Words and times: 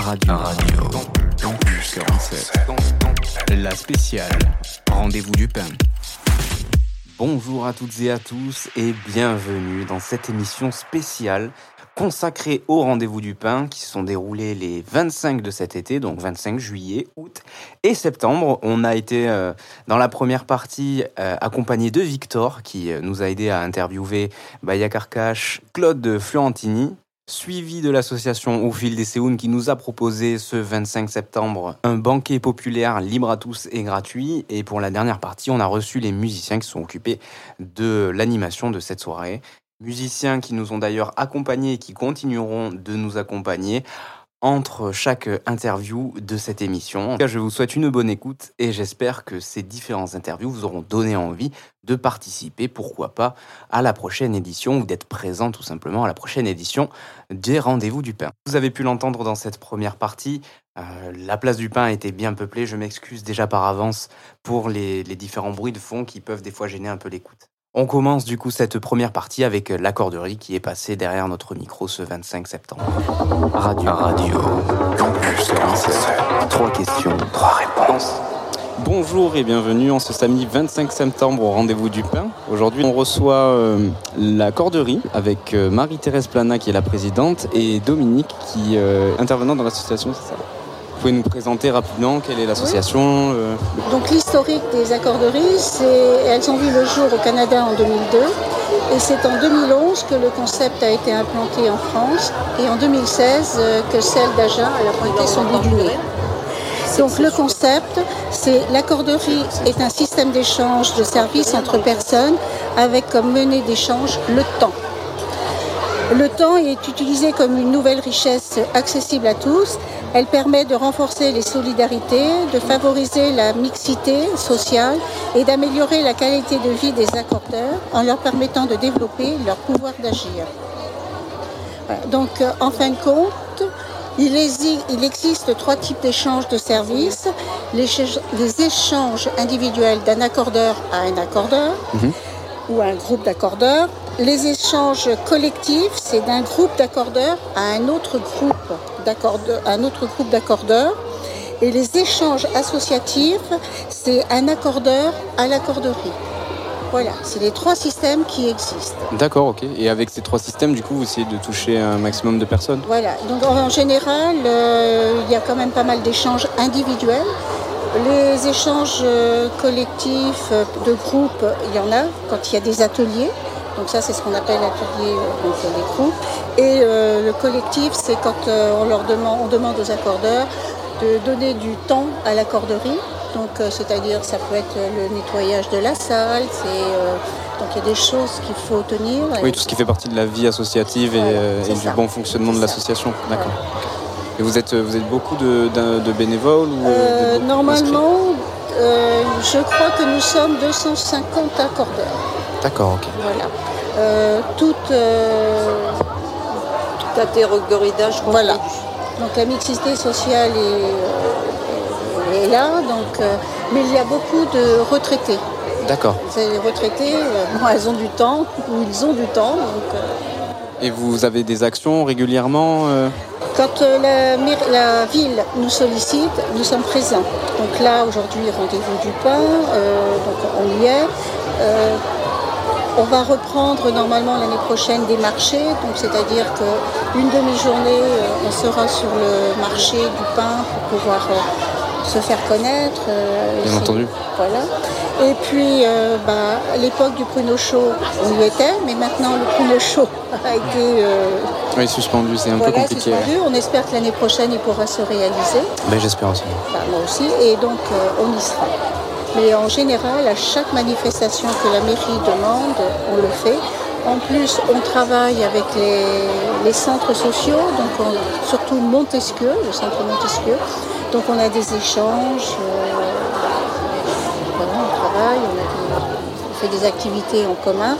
Radio. 0.00 0.34
Radio. 0.34 0.90
Campus 1.42 1.94
47. 1.94 2.52
La 3.50 3.70
spéciale. 3.72 4.38
Rendez-vous 4.90 5.32
du 5.32 5.46
pain. 5.46 5.66
Bonjour 7.18 7.66
à 7.66 7.74
toutes 7.74 8.00
et 8.00 8.10
à 8.10 8.18
tous 8.18 8.70
et 8.76 8.94
bienvenue 9.06 9.84
dans 9.84 10.00
cette 10.00 10.30
émission 10.30 10.70
spéciale 10.70 11.50
consacrée 11.94 12.62
au 12.66 12.80
rendez-vous 12.80 13.20
du 13.20 13.34
pain 13.34 13.66
qui 13.66 13.80
se 13.80 13.88
sont 13.88 14.02
déroulés 14.02 14.54
les 14.54 14.82
25 14.90 15.42
de 15.42 15.50
cet 15.50 15.76
été, 15.76 16.00
donc 16.00 16.18
25 16.18 16.58
juillet, 16.58 17.06
août 17.16 17.42
et 17.82 17.94
septembre. 17.94 18.58
On 18.62 18.84
a 18.84 18.94
été 18.94 19.28
euh, 19.28 19.52
dans 19.86 19.98
la 19.98 20.08
première 20.08 20.46
partie 20.46 21.04
euh, 21.18 21.36
accompagné 21.42 21.90
de 21.90 22.00
Victor 22.00 22.62
qui 22.62 22.90
euh, 22.90 23.00
nous 23.02 23.22
a 23.22 23.28
aidé 23.28 23.50
à 23.50 23.60
interviewer 23.60 24.30
Baya 24.62 24.88
Karkash, 24.88 25.60
Claude 25.74 26.18
Florentini, 26.18 26.96
suivi 27.30 27.80
de 27.80 27.90
l'association 27.90 28.66
Au 28.66 28.72
fil 28.72 28.96
des 28.96 29.04
Séounes 29.04 29.36
qui 29.36 29.48
nous 29.48 29.70
a 29.70 29.76
proposé 29.76 30.36
ce 30.38 30.56
25 30.56 31.08
septembre 31.08 31.76
un 31.84 31.96
banquet 31.96 32.40
populaire 32.40 33.00
libre 33.00 33.30
à 33.30 33.36
tous 33.36 33.68
et 33.70 33.82
gratuit. 33.82 34.44
Et 34.48 34.64
pour 34.64 34.80
la 34.80 34.90
dernière 34.90 35.20
partie, 35.20 35.50
on 35.50 35.60
a 35.60 35.66
reçu 35.66 36.00
les 36.00 36.12
musiciens 36.12 36.58
qui 36.58 36.68
sont 36.68 36.80
occupés 36.80 37.20
de 37.60 38.10
l'animation 38.12 38.70
de 38.70 38.80
cette 38.80 39.00
soirée. 39.00 39.40
Musiciens 39.80 40.40
qui 40.40 40.54
nous 40.54 40.72
ont 40.72 40.78
d'ailleurs 40.78 41.12
accompagnés 41.16 41.74
et 41.74 41.78
qui 41.78 41.94
continueront 41.94 42.70
de 42.70 42.94
nous 42.94 43.16
accompagner 43.16 43.84
entre 44.42 44.92
chaque 44.92 45.28
interview 45.46 46.14
de 46.20 46.36
cette 46.36 46.62
émission. 46.62 47.10
En 47.10 47.12
tout 47.12 47.18
cas, 47.18 47.26
je 47.26 47.38
vous 47.38 47.50
souhaite 47.50 47.76
une 47.76 47.90
bonne 47.90 48.08
écoute 48.08 48.52
et 48.58 48.72
j'espère 48.72 49.24
que 49.24 49.38
ces 49.38 49.62
différentes 49.62 50.14
interviews 50.14 50.50
vous 50.50 50.64
auront 50.64 50.80
donné 50.80 51.14
envie 51.14 51.50
de 51.84 51.94
participer, 51.94 52.68
pourquoi 52.68 53.14
pas, 53.14 53.34
à 53.70 53.82
la 53.82 53.92
prochaine 53.92 54.34
édition 54.34 54.78
ou 54.78 54.84
d'être 54.84 55.04
présent 55.04 55.50
tout 55.50 55.62
simplement 55.62 56.04
à 56.04 56.06
la 56.06 56.14
prochaine 56.14 56.46
édition 56.46 56.88
des 57.30 57.58
Rendez-vous 57.58 58.02
du 58.02 58.14
Pain. 58.14 58.30
Vous 58.46 58.56
avez 58.56 58.70
pu 58.70 58.82
l'entendre 58.82 59.24
dans 59.24 59.34
cette 59.34 59.58
première 59.58 59.96
partie, 59.96 60.40
euh, 60.78 61.12
la 61.16 61.36
place 61.36 61.56
du 61.56 61.68
pain 61.68 61.88
était 61.88 62.12
bien 62.12 62.32
peuplée, 62.32 62.66
je 62.66 62.76
m'excuse 62.76 63.24
déjà 63.24 63.46
par 63.46 63.64
avance 63.64 64.08
pour 64.42 64.68
les, 64.68 65.02
les 65.02 65.16
différents 65.16 65.52
bruits 65.52 65.72
de 65.72 65.78
fond 65.78 66.04
qui 66.04 66.20
peuvent 66.20 66.42
des 66.42 66.50
fois 66.50 66.68
gêner 66.68 66.88
un 66.88 66.96
peu 66.96 67.08
l'écoute. 67.08 67.49
On 67.72 67.86
commence 67.86 68.24
du 68.24 68.36
coup 68.36 68.50
cette 68.50 68.80
première 68.80 69.12
partie 69.12 69.44
avec 69.44 69.68
l'accorderie 69.68 70.38
qui 70.38 70.56
est 70.56 70.60
passée 70.60 70.96
derrière 70.96 71.28
notre 71.28 71.54
micro 71.54 71.86
ce 71.86 72.02
25 72.02 72.48
septembre. 72.48 72.82
Radio. 73.54 73.92
Radio. 73.92 74.40
Campus 74.98 75.52
47. 75.54 75.94
Trois 76.50 76.72
questions, 76.72 77.16
trois 77.32 77.52
réponses. 77.52 78.14
Bonjour 78.80 79.36
et 79.36 79.44
bienvenue 79.44 79.92
en 79.92 80.00
ce 80.00 80.12
samedi 80.12 80.48
25 80.50 80.90
septembre 80.90 81.44
au 81.44 81.52
rendez-vous 81.52 81.88
du 81.90 82.02
pain. 82.02 82.26
Aujourd'hui, 82.50 82.82
on 82.84 82.92
reçoit 82.92 83.34
euh, 83.34 83.88
la 84.18 84.50
corderie 84.50 85.00
avec 85.14 85.54
euh, 85.54 85.70
Marie-Thérèse 85.70 86.26
Plana 86.26 86.58
qui 86.58 86.70
est 86.70 86.72
la 86.72 86.82
présidente 86.82 87.46
et 87.54 87.78
Dominique 87.78 88.34
qui 88.52 88.78
euh, 88.78 89.12
intervenant 89.20 89.54
dans 89.54 89.62
l'association, 89.62 90.12
c'est 90.12 90.30
ça? 90.30 90.59
Vous 91.00 91.08
pouvez 91.08 91.16
nous 91.16 91.30
présenter 91.30 91.70
rapidement 91.70 92.20
quelle 92.20 92.38
est 92.40 92.44
l'association 92.44 93.32
euh, 93.32 93.54
Donc 93.90 94.10
l'historique 94.10 94.60
des 94.70 94.92
accorderies, 94.92 95.56
c'est 95.56 96.26
elles 96.26 96.50
ont 96.50 96.58
vu 96.58 96.70
le 96.70 96.84
jour 96.84 97.06
au 97.10 97.24
Canada 97.24 97.64
en 97.64 97.72
2002 97.72 98.18
et 98.18 98.98
c'est 98.98 99.24
en 99.24 99.40
2011 99.40 100.04
que 100.10 100.14
le 100.16 100.28
concept 100.28 100.82
a 100.82 100.90
été 100.90 101.10
implanté 101.10 101.70
en 101.70 101.78
France 101.78 102.34
et 102.62 102.68
en 102.68 102.76
2016 102.76 103.56
euh, 103.58 103.80
que 103.90 104.02
celle 104.02 104.28
d'Agen 104.36 104.64
a 104.64 104.92
pointé 104.92 105.26
son 105.26 105.44
bout 105.44 105.60
du 105.60 105.70
nez. 105.70 105.96
Donc 106.98 107.18
le 107.18 107.30
concept, 107.30 107.98
c'est 108.30 108.60
l'accorderie 108.70 109.46
est 109.64 109.80
un 109.80 109.88
système 109.88 110.32
d'échange 110.32 110.94
de 110.96 111.02
services 111.02 111.54
entre 111.54 111.78
personnes 111.78 112.36
avec 112.76 113.08
comme 113.08 113.32
menée 113.32 113.62
d'échange 113.62 114.18
le 114.28 114.42
temps. 114.58 114.72
Le 116.18 116.28
temps 116.28 116.56
est 116.56 116.88
utilisé 116.88 117.30
comme 117.30 117.56
une 117.56 117.70
nouvelle 117.70 118.00
richesse 118.00 118.58
accessible 118.74 119.28
à 119.28 119.34
tous. 119.34 119.78
Elle 120.12 120.26
permet 120.26 120.64
de 120.64 120.74
renforcer 120.74 121.30
les 121.30 121.42
solidarités, 121.42 122.28
de 122.52 122.58
favoriser 122.58 123.30
la 123.30 123.52
mixité 123.52 124.26
sociale 124.36 124.98
et 125.36 125.44
d'améliorer 125.44 126.02
la 126.02 126.14
qualité 126.14 126.58
de 126.58 126.70
vie 126.70 126.92
des 126.92 127.06
accordeurs 127.16 127.78
en 127.92 128.02
leur 128.02 128.18
permettant 128.18 128.66
de 128.66 128.74
développer 128.74 129.36
leur 129.46 129.54
pouvoir 129.56 129.92
d'agir. 130.02 130.46
Donc, 132.10 132.40
euh, 132.40 132.50
en 132.60 132.72
fin 132.72 132.90
de 132.90 132.96
compte, 132.96 133.62
il, 134.18 134.36
existe 134.36 135.56
trois 135.56 135.76
types 135.76 136.00
d'échanges 136.02 136.48
de 136.48 136.58
services. 136.58 137.28
Les, 137.72 137.86
échanges 138.60 139.28
individuels 139.38 140.00
d'un 140.04 140.20
accordeur 140.20 140.74
à 140.92 141.02
un 141.02 141.16
accordeur 141.16 141.72
mmh. 141.94 142.08
ou 142.70 142.82
un 142.82 142.94
groupe 142.94 143.24
d'accordeurs 143.24 143.88
les 144.20 144.46
échanges 144.46 145.08
collectifs, 145.26 145.94
c'est 145.94 146.24
d'un 146.26 146.42
groupe 146.42 146.70
d'accordeurs 146.76 147.38
à 147.56 147.72
un 147.76 147.88
autre 147.88 148.18
groupe 148.18 148.54
d'accordeurs, 149.06 149.62
un 149.66 149.82
autre 149.82 150.06
groupe 150.06 150.28
d'accordeurs. 150.28 150.94
Et 151.62 151.70
les 151.70 151.96
échanges 151.96 152.46
associatifs, 152.54 153.50
c'est 153.88 154.24
un 154.30 154.48
accordeur 154.48 155.12
à 155.36 155.46
l'accorderie. 155.46 156.12
Voilà, 156.90 157.12
c'est 157.22 157.40
les 157.40 157.50
trois 157.50 157.74
systèmes 157.74 158.24
qui 158.24 158.48
existent. 158.48 158.96
D'accord, 159.12 159.48
ok. 159.48 159.64
Et 159.78 159.88
avec 159.88 160.10
ces 160.10 160.22
trois 160.22 160.38
systèmes, 160.38 160.74
du 160.74 160.82
coup, 160.82 160.96
vous 160.96 161.02
essayez 161.04 161.26
de 161.26 161.36
toucher 161.36 161.78
un 161.78 161.98
maximum 161.98 162.38
de 162.38 162.44
personnes? 162.44 162.82
Voilà, 162.86 163.14
donc 163.28 163.44
en 163.44 163.68
général, 163.68 164.36
euh, 164.44 165.22
il 165.26 165.32
y 165.32 165.36
a 165.36 165.40
quand 165.40 165.54
même 165.56 165.70
pas 165.70 165.84
mal 165.84 166.02
d'échanges 166.02 166.46
individuels. 166.58 167.30
Les 168.06 168.48
échanges 168.48 169.00
euh, 169.02 169.48
collectifs 169.60 170.48
euh, 170.52 170.64
de 170.86 170.94
groupe, 170.94 171.44
il 171.68 171.76
y 171.76 171.78
en 171.78 171.92
a 171.92 172.04
quand 172.28 172.50
il 172.50 172.54
y 172.54 172.56
a 172.56 172.60
des 172.60 172.82
ateliers. 172.82 173.30
Donc 173.76 173.88
ça, 173.88 174.00
c'est 174.00 174.12
ce 174.12 174.22
qu'on 174.22 174.34
appelle 174.34 174.60
l'atelier 174.60 175.12
euh, 175.12 175.46
donc 175.46 175.54
les 175.62 175.82
groupes. 175.94 176.14
Et 176.58 176.80
euh, 176.82 177.26
le 177.26 177.32
collectif, 177.32 177.92
c'est 177.92 178.16
quand 178.22 178.48
euh, 178.48 178.72
on 178.80 178.84
leur 178.88 179.04
demande, 179.04 179.40
on 179.44 179.46
demande 179.48 179.76
aux 179.78 179.90
accordeurs 179.90 180.46
de 181.00 181.18
donner 181.24 181.54
du 181.54 181.74
temps 181.86 182.06
à 182.26 182.34
l'accorderie. 182.34 182.98
Donc 183.34 183.50
c'est-à-dire, 183.70 184.24
ça 184.24 184.38
peut 184.38 184.56
être 184.56 184.74
le 184.76 185.14
nettoyage 185.14 185.70
de 185.70 185.78
la 185.78 185.94
salle, 185.94 186.42
donc 186.42 187.68
il 187.76 187.78
y 187.78 187.80
a 187.80 187.84
des 187.88 187.94
choses 187.94 188.40
qu'il 188.44 188.56
faut 188.56 188.82
tenir. 188.82 189.22
Oui, 189.40 189.52
tout 189.52 189.60
ce 189.60 189.68
qui 189.68 189.76
fait 189.76 189.84
partie 189.84 190.08
de 190.08 190.16
la 190.16 190.26
vie 190.26 190.48
associative 190.48 191.14
et, 191.14 191.72
du 191.72 191.88
bon 191.90 192.08
fonctionnement 192.08 192.52
de 192.52 192.60
l'association. 192.60 193.12
D'accord. 193.30 193.52
Et 194.40 194.42
vous 194.42 194.58
êtes, 194.58 194.74
vous 194.74 194.96
êtes 194.96 195.08
beaucoup 195.08 195.36
de, 195.36 196.12
bénévoles 196.18 196.70
ou 196.70 197.40
Normalement, 197.46 198.34
je 198.76 199.58
crois 199.58 199.90
que 199.96 200.12
nous 200.12 200.20
sommes 200.20 200.56
250 200.60 201.60
accordeurs. 201.60 202.39
D'accord, 202.62 202.94
ok. 202.94 203.08
Voilà. 203.22 203.48
Euh, 203.98 204.40
toute, 204.56 204.90
euh, 204.90 205.90
catégorie 207.16 207.92
d'âge 207.98 208.22
Voilà. 208.26 208.54
Donc 208.54 209.36
la 209.36 209.44
mixité 209.44 209.96
sociale 209.96 210.50
est, 210.50 212.44
euh, 212.46 212.50
là, 212.50 212.80
donc, 212.80 213.26
mais 213.72 213.80
il 213.80 213.92
y 213.92 213.98
a 213.98 214.04
beaucoup 214.04 214.44
de 214.54 214.80
retraités. 214.90 215.38
D'accord. 215.88 216.14
Les 216.36 216.58
retraités, 216.58 217.14
bon, 217.58 217.66
elles 217.68 217.88
ont 217.88 217.94
du 217.94 218.08
temps, 218.08 218.44
ou 218.68 218.84
ils 218.88 219.04
ont 219.04 219.12
du 219.12 219.26
temps. 219.26 219.56
Et 220.80 220.90
vous 220.90 221.24
avez 221.24 221.42
des 221.42 221.62
actions 221.62 222.04
régulièrement 222.04 222.86
Quand 223.56 223.80
la, 223.80 224.36
la, 224.70 225.06
ville 225.06 225.42
nous 225.56 225.68
sollicite, 225.68 226.30
nous 226.56 226.64
sommes 226.64 226.82
présents. 226.82 227.24
Donc 227.58 227.80
là, 227.82 228.04
aujourd'hui, 228.06 228.42
rendez-vous 228.56 228.98
du 229.02 229.12
pain, 229.22 229.40
donc 229.40 230.38
on 230.60 230.82
y 230.82 230.86
est. 230.86 231.06
On 232.98 233.04
va 233.04 233.22
reprendre 233.22 233.90
normalement 233.92 234.36
l'année 234.36 234.60
prochaine 234.66 235.06
des 235.06 235.16
marchés, 235.16 235.64
donc 235.82 235.94
c'est-à-dire 235.94 236.46
qu'une 236.54 237.30
demi-journée, 237.30 238.00
euh, 238.02 238.46
on 238.46 238.50
sera 238.50 238.88
sur 238.88 239.08
le 239.08 239.60
marché 239.60 239.98
du 239.98 240.24
pain 240.34 240.64
pour 240.88 240.98
pouvoir 240.98 241.28
euh, 241.30 242.04
se 242.04 242.18
faire 242.18 242.38
connaître. 242.48 243.02
Euh, 243.08 243.62
Bien 243.62 243.76
entendu. 243.76 244.06
Voilà. 244.36 244.60
Et 245.22 245.34
puis, 245.42 245.84
bah, 246.26 246.58
à 246.72 246.76
l'époque 246.78 247.14
du 247.14 247.24
pruneau 247.26 247.56
chaud, 247.58 247.92
on 248.24 248.40
y 248.40 248.46
était, 248.46 248.72
mais 248.86 248.94
maintenant 248.94 249.36
le 249.36 249.44
pruneau 249.54 249.78
chaud 249.78 250.08
a 250.44 250.54
été 250.56 251.04
oui, 251.76 251.86
suspendu, 251.86 252.38
c'est 252.38 252.50
un 252.50 252.58
peu 252.58 252.72
compliqué. 252.72 253.12
Suspendu. 253.12 253.38
On 253.46 253.52
espère 253.52 253.86
que 253.86 253.92
l'année 253.92 254.12
prochaine, 254.12 254.50
il 254.52 254.58
pourra 254.58 254.86
se 254.86 255.02
réaliser. 255.02 255.60
Ben, 255.88 256.00
J'espère 256.00 256.30
aussi. 256.30 256.42
Bah, 256.72 256.78
moi 256.90 257.00
aussi, 257.04 257.24
et 257.42 257.56
donc 257.56 257.78
on 258.18 258.36
y 258.36 258.40
sera. 258.40 258.66
Mais 259.36 259.54
en 259.54 259.68
général, 259.68 260.26
à 260.26 260.34
chaque 260.34 260.72
manifestation 260.72 261.48
que 261.62 261.68
la 261.72 261.80
mairie 261.80 262.18
demande, 262.26 262.74
on 263.12 263.16
le 263.16 263.28
fait. 263.28 263.58
En 264.06 264.18
plus, 264.18 264.58
on 264.74 264.80
travaille 264.80 265.44
avec 265.44 265.64
les, 265.76 266.72
centres 266.72 267.14
sociaux, 267.14 267.58
donc 267.76 268.06
surtout 268.44 268.76
Montesquieu, 268.76 269.50
le 269.64 269.72
centre 269.72 270.02
Montesquieu. 270.04 270.56
Donc 271.12 271.24
on 271.28 271.38
a 271.38 271.48
des 271.48 271.74
échanges, 271.74 272.56
euh, 272.60 273.02
on 274.60 274.96
travaille, 275.00 275.40
on, 276.50 276.54
fait 276.54 276.68
des 276.68 276.86
activités 276.86 277.46
en 277.46 277.54
commun. 277.54 277.96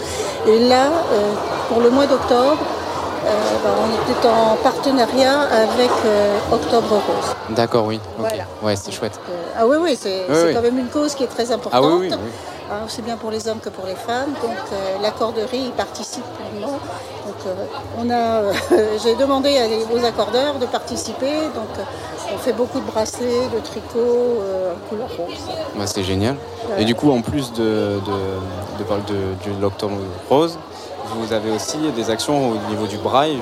Et 0.46 0.68
là, 0.68 0.86
euh, 1.12 1.32
pour 1.68 1.80
le 1.80 1.90
mois 1.90 2.06
d'octobre, 2.06 2.58
bah, 3.24 3.70
on 3.82 4.12
était 4.12 4.28
en 4.28 4.56
partenariat 4.56 5.40
avec 5.42 5.90
euh, 6.06 6.38
Octobre 6.52 6.88
Rose. 6.88 7.36
D'accord, 7.50 7.86
oui. 7.86 8.00
Ouais, 8.62 8.76
c'est 8.76 8.92
chouette. 8.92 9.18
Euh, 9.28 9.42
ah 9.58 9.66
oui, 9.66 9.76
oui, 9.80 9.98
c'est 10.00 10.26
quand 10.54 10.62
même 10.62 10.78
une 10.78 10.88
cause 10.88 11.14
qui 11.14 11.24
est 11.24 11.28
très 11.28 11.50
importante. 11.50 11.82
Ah 11.84 11.96
oui, 11.96 12.10
hein, 12.12 12.86
c'est 12.88 13.04
bien 13.04 13.16
pour 13.16 13.30
les 13.30 13.48
hommes 13.48 13.60
que 13.60 13.68
pour 13.68 13.86
les 13.86 13.94
femmes. 13.94 14.32
Donc 14.42 14.56
l'accorderie 15.02 15.66
y 15.66 15.70
participe 15.70 16.24
pleinement. 16.38 16.78
Donc 17.26 17.46
euh, 17.46 17.64
on 17.98 18.10
a, 18.10 18.52
j'ai 19.02 19.14
demandé 19.14 19.56
aux 19.94 20.04
accordeurs 20.04 20.58
de 20.58 20.66
participer. 20.66 21.32
Donc, 21.54 21.86
on 22.32 22.38
fait 22.38 22.52
beaucoup 22.52 22.80
de 22.80 22.86
bracelets, 22.86 23.48
de 23.52 23.60
tricots 23.60 23.98
euh, 23.98 24.72
en 24.72 24.88
couleur 24.88 25.08
rose. 25.16 25.36
Bah, 25.76 25.86
c'est 25.86 26.04
génial. 26.04 26.36
Et 26.78 26.84
du 26.84 26.94
coup, 26.94 27.10
en 27.10 27.22
plus 27.22 27.52
de, 27.52 28.00
de, 28.06 28.84
de, 28.84 29.54
de 29.54 29.60
l'octobre 29.60 29.96
rose, 30.28 30.58
vous 31.14 31.32
avez 31.32 31.50
aussi 31.50 31.78
des 31.96 32.10
actions 32.10 32.50
au 32.50 32.70
niveau 32.70 32.86
du 32.86 32.98
braille. 32.98 33.38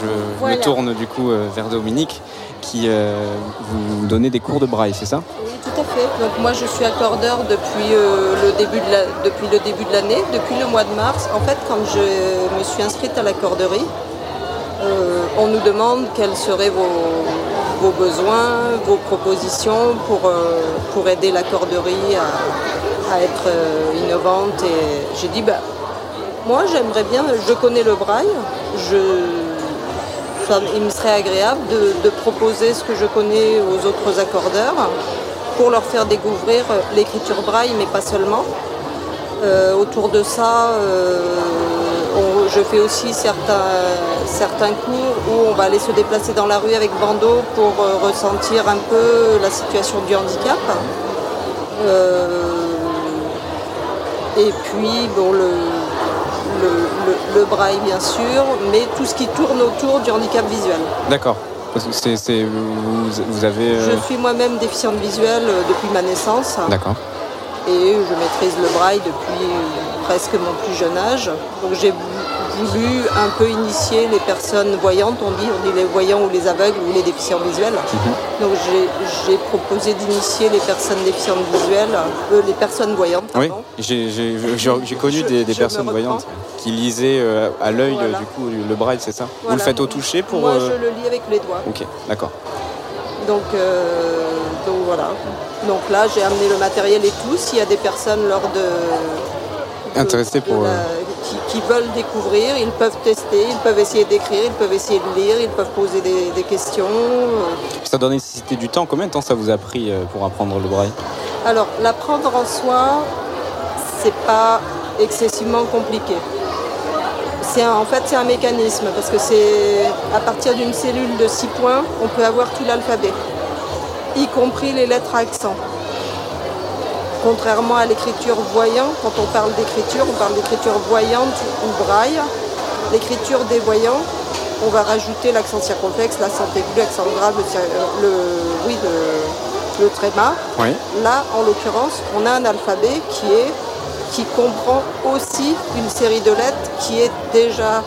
Je 0.00 0.46
me 0.46 0.60
tourne 0.60 0.94
du 0.94 1.06
coup 1.06 1.30
euh, 1.30 1.48
vers 1.54 1.68
Dominique 1.68 2.20
qui 2.60 2.88
vous 2.88 4.06
donnez 4.06 4.30
des 4.30 4.40
cours 4.40 4.60
de 4.60 4.66
braille, 4.66 4.94
c'est 4.94 5.06
ça? 5.06 5.22
Tout 5.62 5.80
à 5.80 5.84
fait. 5.84 6.08
Donc 6.20 6.38
moi 6.40 6.52
je 6.52 6.66
suis 6.66 6.84
accordeur 6.84 7.38
depuis, 7.48 7.92
euh, 7.92 8.34
le, 8.42 8.52
début 8.58 8.80
de 8.80 8.90
la, 8.90 9.04
depuis 9.24 9.46
le 9.46 9.60
début 9.60 9.84
de 9.84 9.92
l'année, 9.92 10.22
depuis 10.32 10.58
le 10.58 10.66
mois 10.66 10.82
de 10.82 10.92
mars. 10.94 11.28
En 11.32 11.40
fait 11.40 11.56
quand 11.68 11.78
je 11.94 12.58
me 12.58 12.64
suis 12.64 12.82
inscrite 12.82 13.16
à 13.16 13.22
l'accorderie, 13.22 13.86
euh, 14.82 15.22
on 15.38 15.46
nous 15.46 15.60
demande 15.60 16.06
quels 16.16 16.34
seraient 16.34 16.70
vos, 16.70 17.90
besoins, 17.92 18.78
vos 18.86 18.96
propositions 18.96 19.94
pour, 20.08 20.28
euh, 20.28 20.62
pour 20.94 21.08
aider 21.08 21.30
l'accorderie 21.30 22.16
à, 22.16 23.20
être 23.20 23.48
innovante. 24.04 24.62
Et 24.64 25.20
j'ai 25.20 25.28
dit, 25.28 25.42
bah, 25.42 25.60
moi 26.46 26.64
j'aimerais 26.70 27.04
bien, 27.04 27.24
je 27.46 27.52
connais 27.54 27.82
le 27.82 27.94
braille, 27.94 28.28
il 30.74 30.82
me 30.82 30.90
serait 30.90 31.14
agréable 31.14 31.60
de, 32.02 32.10
proposer 32.10 32.74
ce 32.74 32.84
que 32.84 32.94
je 32.94 33.06
connais 33.06 33.60
aux 33.60 33.86
autres 33.86 34.20
accordeurs 34.20 34.74
pour 35.56 35.70
leur 35.70 35.82
faire 35.82 36.06
découvrir 36.06 36.64
euh, 36.70 36.80
l'écriture 36.94 37.42
braille, 37.42 37.72
mais 37.78 37.86
pas 37.86 38.00
seulement. 38.00 38.44
Euh, 39.42 39.74
autour 39.74 40.08
de 40.08 40.22
ça, 40.22 40.70
euh, 40.70 41.36
je 42.54 42.60
fais 42.60 42.80
aussi 42.80 43.12
certains, 43.12 43.64
certains 44.26 44.72
cours 44.72 45.16
où 45.28 45.50
on 45.50 45.54
va 45.54 45.64
aller 45.64 45.78
se 45.78 45.90
déplacer 45.92 46.32
dans 46.32 46.46
la 46.46 46.58
rue 46.58 46.74
avec 46.74 46.90
bandeau 47.00 47.42
pour 47.54 47.72
ressentir 48.02 48.68
un 48.68 48.78
peu 48.90 49.38
la 49.40 49.50
situation 49.50 50.00
du 50.06 50.14
handicap. 50.14 50.58
et 54.38 54.52
puis, 54.64 55.08
bon, 55.16 55.32
le, 55.32 55.50
le, 57.34 57.44
braille 57.44 57.78
bien 57.84 58.00
sûr, 58.00 58.44
mais 58.70 58.86
tout 58.96 59.04
ce 59.04 59.14
qui 59.14 59.26
tourne 59.28 59.60
autour 59.60 60.00
du 60.00 60.10
handicap 60.10 60.48
visuel. 60.48 60.78
D'accord. 61.10 61.36
C'est, 61.90 62.44
vous, 62.44 63.44
avez. 63.44 63.76
Euh, 63.76 63.96
je 63.96 64.04
suis 64.04 64.16
moi-même 64.16 64.58
déficiente 64.58 64.96
visuelle 64.96 65.44
euh, 65.46 65.62
depuis 65.68 65.88
ma 65.92 66.02
naissance. 66.02 66.58
D'accord. 66.68 66.94
Et 67.66 67.94
je 67.94 68.14
maîtrise 68.14 68.56
le 68.60 68.68
braille 68.78 69.00
depuis 69.00 69.46
presque 70.04 70.34
mon 70.34 70.52
plus 70.64 70.74
jeune 70.74 70.96
âge. 70.98 71.30
Donc 71.62 71.72
j'ai 71.80 71.92
voulu 72.56 73.02
un 73.16 73.28
peu 73.38 73.48
initier 73.48 74.08
les 74.08 74.18
personnes 74.20 74.76
voyantes, 74.76 75.18
on 75.22 75.30
dit, 75.30 75.48
on 75.48 75.66
dit 75.66 75.74
les 75.74 75.84
voyants 75.84 76.22
ou 76.22 76.30
les 76.30 76.46
aveugles 76.46 76.78
ou 76.88 76.92
les 76.92 77.02
déficients 77.02 77.38
visuels. 77.38 77.72
Mhm. 77.72 78.12
Donc 78.40 78.52
j'ai 79.26 79.36
proposé 79.36 79.94
d'initier 79.94 80.48
les 80.48 80.58
personnes 80.58 81.02
déficientes 81.04 81.44
visuelles, 81.52 81.96
euh, 82.32 82.42
les 82.46 82.52
personnes 82.52 82.94
voyantes. 82.94 83.30
Oui, 83.34 83.50
j'ai 83.78 84.96
connu 85.00 85.22
des, 85.22 85.54
personnes 85.54 85.88
voyantes 85.88 86.26
qui 86.58 86.70
lisaient 86.70 87.20
euh, 87.20 87.50
à 87.60 87.70
l'œil 87.70 87.96
du 87.96 88.26
coup 88.34 88.48
le 88.68 88.74
braille, 88.74 88.98
c'est 89.00 89.12
ça? 89.12 89.26
Vous 89.44 89.52
le 89.54 89.58
faites 89.58 89.80
au 89.80 89.86
toucher 89.86 90.22
pour 90.22 90.40
Moi, 90.40 90.50
euh, 90.50 90.70
je 90.70 90.84
le 90.84 90.90
lis 90.90 91.06
avec 91.06 91.22
les 91.30 91.38
doigts. 91.38 91.62
Ok, 91.66 91.84
d'accord. 92.08 92.30
Donc, 93.26 93.42
donc 94.66 94.76
voilà. 94.84 95.10
Donc 95.68 95.80
là, 95.90 96.06
j'ai 96.12 96.22
amené 96.22 96.48
le 96.48 96.56
matériel 96.56 97.04
et 97.04 97.10
tout. 97.10 97.36
S'il 97.36 97.58
y 97.58 97.62
a 97.62 97.66
des 97.66 97.76
personnes 97.76 98.28
lors 98.28 98.40
de 98.40 100.00
intéressés 100.00 100.40
pour. 100.40 100.66
Qui, 101.52 101.60
veulent 101.68 101.90
découvrir, 101.94 102.56
ils 102.58 102.70
peuvent 102.70 102.96
tester, 103.04 103.46
ils 103.48 103.56
peuvent 103.62 103.78
essayer 103.78 104.04
d'écrire, 104.04 104.44
ils 104.46 104.52
peuvent 104.52 104.72
essayer 104.72 104.98
de 104.98 105.20
lire, 105.20 105.36
ils 105.40 105.48
peuvent 105.48 105.70
poser 105.70 106.00
des, 106.00 106.42
questions. 106.42 106.86
Ça 107.84 107.98
doit 107.98 108.08
nécessiter 108.08 108.56
du 108.56 108.68
temps. 108.68 108.86
Combien 108.86 109.06
de 109.06 109.12
temps 109.12 109.20
ça 109.20 109.34
vous 109.34 109.50
a 109.50 109.58
pris 109.58 109.90
euh, 109.90 110.04
pour 110.12 110.24
apprendre 110.24 110.58
le 110.58 110.68
braille? 110.68 110.90
Alors, 111.46 111.66
l'apprendre 111.82 112.34
en 112.34 112.44
soi, 112.44 113.04
c'est 114.02 114.14
pas 114.26 114.60
excessivement 115.00 115.64
compliqué. 115.64 116.14
C'est 117.42 117.66
en 117.66 117.84
fait, 117.84 118.02
c'est 118.06 118.16
un 118.16 118.24
mécanisme 118.24 118.86
parce 118.94 119.10
que 119.10 119.18
c'est 119.18 119.86
à 120.14 120.20
partir 120.20 120.54
d'une 120.54 120.72
cellule 120.72 121.16
de 121.18 121.28
6 121.28 121.46
points, 121.48 121.84
on 122.02 122.08
peut 122.08 122.24
avoir 122.24 122.50
tout 122.54 122.64
l'alphabet, 122.66 123.12
y 124.16 124.26
compris 124.28 124.72
les 124.72 124.86
lettres 124.86 125.14
à 125.14 125.18
accent. 125.18 125.54
Contrairement 127.22 127.76
à 127.76 127.86
l'écriture 127.86 128.34
voyante, 128.52 128.94
quand 129.02 129.12
on 129.22 129.26
parle 129.26 129.54
d'écriture, 129.54 130.04
on 130.08 130.18
parle 130.18 130.34
d'écriture 130.34 130.72
voyante 130.88 131.36
ou 131.64 131.84
braille. 131.84 132.20
L'écriture 132.90 133.44
des 133.44 133.60
voyants, 133.60 134.02
on 134.66 134.70
va 134.70 134.82
rajouter 134.82 135.30
l'accent 135.30 135.60
circonflexe, 135.60 136.18
l'accent 136.20 136.46
aigu, 136.56 136.64
l'accent 136.76 137.04
grave, 137.16 137.34
le, 138.02 138.12
oui, 138.66 138.76
le, 139.80 139.88
tréma. 139.90 140.34
Là, 141.02 141.24
en 141.36 141.42
l'occurrence, 141.42 142.02
on 142.16 142.26
a 142.26 142.32
un 142.32 142.44
alphabet 142.44 143.00
qui, 143.10 143.26
est, 143.26 143.52
qui 144.12 144.24
comprend 144.24 144.82
aussi 145.14 145.54
une 145.76 145.88
série 145.88 146.20
de 146.20 146.32
lettres 146.32 146.70
qui 146.80 147.00
est 147.00 147.10
déjà 147.32 147.84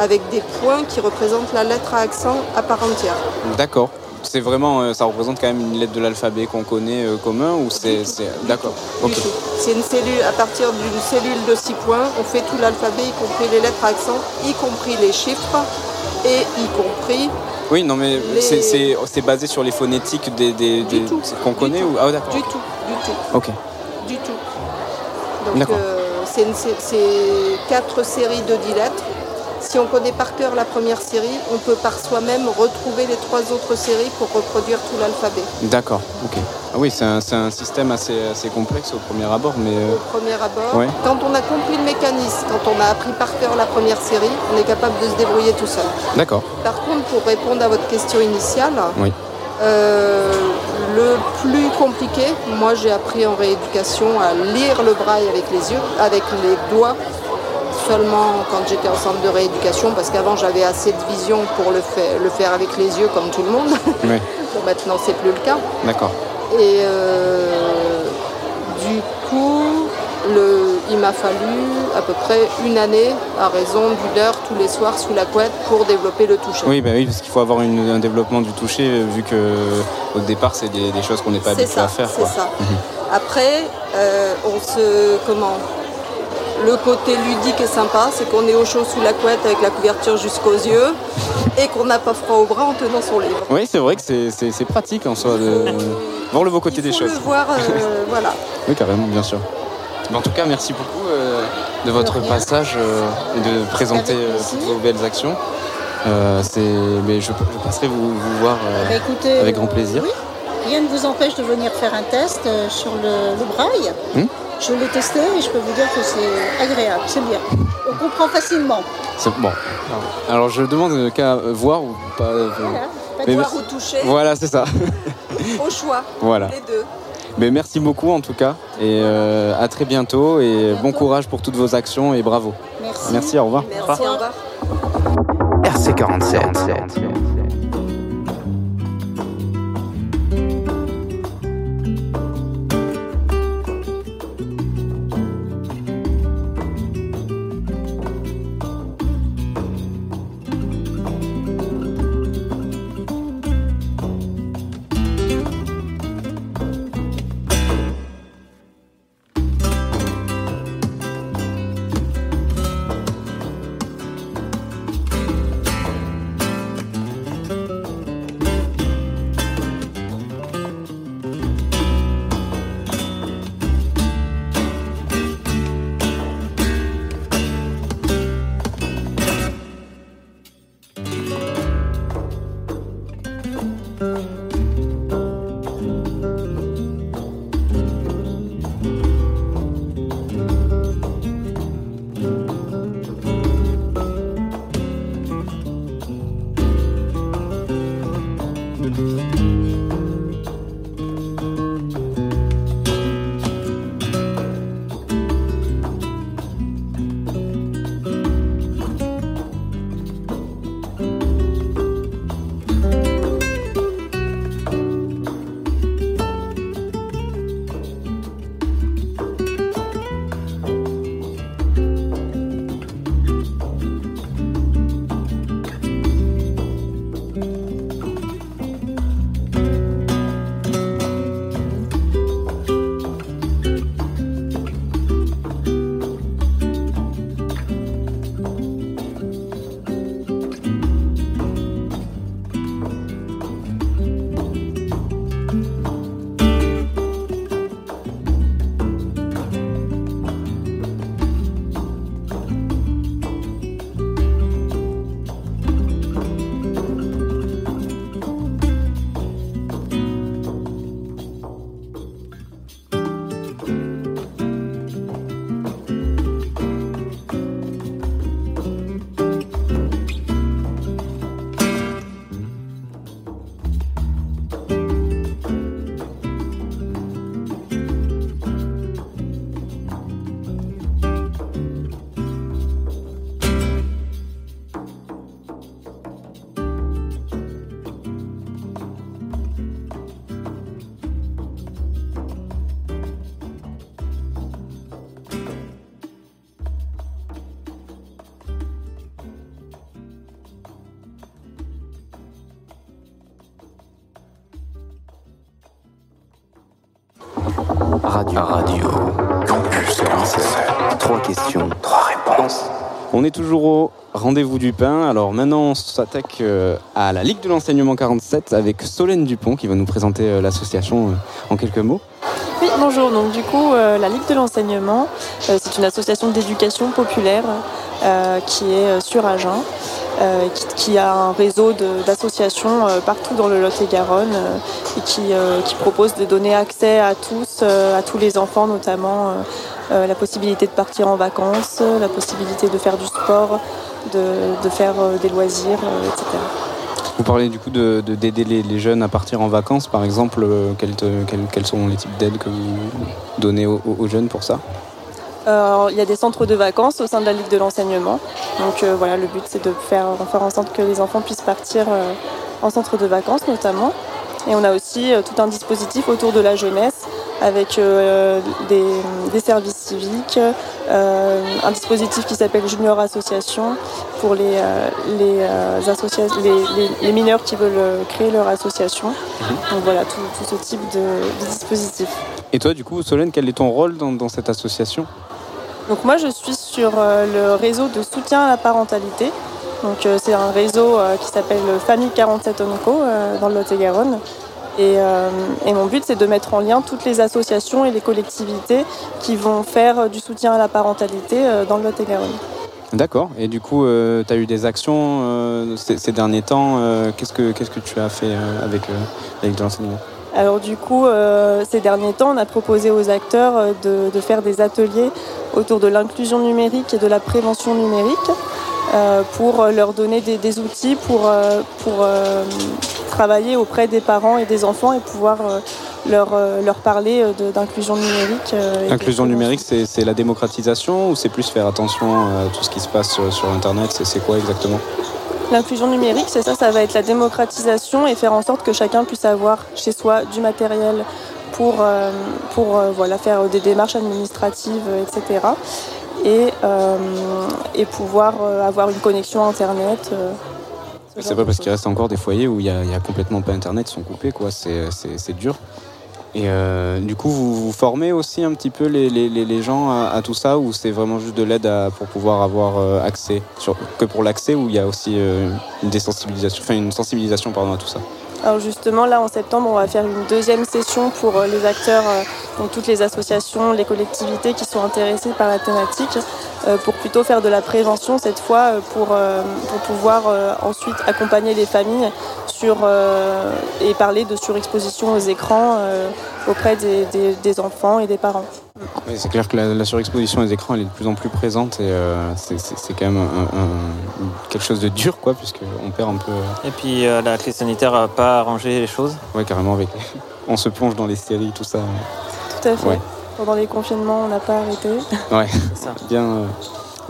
avec 0.00 0.26
des 0.30 0.42
points 0.60 0.84
qui 0.84 1.00
représentent 1.00 1.52
la 1.52 1.64
lettre 1.64 1.92
à 1.94 1.98
accent 1.98 2.38
à 2.56 2.62
part 2.62 2.82
entière. 2.82 3.16
D'accord 3.58 3.90
c'est 4.22 4.40
vraiment, 4.40 4.80
euh, 4.80 4.94
ça 4.94 5.04
représente 5.04 5.40
quand 5.40 5.46
même 5.46 5.60
une 5.60 5.78
lettre 5.78 5.92
de 5.92 6.00
l'alphabet 6.00 6.46
qu'on 6.46 6.64
connaît 6.64 7.04
euh, 7.04 7.16
commun 7.16 7.54
ou 7.54 7.70
c'est, 7.70 8.02
d'accord. 8.46 8.74
C'est 9.58 9.72
une 9.72 9.82
cellule, 9.82 10.22
à 10.26 10.32
partir 10.32 10.72
d'une 10.72 11.00
cellule 11.00 11.44
de 11.48 11.54
6 11.54 11.74
points, 11.84 12.08
on 12.18 12.24
fait 12.24 12.40
tout 12.40 12.56
l'alphabet, 12.60 13.02
y 13.02 13.12
compris 13.12 13.44
les 13.52 13.60
lettres 13.60 13.84
à 13.84 13.88
accent, 13.88 14.18
y 14.46 14.52
compris 14.54 14.96
les 15.00 15.12
chiffres 15.12 15.64
et 16.24 16.40
y 16.60 16.66
compris. 16.76 17.28
Oui, 17.70 17.82
non 17.82 17.96
mais 17.96 18.18
c'est, 18.40 19.22
basé 19.22 19.46
sur 19.46 19.62
les 19.62 19.70
phonétiques 19.70 20.34
des, 20.34 20.52
des, 20.52 20.84
qu'on 21.42 21.54
connaît 21.54 21.82
ou 21.82 21.96
ah, 22.00 22.10
d'accord. 22.10 22.34
Du 22.34 22.42
tout, 22.42 22.48
du 22.48 22.94
tout. 23.04 23.36
Ok. 23.36 23.46
Du 24.06 24.16
tout. 24.16 25.58
Donc 25.58 25.70
euh, 25.70 26.02
c'est, 26.24 26.98
quatre 27.68 28.04
séries 28.04 28.42
de 28.42 28.56
10 28.56 28.74
lettres 28.74 29.04
si 29.62 29.78
on 29.78 29.86
connaît 29.86 30.12
par 30.12 30.34
cœur 30.36 30.54
la 30.54 30.64
première 30.64 31.00
série, 31.00 31.38
on 31.52 31.58
peut 31.58 31.74
par 31.74 31.98
soi-même 31.98 32.46
retrouver 32.48 33.06
les 33.06 33.16
trois 33.16 33.40
autres 33.52 33.76
séries 33.76 34.10
pour 34.18 34.32
reproduire 34.32 34.78
tout 34.78 34.98
l'alphabet. 35.00 35.42
D'accord, 35.62 36.00
ok. 36.24 36.38
Ah 36.74 36.76
oui, 36.78 36.90
c'est 36.90 37.04
un, 37.04 37.50
système 37.50 37.90
assez, 37.92 38.28
assez, 38.30 38.48
complexe 38.48 38.92
au 38.94 38.98
premier 38.98 39.24
abord, 39.24 39.54
mais... 39.58 39.74
Euh, 39.74 39.94
au 39.94 40.18
premier 40.18 40.34
abord, 40.34 40.82
quand 41.04 41.18
on 41.22 41.34
a 41.34 41.40
compris 41.40 41.76
le 41.76 41.84
mécanisme, 41.84 42.46
quand 42.48 42.70
on 42.76 42.80
a 42.80 42.86
appris 42.86 43.12
par 43.18 43.38
cœur 43.38 43.56
la 43.56 43.66
première 43.66 44.00
série, 44.00 44.30
on 44.52 44.58
est 44.58 44.64
capable 44.64 44.94
de 45.02 45.08
se 45.08 45.16
débrouiller 45.16 45.52
tout 45.52 45.66
seul. 45.66 45.84
D'accord. 46.16 46.42
Par 46.64 46.80
contre, 46.82 47.04
pour 47.04 47.24
répondre 47.24 47.62
à 47.62 47.68
votre 47.68 47.86
question 47.88 48.20
initiale, 48.20 48.74
oui. 48.98 49.12
Euh, 49.62 50.32
le 50.96 51.16
plus 51.40 51.68
compliqué, 51.78 52.22
moi 52.58 52.74
j'ai 52.74 52.90
appris 52.90 53.24
en 53.26 53.36
rééducation 53.36 54.20
à 54.20 54.34
lire 54.34 54.82
le 54.82 54.92
braille 54.94 55.28
avec 55.28 55.44
les 55.52 55.72
yeux, 55.72 55.78
avec 56.00 56.22
les 56.42 56.76
doigts 56.76 56.96
seulement 57.88 58.44
quand 58.50 58.66
j'étais 58.68 58.88
en 58.88 58.94
centre 58.94 59.20
de 59.20 59.28
rééducation, 59.28 59.92
parce 59.92 60.10
qu'avant 60.10 60.36
j'avais 60.36 60.64
assez 60.64 60.92
de 60.92 61.12
vision 61.14 61.40
pour 61.56 61.72
le, 61.72 61.80
faire, 61.80 62.18
le 62.22 62.30
faire 62.30 62.52
avec 62.52 62.76
les 62.76 62.98
yeux 62.98 63.08
comme 63.14 63.30
tout 63.30 63.42
le 63.42 63.50
monde. 63.50 63.70
Oui. 64.04 64.18
maintenant 64.66 64.96
c'est 65.04 65.14
plus 65.14 65.30
le 65.30 65.40
cas. 65.44 65.56
D'accord. 65.84 66.10
Et 66.58 66.80
euh, 66.82 68.04
du 68.86 69.00
coup, 69.28 69.88
le, 70.34 70.78
il 70.90 70.98
m'a 70.98 71.12
fallu 71.12 71.36
à 71.96 72.02
peu 72.02 72.12
près 72.12 72.40
une 72.66 72.78
année 72.78 73.10
à 73.40 73.48
raison 73.48 73.82
d'une 73.90 74.22
heure 74.22 74.36
tous 74.48 74.54
les 74.54 74.68
soirs 74.68 74.98
sous 74.98 75.14
la 75.14 75.24
couette 75.24 75.52
pour 75.68 75.84
développer 75.84 76.26
le 76.26 76.36
toucher. 76.36 76.64
Oui, 76.66 76.80
bah 76.80 76.90
oui 76.94 77.06
parce 77.06 77.20
qu'il 77.20 77.30
faut 77.30 77.40
avoir 77.40 77.60
un 77.60 77.98
développement 77.98 78.40
du 78.40 78.52
toucher 78.52 78.88
euh, 78.88 79.04
vu 79.14 79.22
que 79.22 79.56
au 80.14 80.20
départ 80.20 80.54
c'est 80.54 80.68
des, 80.68 81.02
choses 81.02 81.22
qu'on 81.22 81.30
n'est 81.30 81.38
pas 81.38 81.50
habitué 81.50 81.80
à 81.80 81.88
faire. 81.88 82.08
C'est 82.08 82.26
ça. 82.26 82.48
Mhm. 82.60 82.66
Après, 83.12 83.64
euh, 83.94 84.34
on 84.46 84.60
se 84.60 85.18
comment 85.26 85.56
le 86.64 86.76
côté 86.76 87.16
ludique 87.16 87.60
et 87.60 87.66
sympa, 87.66 88.10
c'est 88.12 88.28
qu'on 88.30 88.46
est 88.46 88.54
au 88.54 88.64
chaud 88.64 88.84
sous 88.84 89.00
la 89.00 89.12
couette 89.12 89.44
avec 89.44 89.60
la 89.62 89.70
couverture 89.70 90.16
jusqu'aux 90.16 90.52
yeux 90.52 90.94
et 91.58 91.68
qu'on 91.68 91.84
n'a 91.84 91.98
pas 91.98 92.14
froid 92.14 92.36
au 92.36 92.44
bras 92.44 92.64
en 92.64 92.74
tenant 92.74 93.02
son 93.02 93.18
livre. 93.18 93.38
Oui, 93.50 93.68
c'est 93.70 93.78
vrai 93.78 93.96
que 93.96 94.02
c'est 94.02 94.64
pratique 94.64 95.06
en 95.06 95.14
soi 95.14 95.36
de 95.38 95.64
voir 96.32 96.44
le 96.44 96.50
beau 96.50 96.60
côté 96.60 96.80
des 96.82 96.92
choses. 96.92 97.12
Le 97.12 97.18
voir, 97.18 97.46
euh, 97.50 98.04
voilà. 98.08 98.32
Oui, 98.68 98.74
carrément, 98.74 99.06
bien 99.06 99.22
sûr. 99.22 99.38
en 100.14 100.20
tout 100.20 100.30
cas, 100.30 100.44
merci 100.46 100.72
beaucoup 100.72 101.08
euh, 101.08 101.42
de 101.84 101.90
votre 101.90 102.20
passage 102.20 102.74
euh, 102.76 103.06
et 103.36 103.40
de 103.40 103.64
présenter 103.70 104.14
toutes 104.50 104.62
vos 104.62 104.78
belles 104.78 105.04
actions. 105.04 105.34
mais 106.06 107.20
je, 107.20 107.32
passerai 107.64 107.88
vous, 107.88 108.14
voir 108.40 108.58
bah, 108.88 108.96
avec 109.40 109.56
grand 109.56 109.66
plaisir. 109.66 110.02
Rien 110.66 110.80
ne 110.80 110.86
vous 110.88 111.06
empêche 111.06 111.34
de 111.34 111.42
venir 111.42 111.72
faire 111.72 111.92
un 111.92 112.02
test 112.02 112.48
sur 112.68 112.92
le, 113.02 113.44
braille. 113.52 113.92
Hmm 114.14 114.26
je 114.66 114.74
l'ai 114.74 114.86
testé 114.86 115.18
et 115.18 115.40
je 115.40 115.50
peux 115.50 115.58
vous 115.58 115.72
dire 115.72 115.92
que 115.94 116.02
c'est 116.02 116.62
agréable, 116.62 117.02
c'est 117.06 117.24
bien. 117.24 117.38
On 117.90 117.96
comprend 117.96 118.28
facilement. 118.28 118.82
C'est 119.18 119.34
bon. 119.38 119.50
Alors 120.28 120.48
je 120.48 120.62
demande 120.62 121.12
qu'à 121.12 121.36
voir 121.36 121.82
ou 121.82 121.94
pas. 122.16 122.24
Euh, 122.24 122.50
voilà, 122.58 123.40
voir 123.40 123.54
ou 123.54 123.62
toucher. 123.62 123.98
Voilà, 124.04 124.36
c'est 124.36 124.46
ça. 124.46 124.64
Au 125.64 125.70
choix. 125.70 126.02
Voilà. 126.20 126.48
Les 126.48 126.60
deux. 126.60 126.84
Mais 127.38 127.50
merci 127.50 127.80
beaucoup 127.80 128.10
en 128.10 128.20
tout 128.20 128.34
cas 128.34 128.56
et 128.78 129.00
euh, 129.02 129.54
à 129.58 129.66
très 129.68 129.86
bientôt 129.86 130.38
et 130.40 130.74
bon 130.82 130.92
courage 130.92 131.28
pour 131.28 131.40
toutes 131.40 131.56
vos 131.56 131.74
actions 131.74 132.12
et 132.14 132.22
bravo. 132.22 132.52
Merci. 132.82 133.00
Merci. 133.00 133.12
Merci, 133.12 133.38
au 133.38 133.44
revoir. 133.46 133.64
Merci, 133.70 134.02
au 134.02 134.12
revoir. 134.12 134.32
RC47. 135.62 137.31
Radio. 308.34 308.88
Radio. 308.88 308.88
Campus 309.46 309.96
47. 309.96 310.44
Trois 310.98 311.20
questions, 311.20 311.68
trois 311.82 312.04
réponses. 312.04 312.64
On 313.12 313.24
est 313.24 313.30
toujours 313.30 313.64
au 313.64 313.90
rendez-vous 314.14 314.58
du 314.58 314.72
pain. 314.72 315.08
Alors 315.08 315.32
maintenant, 315.32 315.60
on 315.60 315.74
s'attaque 315.74 316.38
euh, 316.40 316.76
à 316.94 317.12
la 317.12 317.24
Ligue 317.24 317.40
de 317.40 317.48
l'enseignement 317.50 317.94
47 317.94 318.54
avec 318.54 318.80
Solène 318.82 319.24
Dupont 319.24 319.56
qui 319.56 319.66
va 319.66 319.74
nous 319.74 319.84
présenter 319.84 320.22
euh, 320.22 320.40
l'association 320.40 321.08
euh, 321.08 321.12
en 321.50 321.56
quelques 321.56 321.78
mots. 321.78 322.00
Oui, 322.62 322.68
bonjour. 322.78 323.10
Donc 323.10 323.32
du 323.32 323.42
coup, 323.42 323.72
la 323.74 324.08
Ligue 324.08 324.26
de 324.28 324.34
l'enseignement, 324.34 325.08
c'est 325.40 325.76
une 325.76 325.84
association 325.84 326.28
d'éducation 326.28 326.90
populaire 326.90 327.44
qui 328.46 328.72
est 328.72 329.00
sur 329.00 329.26
Agen. 329.26 329.62
Qui, 330.54 330.66
qui, 330.76 330.98
a 330.98 331.12
un 331.12 331.32
réseau 331.32 331.72
d'associations 332.06 332.86
partout 333.04 333.34
dans 333.34 333.48
le 333.48 333.60
Lot-et-Garonne 333.60 334.36
et 334.96 335.00
qui, 335.00 335.22
qui, 335.64 335.74
propose 335.76 336.14
de 336.14 336.24
donner 336.24 336.54
accès 336.54 336.98
à 336.98 337.14
tous, 337.14 337.62
à 337.62 338.02
tous 338.02 338.18
les 338.18 338.36
enfants 338.38 338.66
notamment, 338.66 339.34
la 339.90 340.14
possibilité 340.14 340.66
de 340.66 340.72
partir 340.72 341.08
en 341.08 341.16
vacances, 341.16 341.82
la 342.00 342.08
possibilité 342.08 342.68
de 342.68 342.78
faire 342.78 342.96
du 342.96 343.06
sport, 343.06 343.60
de, 344.12 344.62
de 344.62 344.68
faire 344.68 344.94
des 345.20 345.28
loisirs, 345.28 345.78
etc. 346.04 346.24
Vous 347.18 347.24
parlez 347.24 347.48
du 347.48 347.58
coup 347.58 347.70
d'aider 347.70 348.02
de, 348.02 348.14
d'aider 348.14 348.44
les, 348.44 348.62
les, 348.62 348.78
jeunes 348.80 349.02
à 349.02 349.08
partir 349.08 349.40
en 349.40 349.48
vacances, 349.48 349.86
par 349.86 350.02
exemple. 350.02 350.46
Quels, 350.78 350.96
quels, 350.96 351.46
quels 351.52 351.66
sont 351.66 351.88
les 351.88 351.96
types 351.96 352.16
d'aides 352.18 352.38
que 352.38 352.48
vous 352.48 352.78
donnez 353.38 353.66
aux, 353.66 353.80
aux 353.98 354.08
jeunes 354.08 354.28
pour 354.28 354.42
ça? 354.42 354.58
Euh, 355.46 355.88
il 355.90 355.96
y 355.96 356.00
a 356.00 356.04
des 356.04 356.16
centres 356.16 356.46
de 356.46 356.54
vacances 356.54 357.00
au 357.00 357.06
sein 357.06 357.20
de 357.20 357.26
la 357.26 357.32
Ligue 357.32 357.48
de 357.48 357.56
l'enseignement. 357.56 358.20
Donc 358.60 358.82
euh, 358.82 358.94
voilà, 358.96 359.16
le 359.16 359.26
but 359.26 359.42
c'est 359.46 359.64
de 359.64 359.72
faire, 359.72 360.06
faire 360.30 360.42
en 360.42 360.50
sorte 360.50 360.72
que 360.72 360.82
les 360.82 361.00
enfants 361.00 361.20
puissent 361.20 361.40
partir 361.40 361.86
euh, 361.88 362.12
en 362.62 362.70
centre 362.70 362.96
de 362.96 363.06
vacances 363.06 363.46
notamment. 363.48 363.92
Et 364.48 364.54
on 364.54 364.64
a 364.64 364.74
aussi 364.74 365.12
tout 365.24 365.40
un 365.40 365.46
dispositif 365.46 366.08
autour 366.08 366.32
de 366.32 366.40
la 366.40 366.56
jeunesse 366.56 367.06
avec 367.40 367.78
des, 368.68 368.84
des, 369.32 369.40
services 369.40 369.76
civiques, 369.76 370.38
un 370.88 371.70
dispositif 371.72 372.24
qui 372.24 372.34
s'appelle 372.34 372.68
Junior 372.68 372.98
Association 373.00 373.76
pour 374.20 374.34
les, 374.34 374.60
les, 375.18 375.34
les, 376.44 376.88
les, 377.02 377.12
mineurs 377.12 377.42
qui 377.42 377.56
veulent 377.56 378.04
créer 378.08 378.30
leur 378.30 378.46
association. 378.46 379.10
Mmh. 379.10 379.74
Donc 379.74 379.84
voilà, 379.84 380.04
tout, 380.04 380.20
tout 380.38 380.44
ce 380.44 380.54
type 380.64 380.80
de, 380.92 381.00
de, 381.00 381.46
dispositif. 381.46 382.08
Et 382.52 382.58
toi, 382.60 382.74
du 382.74 382.84
coup, 382.84 383.02
Solène, 383.02 383.32
quel 383.32 383.48
est 383.48 383.54
ton 383.54 383.70
rôle 383.70 383.96
dans, 383.96 384.12
dans 384.12 384.28
cette 384.28 384.48
association? 384.48 385.06
Donc 385.88 386.04
moi 386.04 386.16
je 386.16 386.28
suis 386.28 386.54
sur 386.54 386.92
le 386.92 387.54
réseau 387.54 387.88
de 387.88 388.02
soutien 388.02 388.42
à 388.42 388.50
la 388.50 388.56
parentalité. 388.56 389.30
Donc 389.82 390.06
c'est 390.18 390.32
un 390.32 390.50
réseau 390.50 390.98
qui 391.20 391.26
s'appelle 391.26 391.58
Famille 391.84 392.10
47 392.14 392.60
Onco 392.60 393.00
dans 393.40 393.48
le 393.48 393.54
Lot-et-Garonne. 393.54 394.18
Et, 394.78 394.94
euh, 394.96 395.28
mon 395.66 395.86
but 395.86 396.02
c'est 396.06 396.18
de 396.18 396.26
mettre 396.26 396.54
en 396.54 396.60
lien 396.60 396.80
toutes 396.80 397.04
les 397.04 397.20
associations 397.20 397.84
et 397.84 397.90
les 397.90 398.00
collectivités 398.00 398.84
qui 399.20 399.36
vont 399.36 399.62
faire 399.62 400.08
du 400.08 400.18
soutien 400.18 400.52
à 400.52 400.58
la 400.58 400.68
parentalité 400.68 401.36
dans 401.68 401.76
le 401.76 401.84
Lot-et-Garonne. 401.84 402.30
D'accord. 402.92 403.30
Et 403.38 403.48
du 403.48 403.60
coup, 403.60 403.84
euh, 403.86 404.22
tu 404.26 404.32
as 404.32 404.36
eu 404.36 404.44
des 404.44 404.66
actions 404.66 405.20
euh, 405.22 405.76
ces, 405.76 406.12
derniers 406.12 406.42
temps. 406.42 406.78
Qu'est-ce 407.16 407.32
que 407.32 407.80
tu 407.80 408.00
as 408.00 408.08
fait 408.08 408.34
avec, 408.62 408.82
avec 409.42 409.58
l'enseignement? 409.58 409.98
Alors 410.34 410.60
du 410.60 410.76
coup, 410.76 411.06
euh, 411.06 411.64
ces 411.70 411.80
derniers 411.80 412.12
temps, 412.12 412.32
on 412.34 412.36
a 412.36 412.46
proposé 412.46 412.90
aux 412.90 413.10
acteurs 413.10 413.74
de, 413.82 414.10
de 414.12 414.20
faire 414.20 414.42
des 414.42 414.60
ateliers 414.60 415.10
autour 415.54 415.78
de 415.80 415.88
l'inclusion 415.88 416.38
numérique 416.38 416.94
et 416.94 416.98
de 416.98 417.06
la 417.06 417.20
prévention 417.20 417.74
numérique 417.74 418.30
euh, 418.94 419.22
pour 419.36 419.66
leur 419.66 419.92
donner 419.92 420.20
des, 420.20 420.38
des 420.38 420.58
outils 420.58 420.96
pour, 420.96 421.22
euh, 421.26 421.60
pour 421.84 422.06
travailler 423.10 423.56
auprès 423.56 423.88
des 423.88 424.00
parents 424.00 424.38
et 424.38 424.46
des 424.46 424.64
enfants 424.64 424.92
et 424.94 425.00
pouvoir 425.00 425.38
leur, 426.08 426.30
leur 426.64 426.76
parler 426.76 427.24
d'inclusion 427.54 427.96
numérique. 427.96 428.54
L'inclusion 428.88 429.26
numérique, 429.26 429.60
c'est 429.60 430.04
la 430.04 430.14
démocratisation 430.14 431.10
ou 431.10 431.14
c'est 431.14 431.28
plus 431.28 431.48
faire 431.50 431.66
attention 431.66 432.06
à 432.26 432.48
tout 432.56 432.64
ce 432.64 432.70
qui 432.70 432.80
se 432.80 432.88
passe 432.88 433.10
sur, 433.10 433.30
sur 433.32 433.48
Internet? 433.50 433.90
C'est 434.02 434.24
quoi 434.24 434.38
exactement? 434.38 434.80
L'inclusion 435.52 435.86
numérique, 435.86 436.26
c'est 436.28 436.42
ça, 436.42 436.54
ça 436.54 436.70
va 436.70 436.82
être 436.82 436.94
la 436.94 437.02
démocratisation 437.02 438.06
et 438.06 438.14
faire 438.14 438.32
en 438.32 438.42
sorte 438.42 438.64
que 438.64 438.72
chacun 438.72 439.04
puisse 439.04 439.24
avoir 439.24 439.66
chez 439.76 439.92
soi 439.92 440.24
du 440.24 440.40
matériel 440.40 441.04
pour, 441.52 441.84
pour 442.54 442.80
voilà, 442.96 443.18
faire 443.18 443.44
des 443.44 443.60
démarches 443.60 443.94
administratives, 443.94 444.88
etc 445.02 445.40
et, 446.24 446.48
euh, 446.64 446.98
et 447.74 447.84
pouvoir 447.84 448.34
euh, 448.42 448.66
avoir 448.66 448.90
une 448.90 448.98
connexion 448.98 449.44
Internet. 449.44 450.10
Euh, 450.12 450.32
c'est 451.18 451.34
pas 451.34 451.44
parce 451.44 451.58
qu'il 451.58 451.70
reste 451.70 451.86
encore 451.86 452.08
des 452.08 452.16
foyers 452.16 452.48
où 452.48 452.58
il 452.58 452.72
n'y 452.72 452.94
a, 452.94 453.00
complètement 453.00 453.42
pas 453.42 453.52
Internet, 453.52 453.90
ils 453.90 453.94
sont 453.94 454.02
coupés, 454.02 454.32
quoi. 454.32 454.50
C'est 454.50 455.36
dur. 455.36 455.56
Et 456.34 456.48
du 457.02 457.14
coup, 457.14 457.28
vous, 457.28 457.72
formez 457.72 458.12
aussi 458.12 458.42
un 458.42 458.54
petit 458.54 458.70
peu 458.70 458.86
les, 458.86 459.62
gens 459.62 459.90
à, 459.90 460.22
tout 460.22 460.34
ça 460.34 460.58
ou 460.58 460.72
c'est 460.72 460.90
vraiment 460.90 461.18
juste 461.18 461.36
de 461.36 461.42
l'aide 461.42 461.70
pour 461.98 462.06
pouvoir 462.06 462.42
avoir 462.42 463.04
accès 463.04 463.42
sur, 463.58 463.76
Que 463.98 464.06
pour 464.06 464.22
l'accès 464.22 464.54
ou 464.54 464.68
il 464.68 464.74
y 464.74 464.78
a 464.78 464.86
aussi 464.86 465.16
une 465.82 465.90
désensibilisation, 465.90 466.62
enfin 466.62 466.74
une 466.74 466.92
sensibilisation 466.92 467.52
pardon, 467.52 467.74
à 467.74 467.76
tout 467.76 467.86
ça? 467.86 468.00
Alors 468.44 468.58
justement, 468.58 469.06
là 469.06 469.20
en 469.20 469.28
septembre, 469.28 469.68
on 469.70 469.74
va 469.74 469.86
faire 469.86 470.04
une 470.04 470.24
deuxième 470.28 470.64
session 470.64 471.10
pour 471.10 471.36
euh, 471.36 471.46
les 471.46 471.64
acteurs, 471.64 472.02
euh, 472.08 472.22
donc 472.58 472.72
toutes 472.72 472.88
les 472.88 473.00
associations, 473.00 473.70
les 473.70 473.84
collectivités 473.84 474.52
qui 474.52 474.64
sont 474.64 474.82
intéressées 474.82 475.30
par 475.38 475.46
la 475.46 475.60
thématique, 475.60 476.18
euh, 476.66 476.76
pour 476.78 476.94
plutôt 476.94 477.22
faire 477.22 477.40
de 477.40 477.48
la 477.48 477.62
prévention 477.62 478.18
cette 478.18 478.40
fois, 478.40 478.72
pour, 478.94 479.06
pour 479.06 479.78
pouvoir 479.86 480.22
ensuite 480.62 480.96
accompagner 481.06 481.54
les 481.54 481.66
familles 481.66 482.10
sur, 482.62 482.76
et 483.80 483.94
parler 483.94 484.24
de 484.24 484.36
surexposition 484.36 485.14
aux 485.14 485.18
écrans 485.18 485.78
auprès 486.46 486.76
des, 486.76 487.06
des, 487.42 487.60
enfants 487.60 487.98
et 487.98 488.06
des 488.06 488.18
parents. 488.18 488.44
c'est 489.16 489.28
clair 489.28 489.48
que 489.48 489.56
la, 489.56 489.84
surexposition 489.84 490.42
aux 490.42 490.46
écrans 490.46 490.74
elle 490.74 490.82
est 490.82 490.84
de 490.84 490.90
plus 490.90 491.06
en 491.06 491.14
plus 491.14 491.28
présente 491.28 491.80
et 491.80 491.92
c'est 492.36 492.94
quand 492.96 493.06
même 493.06 493.18
un, 493.18 494.48
quelque 494.48 494.64
chose 494.64 494.80
de 494.80 494.88
dur 494.88 495.18
quoi 495.20 495.34
puisqu'on 495.34 495.90
perd 495.90 496.10
un 496.10 496.18
peu. 496.18 496.32
Et 496.64 496.70
puis 496.70 497.04
la 497.04 497.36
crise 497.36 497.56
sanitaire 497.56 497.92
n'a 497.92 498.08
pas 498.08 498.40
arranger 498.40 498.80
les 498.80 498.86
choses. 498.86 499.16
Ouais, 499.34 499.44
carrément. 499.44 499.74
Avec... 499.74 499.88
On 500.46 500.56
se 500.56 500.68
plonge 500.68 500.94
dans 500.94 501.06
les 501.06 501.16
séries, 501.16 501.52
tout 501.54 501.64
ça. 501.64 501.80
Tout 502.60 502.68
à 502.68 502.76
fait. 502.76 502.98
Pendant 503.36 503.54
les 503.54 503.66
confinements, 503.66 504.22
on 504.24 504.28
n'a 504.28 504.40
pas 504.40 504.58
arrêté. 504.58 504.88
Ouais, 505.30 505.48
ça. 505.74 505.94
Bien. 506.08 506.46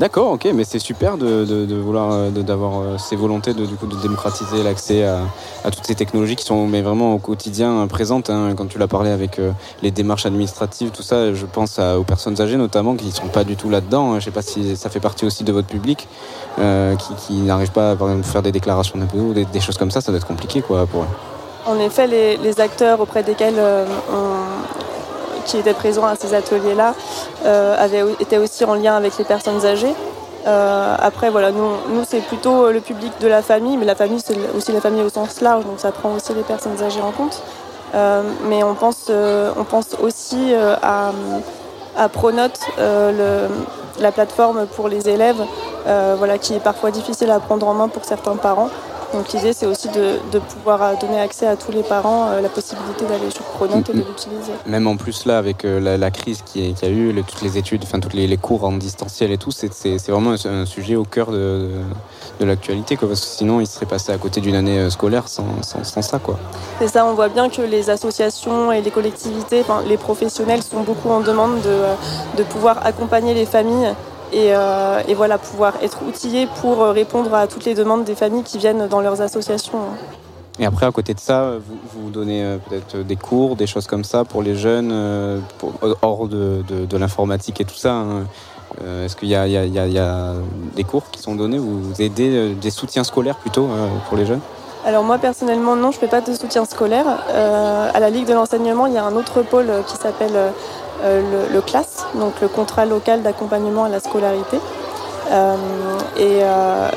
Euh, 0.02 0.04
d'accord, 0.04 0.32
ok, 0.32 0.48
mais 0.54 0.64
c'est 0.64 0.78
super 0.78 1.16
de, 1.16 1.74
vouloir 1.80 2.12
euh, 2.12 2.30
d'avoir 2.30 2.80
euh, 2.80 2.98
ces 2.98 3.16
volontés 3.16 3.54
de, 3.54 3.64
du 3.64 3.74
coup, 3.76 3.86
de 3.86 3.96
démocratiser 3.96 4.62
l'accès 4.62 5.04
à, 5.04 5.70
toutes 5.70 5.86
ces 5.86 5.94
technologies 5.94 6.36
qui 6.36 6.44
sont 6.44 6.66
mais 6.66 6.82
vraiment 6.82 7.14
au 7.14 7.18
quotidien 7.18 7.86
présentes. 7.86 8.28
Hein. 8.30 8.54
Quand 8.56 8.66
tu 8.66 8.78
l'as 8.78 8.88
parlé 8.88 9.10
avec 9.10 9.40
les 9.82 9.90
démarches 9.90 10.26
administratives, 10.26 10.90
tout 10.90 11.02
ça, 11.02 11.32
je 11.32 11.46
pense 11.46 11.78
aux 11.78 12.02
personnes 12.02 12.40
âgées 12.40 12.56
notamment 12.56 12.94
qui 12.96 13.06
ne 13.06 13.10
sont 13.12 13.28
pas 13.28 13.44
du 13.44 13.56
tout 13.56 13.70
là-dedans. 13.70 14.10
Je 14.12 14.16
ne 14.16 14.20
sais 14.20 14.30
pas 14.30 14.42
si 14.42 14.76
ça 14.76 14.90
fait 14.90 15.00
partie 15.00 15.24
aussi 15.24 15.44
de 15.44 15.52
votre 15.52 15.68
public, 15.68 16.08
qui, 16.56 17.34
n'arrivent 17.34 17.72
pas 17.72 17.92
à 17.92 17.96
faire 18.22 18.42
des 18.42 18.52
déclarations 18.52 18.98
d'impôts 18.98 19.18
ou 19.18 19.32
des, 19.34 19.60
choses 19.60 19.78
comme 19.78 19.90
ça, 19.90 20.00
ça 20.00 20.10
doit 20.10 20.18
être 20.18 20.26
compliqué 20.26 20.62
quoi, 20.62 20.86
pour 20.86 21.02
eux. 21.02 21.06
En 21.64 21.78
effet, 21.78 22.06
les, 22.06 22.60
acteurs 22.60 23.00
auprès 23.00 23.22
desquels 23.22 23.58
euh, 23.58 23.86
qui 25.44 25.58
étaient 25.58 25.74
présents 25.74 26.06
à 26.06 26.16
ces 26.16 26.34
ateliers-là 26.34 26.94
euh, 27.44 27.76
avaient 27.78 28.04
été 28.20 28.38
aussi 28.38 28.64
en 28.64 28.74
lien 28.74 28.96
avec 28.96 29.16
les 29.18 29.24
personnes 29.24 29.64
âgées. 29.64 29.94
Euh, 30.46 30.96
après, 30.98 31.30
voilà, 31.30 31.52
nous, 31.52 32.04
c'est 32.06 32.20
plutôt 32.20 32.70
le 32.70 32.80
public 32.80 33.12
de 33.20 33.28
la 33.28 33.42
famille, 33.42 33.76
mais 33.76 33.84
la 33.84 33.94
famille, 33.94 34.20
c'est 34.24 34.36
aussi 34.56 34.72
la 34.72 34.80
famille 34.80 35.02
au 35.02 35.08
sens 35.08 35.40
large, 35.40 35.64
donc 35.64 35.78
ça 35.78 35.92
prend 35.92 36.12
aussi 36.14 36.34
les 36.34 36.42
personnes 36.42 36.82
âgées 36.82 37.00
en 37.00 37.12
compte. 37.12 37.42
mais 38.48 38.64
on 38.64 38.74
pense, 38.74 39.10
on 39.10 39.64
pense 39.64 39.94
aussi 40.02 40.52
à, 40.82 41.12
à 41.96 42.08
Pronote, 42.08 42.58
la 42.78 44.10
plateforme 44.10 44.66
pour 44.74 44.88
les 44.88 45.08
élèves, 45.08 45.42
voilà, 46.18 46.38
qui 46.38 46.54
est 46.54 46.60
parfois 46.60 46.90
difficile 46.90 47.30
à 47.30 47.38
prendre 47.38 47.68
en 47.68 47.74
main 47.74 47.86
pour 47.88 48.04
certains 48.04 48.36
parents. 48.36 48.70
Donc 49.12 49.30
l'idée, 49.32 49.52
c'est 49.52 49.66
aussi 49.66 49.88
de, 49.88 50.38
pouvoir 50.38 50.82
euh, 50.82 50.94
donner 50.98 51.20
accès 51.20 51.46
à 51.46 51.56
tous 51.56 51.70
les 51.70 51.82
parents 51.82 52.30
euh, 52.30 52.40
la 52.40 52.48
possibilité 52.48 53.04
d'aller 53.04 53.30
sur 53.30 53.42
Pronote 53.42 53.90
et 53.90 53.92
de 53.92 53.98
l'utiliser. 53.98 54.52
Même 54.66 54.86
en 54.86 54.96
plus 54.96 55.26
là, 55.26 55.36
avec 55.36 55.64
euh, 55.64 55.98
la, 55.98 56.10
crise 56.10 56.42
qui 56.42 56.70
y 56.70 56.84
a 56.84 56.88
eu, 56.88 57.14
toutes 57.26 57.42
les 57.42 57.58
études, 57.58 57.82
enfin 57.84 58.00
tous 58.00 58.16
les, 58.16 58.36
cours 58.38 58.64
en 58.64 58.72
distanciel 58.72 59.30
et 59.30 59.38
tout, 59.38 59.50
c'est 59.50 60.08
vraiment 60.08 60.34
un, 60.44 60.64
sujet 60.66 60.96
au 60.96 61.04
cœur 61.04 61.30
de, 61.30 61.68
l'actualité, 62.40 62.96
parce 62.96 63.20
que 63.20 63.26
sinon, 63.26 63.60
il 63.60 63.66
serait 63.66 63.86
passé 63.86 64.12
à 64.12 64.18
côté 64.18 64.40
d'une 64.40 64.56
année 64.56 64.90
scolaire 64.90 65.28
sans, 65.28 65.44
ça. 65.62 66.18
quoi. 66.18 66.38
C'est 66.78 66.88
ça, 66.88 67.06
on 67.06 67.14
voit 67.14 67.28
bien 67.28 67.48
que 67.48 67.62
les 67.62 67.90
associations 67.90 68.72
et 68.72 68.80
les 68.80 68.90
collectivités, 68.90 69.62
les 69.86 69.96
professionnels 69.96 70.62
sont 70.62 70.80
beaucoup 70.80 71.10
en 71.10 71.20
demande 71.20 71.60
de, 71.60 71.82
de 72.36 72.42
pouvoir 72.42 72.84
accompagner 72.84 73.34
les 73.34 73.46
familles 73.46 73.94
euh, 74.34 75.02
et, 75.06 75.14
voilà, 75.14 75.38
pouvoir 75.38 75.74
être 75.82 76.02
outillé 76.06 76.48
pour 76.60 76.82
euh, 76.82 76.92
répondre 76.92 77.34
à 77.34 77.46
toutes 77.46 77.64
les 77.64 77.74
demandes 77.74 78.04
des 78.04 78.14
familles 78.14 78.42
qui 78.42 78.58
viennent 78.58 78.86
dans 78.88 79.00
leurs 79.00 79.20
associations. 79.20 79.78
Et 80.58 80.66
après, 80.66 80.86
à 80.86 80.90
côté 80.90 81.14
de 81.14 81.20
ça, 81.20 81.54
vous, 81.66 81.78
vous 81.94 82.10
donnez 82.10 82.42
euh, 82.42 82.58
peut-être 82.58 82.98
des 82.98 83.16
cours, 83.16 83.56
des 83.56 83.66
choses 83.66 83.86
comme 83.86 84.04
ça 84.04 84.24
pour 84.24 84.42
les 84.42 84.54
jeunes, 84.54 84.92
hors 86.02 86.28
de, 86.28 86.96
l'informatique 86.96 87.60
et 87.60 87.64
tout 87.64 87.74
ça. 87.74 87.94
Hein. 87.94 88.24
Est-ce 89.04 89.16
qu'il 89.16 89.28
y, 89.28 89.36
a 89.36 90.34
des 90.76 90.84
cours 90.84 91.10
qui 91.10 91.20
sont 91.20 91.34
donnés 91.34 91.58
Vous 91.58 92.00
aidez 92.00 92.54
des 92.54 92.70
soutiens 92.70 93.04
scolaires 93.04 93.36
plutôt 93.36 93.68
pour 94.08 94.16
les 94.16 94.24
jeunes? 94.24 94.40
Alors 94.84 95.04
moi 95.04 95.18
personnellement 95.18 95.76
non, 95.76 95.92
je 95.92 95.98
ne 95.98 96.00
fais 96.00 96.08
pas 96.08 96.22
de 96.22 96.34
soutien 96.34 96.64
scolaire. 96.64 97.06
à 97.28 98.00
la 98.00 98.08
Ligue 98.08 98.26
de 98.26 98.32
l'enseignement, 98.32 98.86
il 98.86 98.94
y 98.94 98.98
a 98.98 99.04
un 99.04 99.14
autre 99.14 99.42
pôle 99.42 99.70
qui 99.86 99.96
s'appelle 99.96 100.52
euh, 101.04 101.48
le, 101.52 101.60
CLAS, 101.60 102.06
donc 102.14 102.40
le 102.40 102.48
contrat 102.48 102.86
local 102.86 103.22
d'accompagnement 103.22 103.84
à 103.84 103.88
la 103.88 103.98
scolarité. 103.98 104.58
Euh, 105.30 105.56
et 106.16 106.40
euh, 106.42 106.88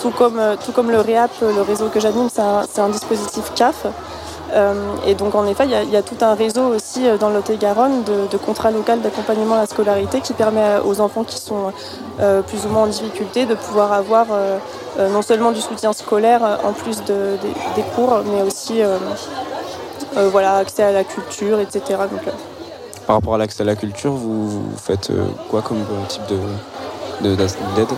tout 0.00 0.10
comme, 0.10 0.40
tout 0.64 0.72
comme 0.72 0.90
le 0.90 1.00
REAP, 1.00 1.30
le 1.40 1.62
réseau 1.62 1.88
que 1.88 2.00
j'anime, 2.00 2.28
c'est 2.30 2.80
un, 2.80 2.88
dispositif 2.88 3.52
CAF. 3.54 3.86
et 5.06 5.14
donc 5.14 5.34
en 5.34 5.46
effet, 5.46 5.64
il 5.64 5.90
y, 5.90 5.96
a, 5.96 6.02
tout 6.02 6.16
un 6.20 6.34
réseau 6.34 6.62
aussi 6.74 7.02
dans 7.18 7.28
le 7.28 7.40
garonne 7.56 8.02
de, 8.04 8.26
de 8.30 8.36
contrats 8.36 8.70
locaux 8.70 8.96
d'accompagnement 8.96 9.56
à 9.56 9.58
la 9.58 9.66
scolarité 9.66 10.20
qui 10.20 10.32
permet 10.32 10.78
aux 10.84 11.00
enfants 11.00 11.24
qui 11.24 11.38
sont 11.38 11.72
plus 12.18 12.64
ou 12.66 12.68
moins 12.70 12.84
en 12.84 12.86
difficulté 12.86 13.44
de 13.46 13.54
pouvoir 13.54 13.92
avoir 13.92 14.26
non 14.98 15.22
seulement 15.22 15.52
du 15.52 15.60
soutien 15.60 15.92
scolaire 15.92 16.42
en 16.64 16.72
plus 16.72 17.02
des 17.04 17.82
cours, 17.94 18.22
mais 18.24 18.42
aussi 18.42 18.80
voilà, 20.14 20.56
accès 20.56 20.82
à 20.82 20.92
la 20.92 21.04
culture, 21.04 21.60
etc. 21.60 21.82
Donc, 22.10 22.22
par 23.06 23.16
rapport 23.16 23.34
à 23.34 23.38
l'accès 23.38 23.62
à 23.62 23.66
la 23.66 23.76
culture, 23.76 24.12
vous, 24.12 24.62
faites 24.76 25.10
euh, 25.10 25.24
quoi 25.48 25.62
comme 25.62 25.78
euh, 25.78 26.06
type 26.08 26.22
de, 27.22 27.34
d'aide? 27.34 27.88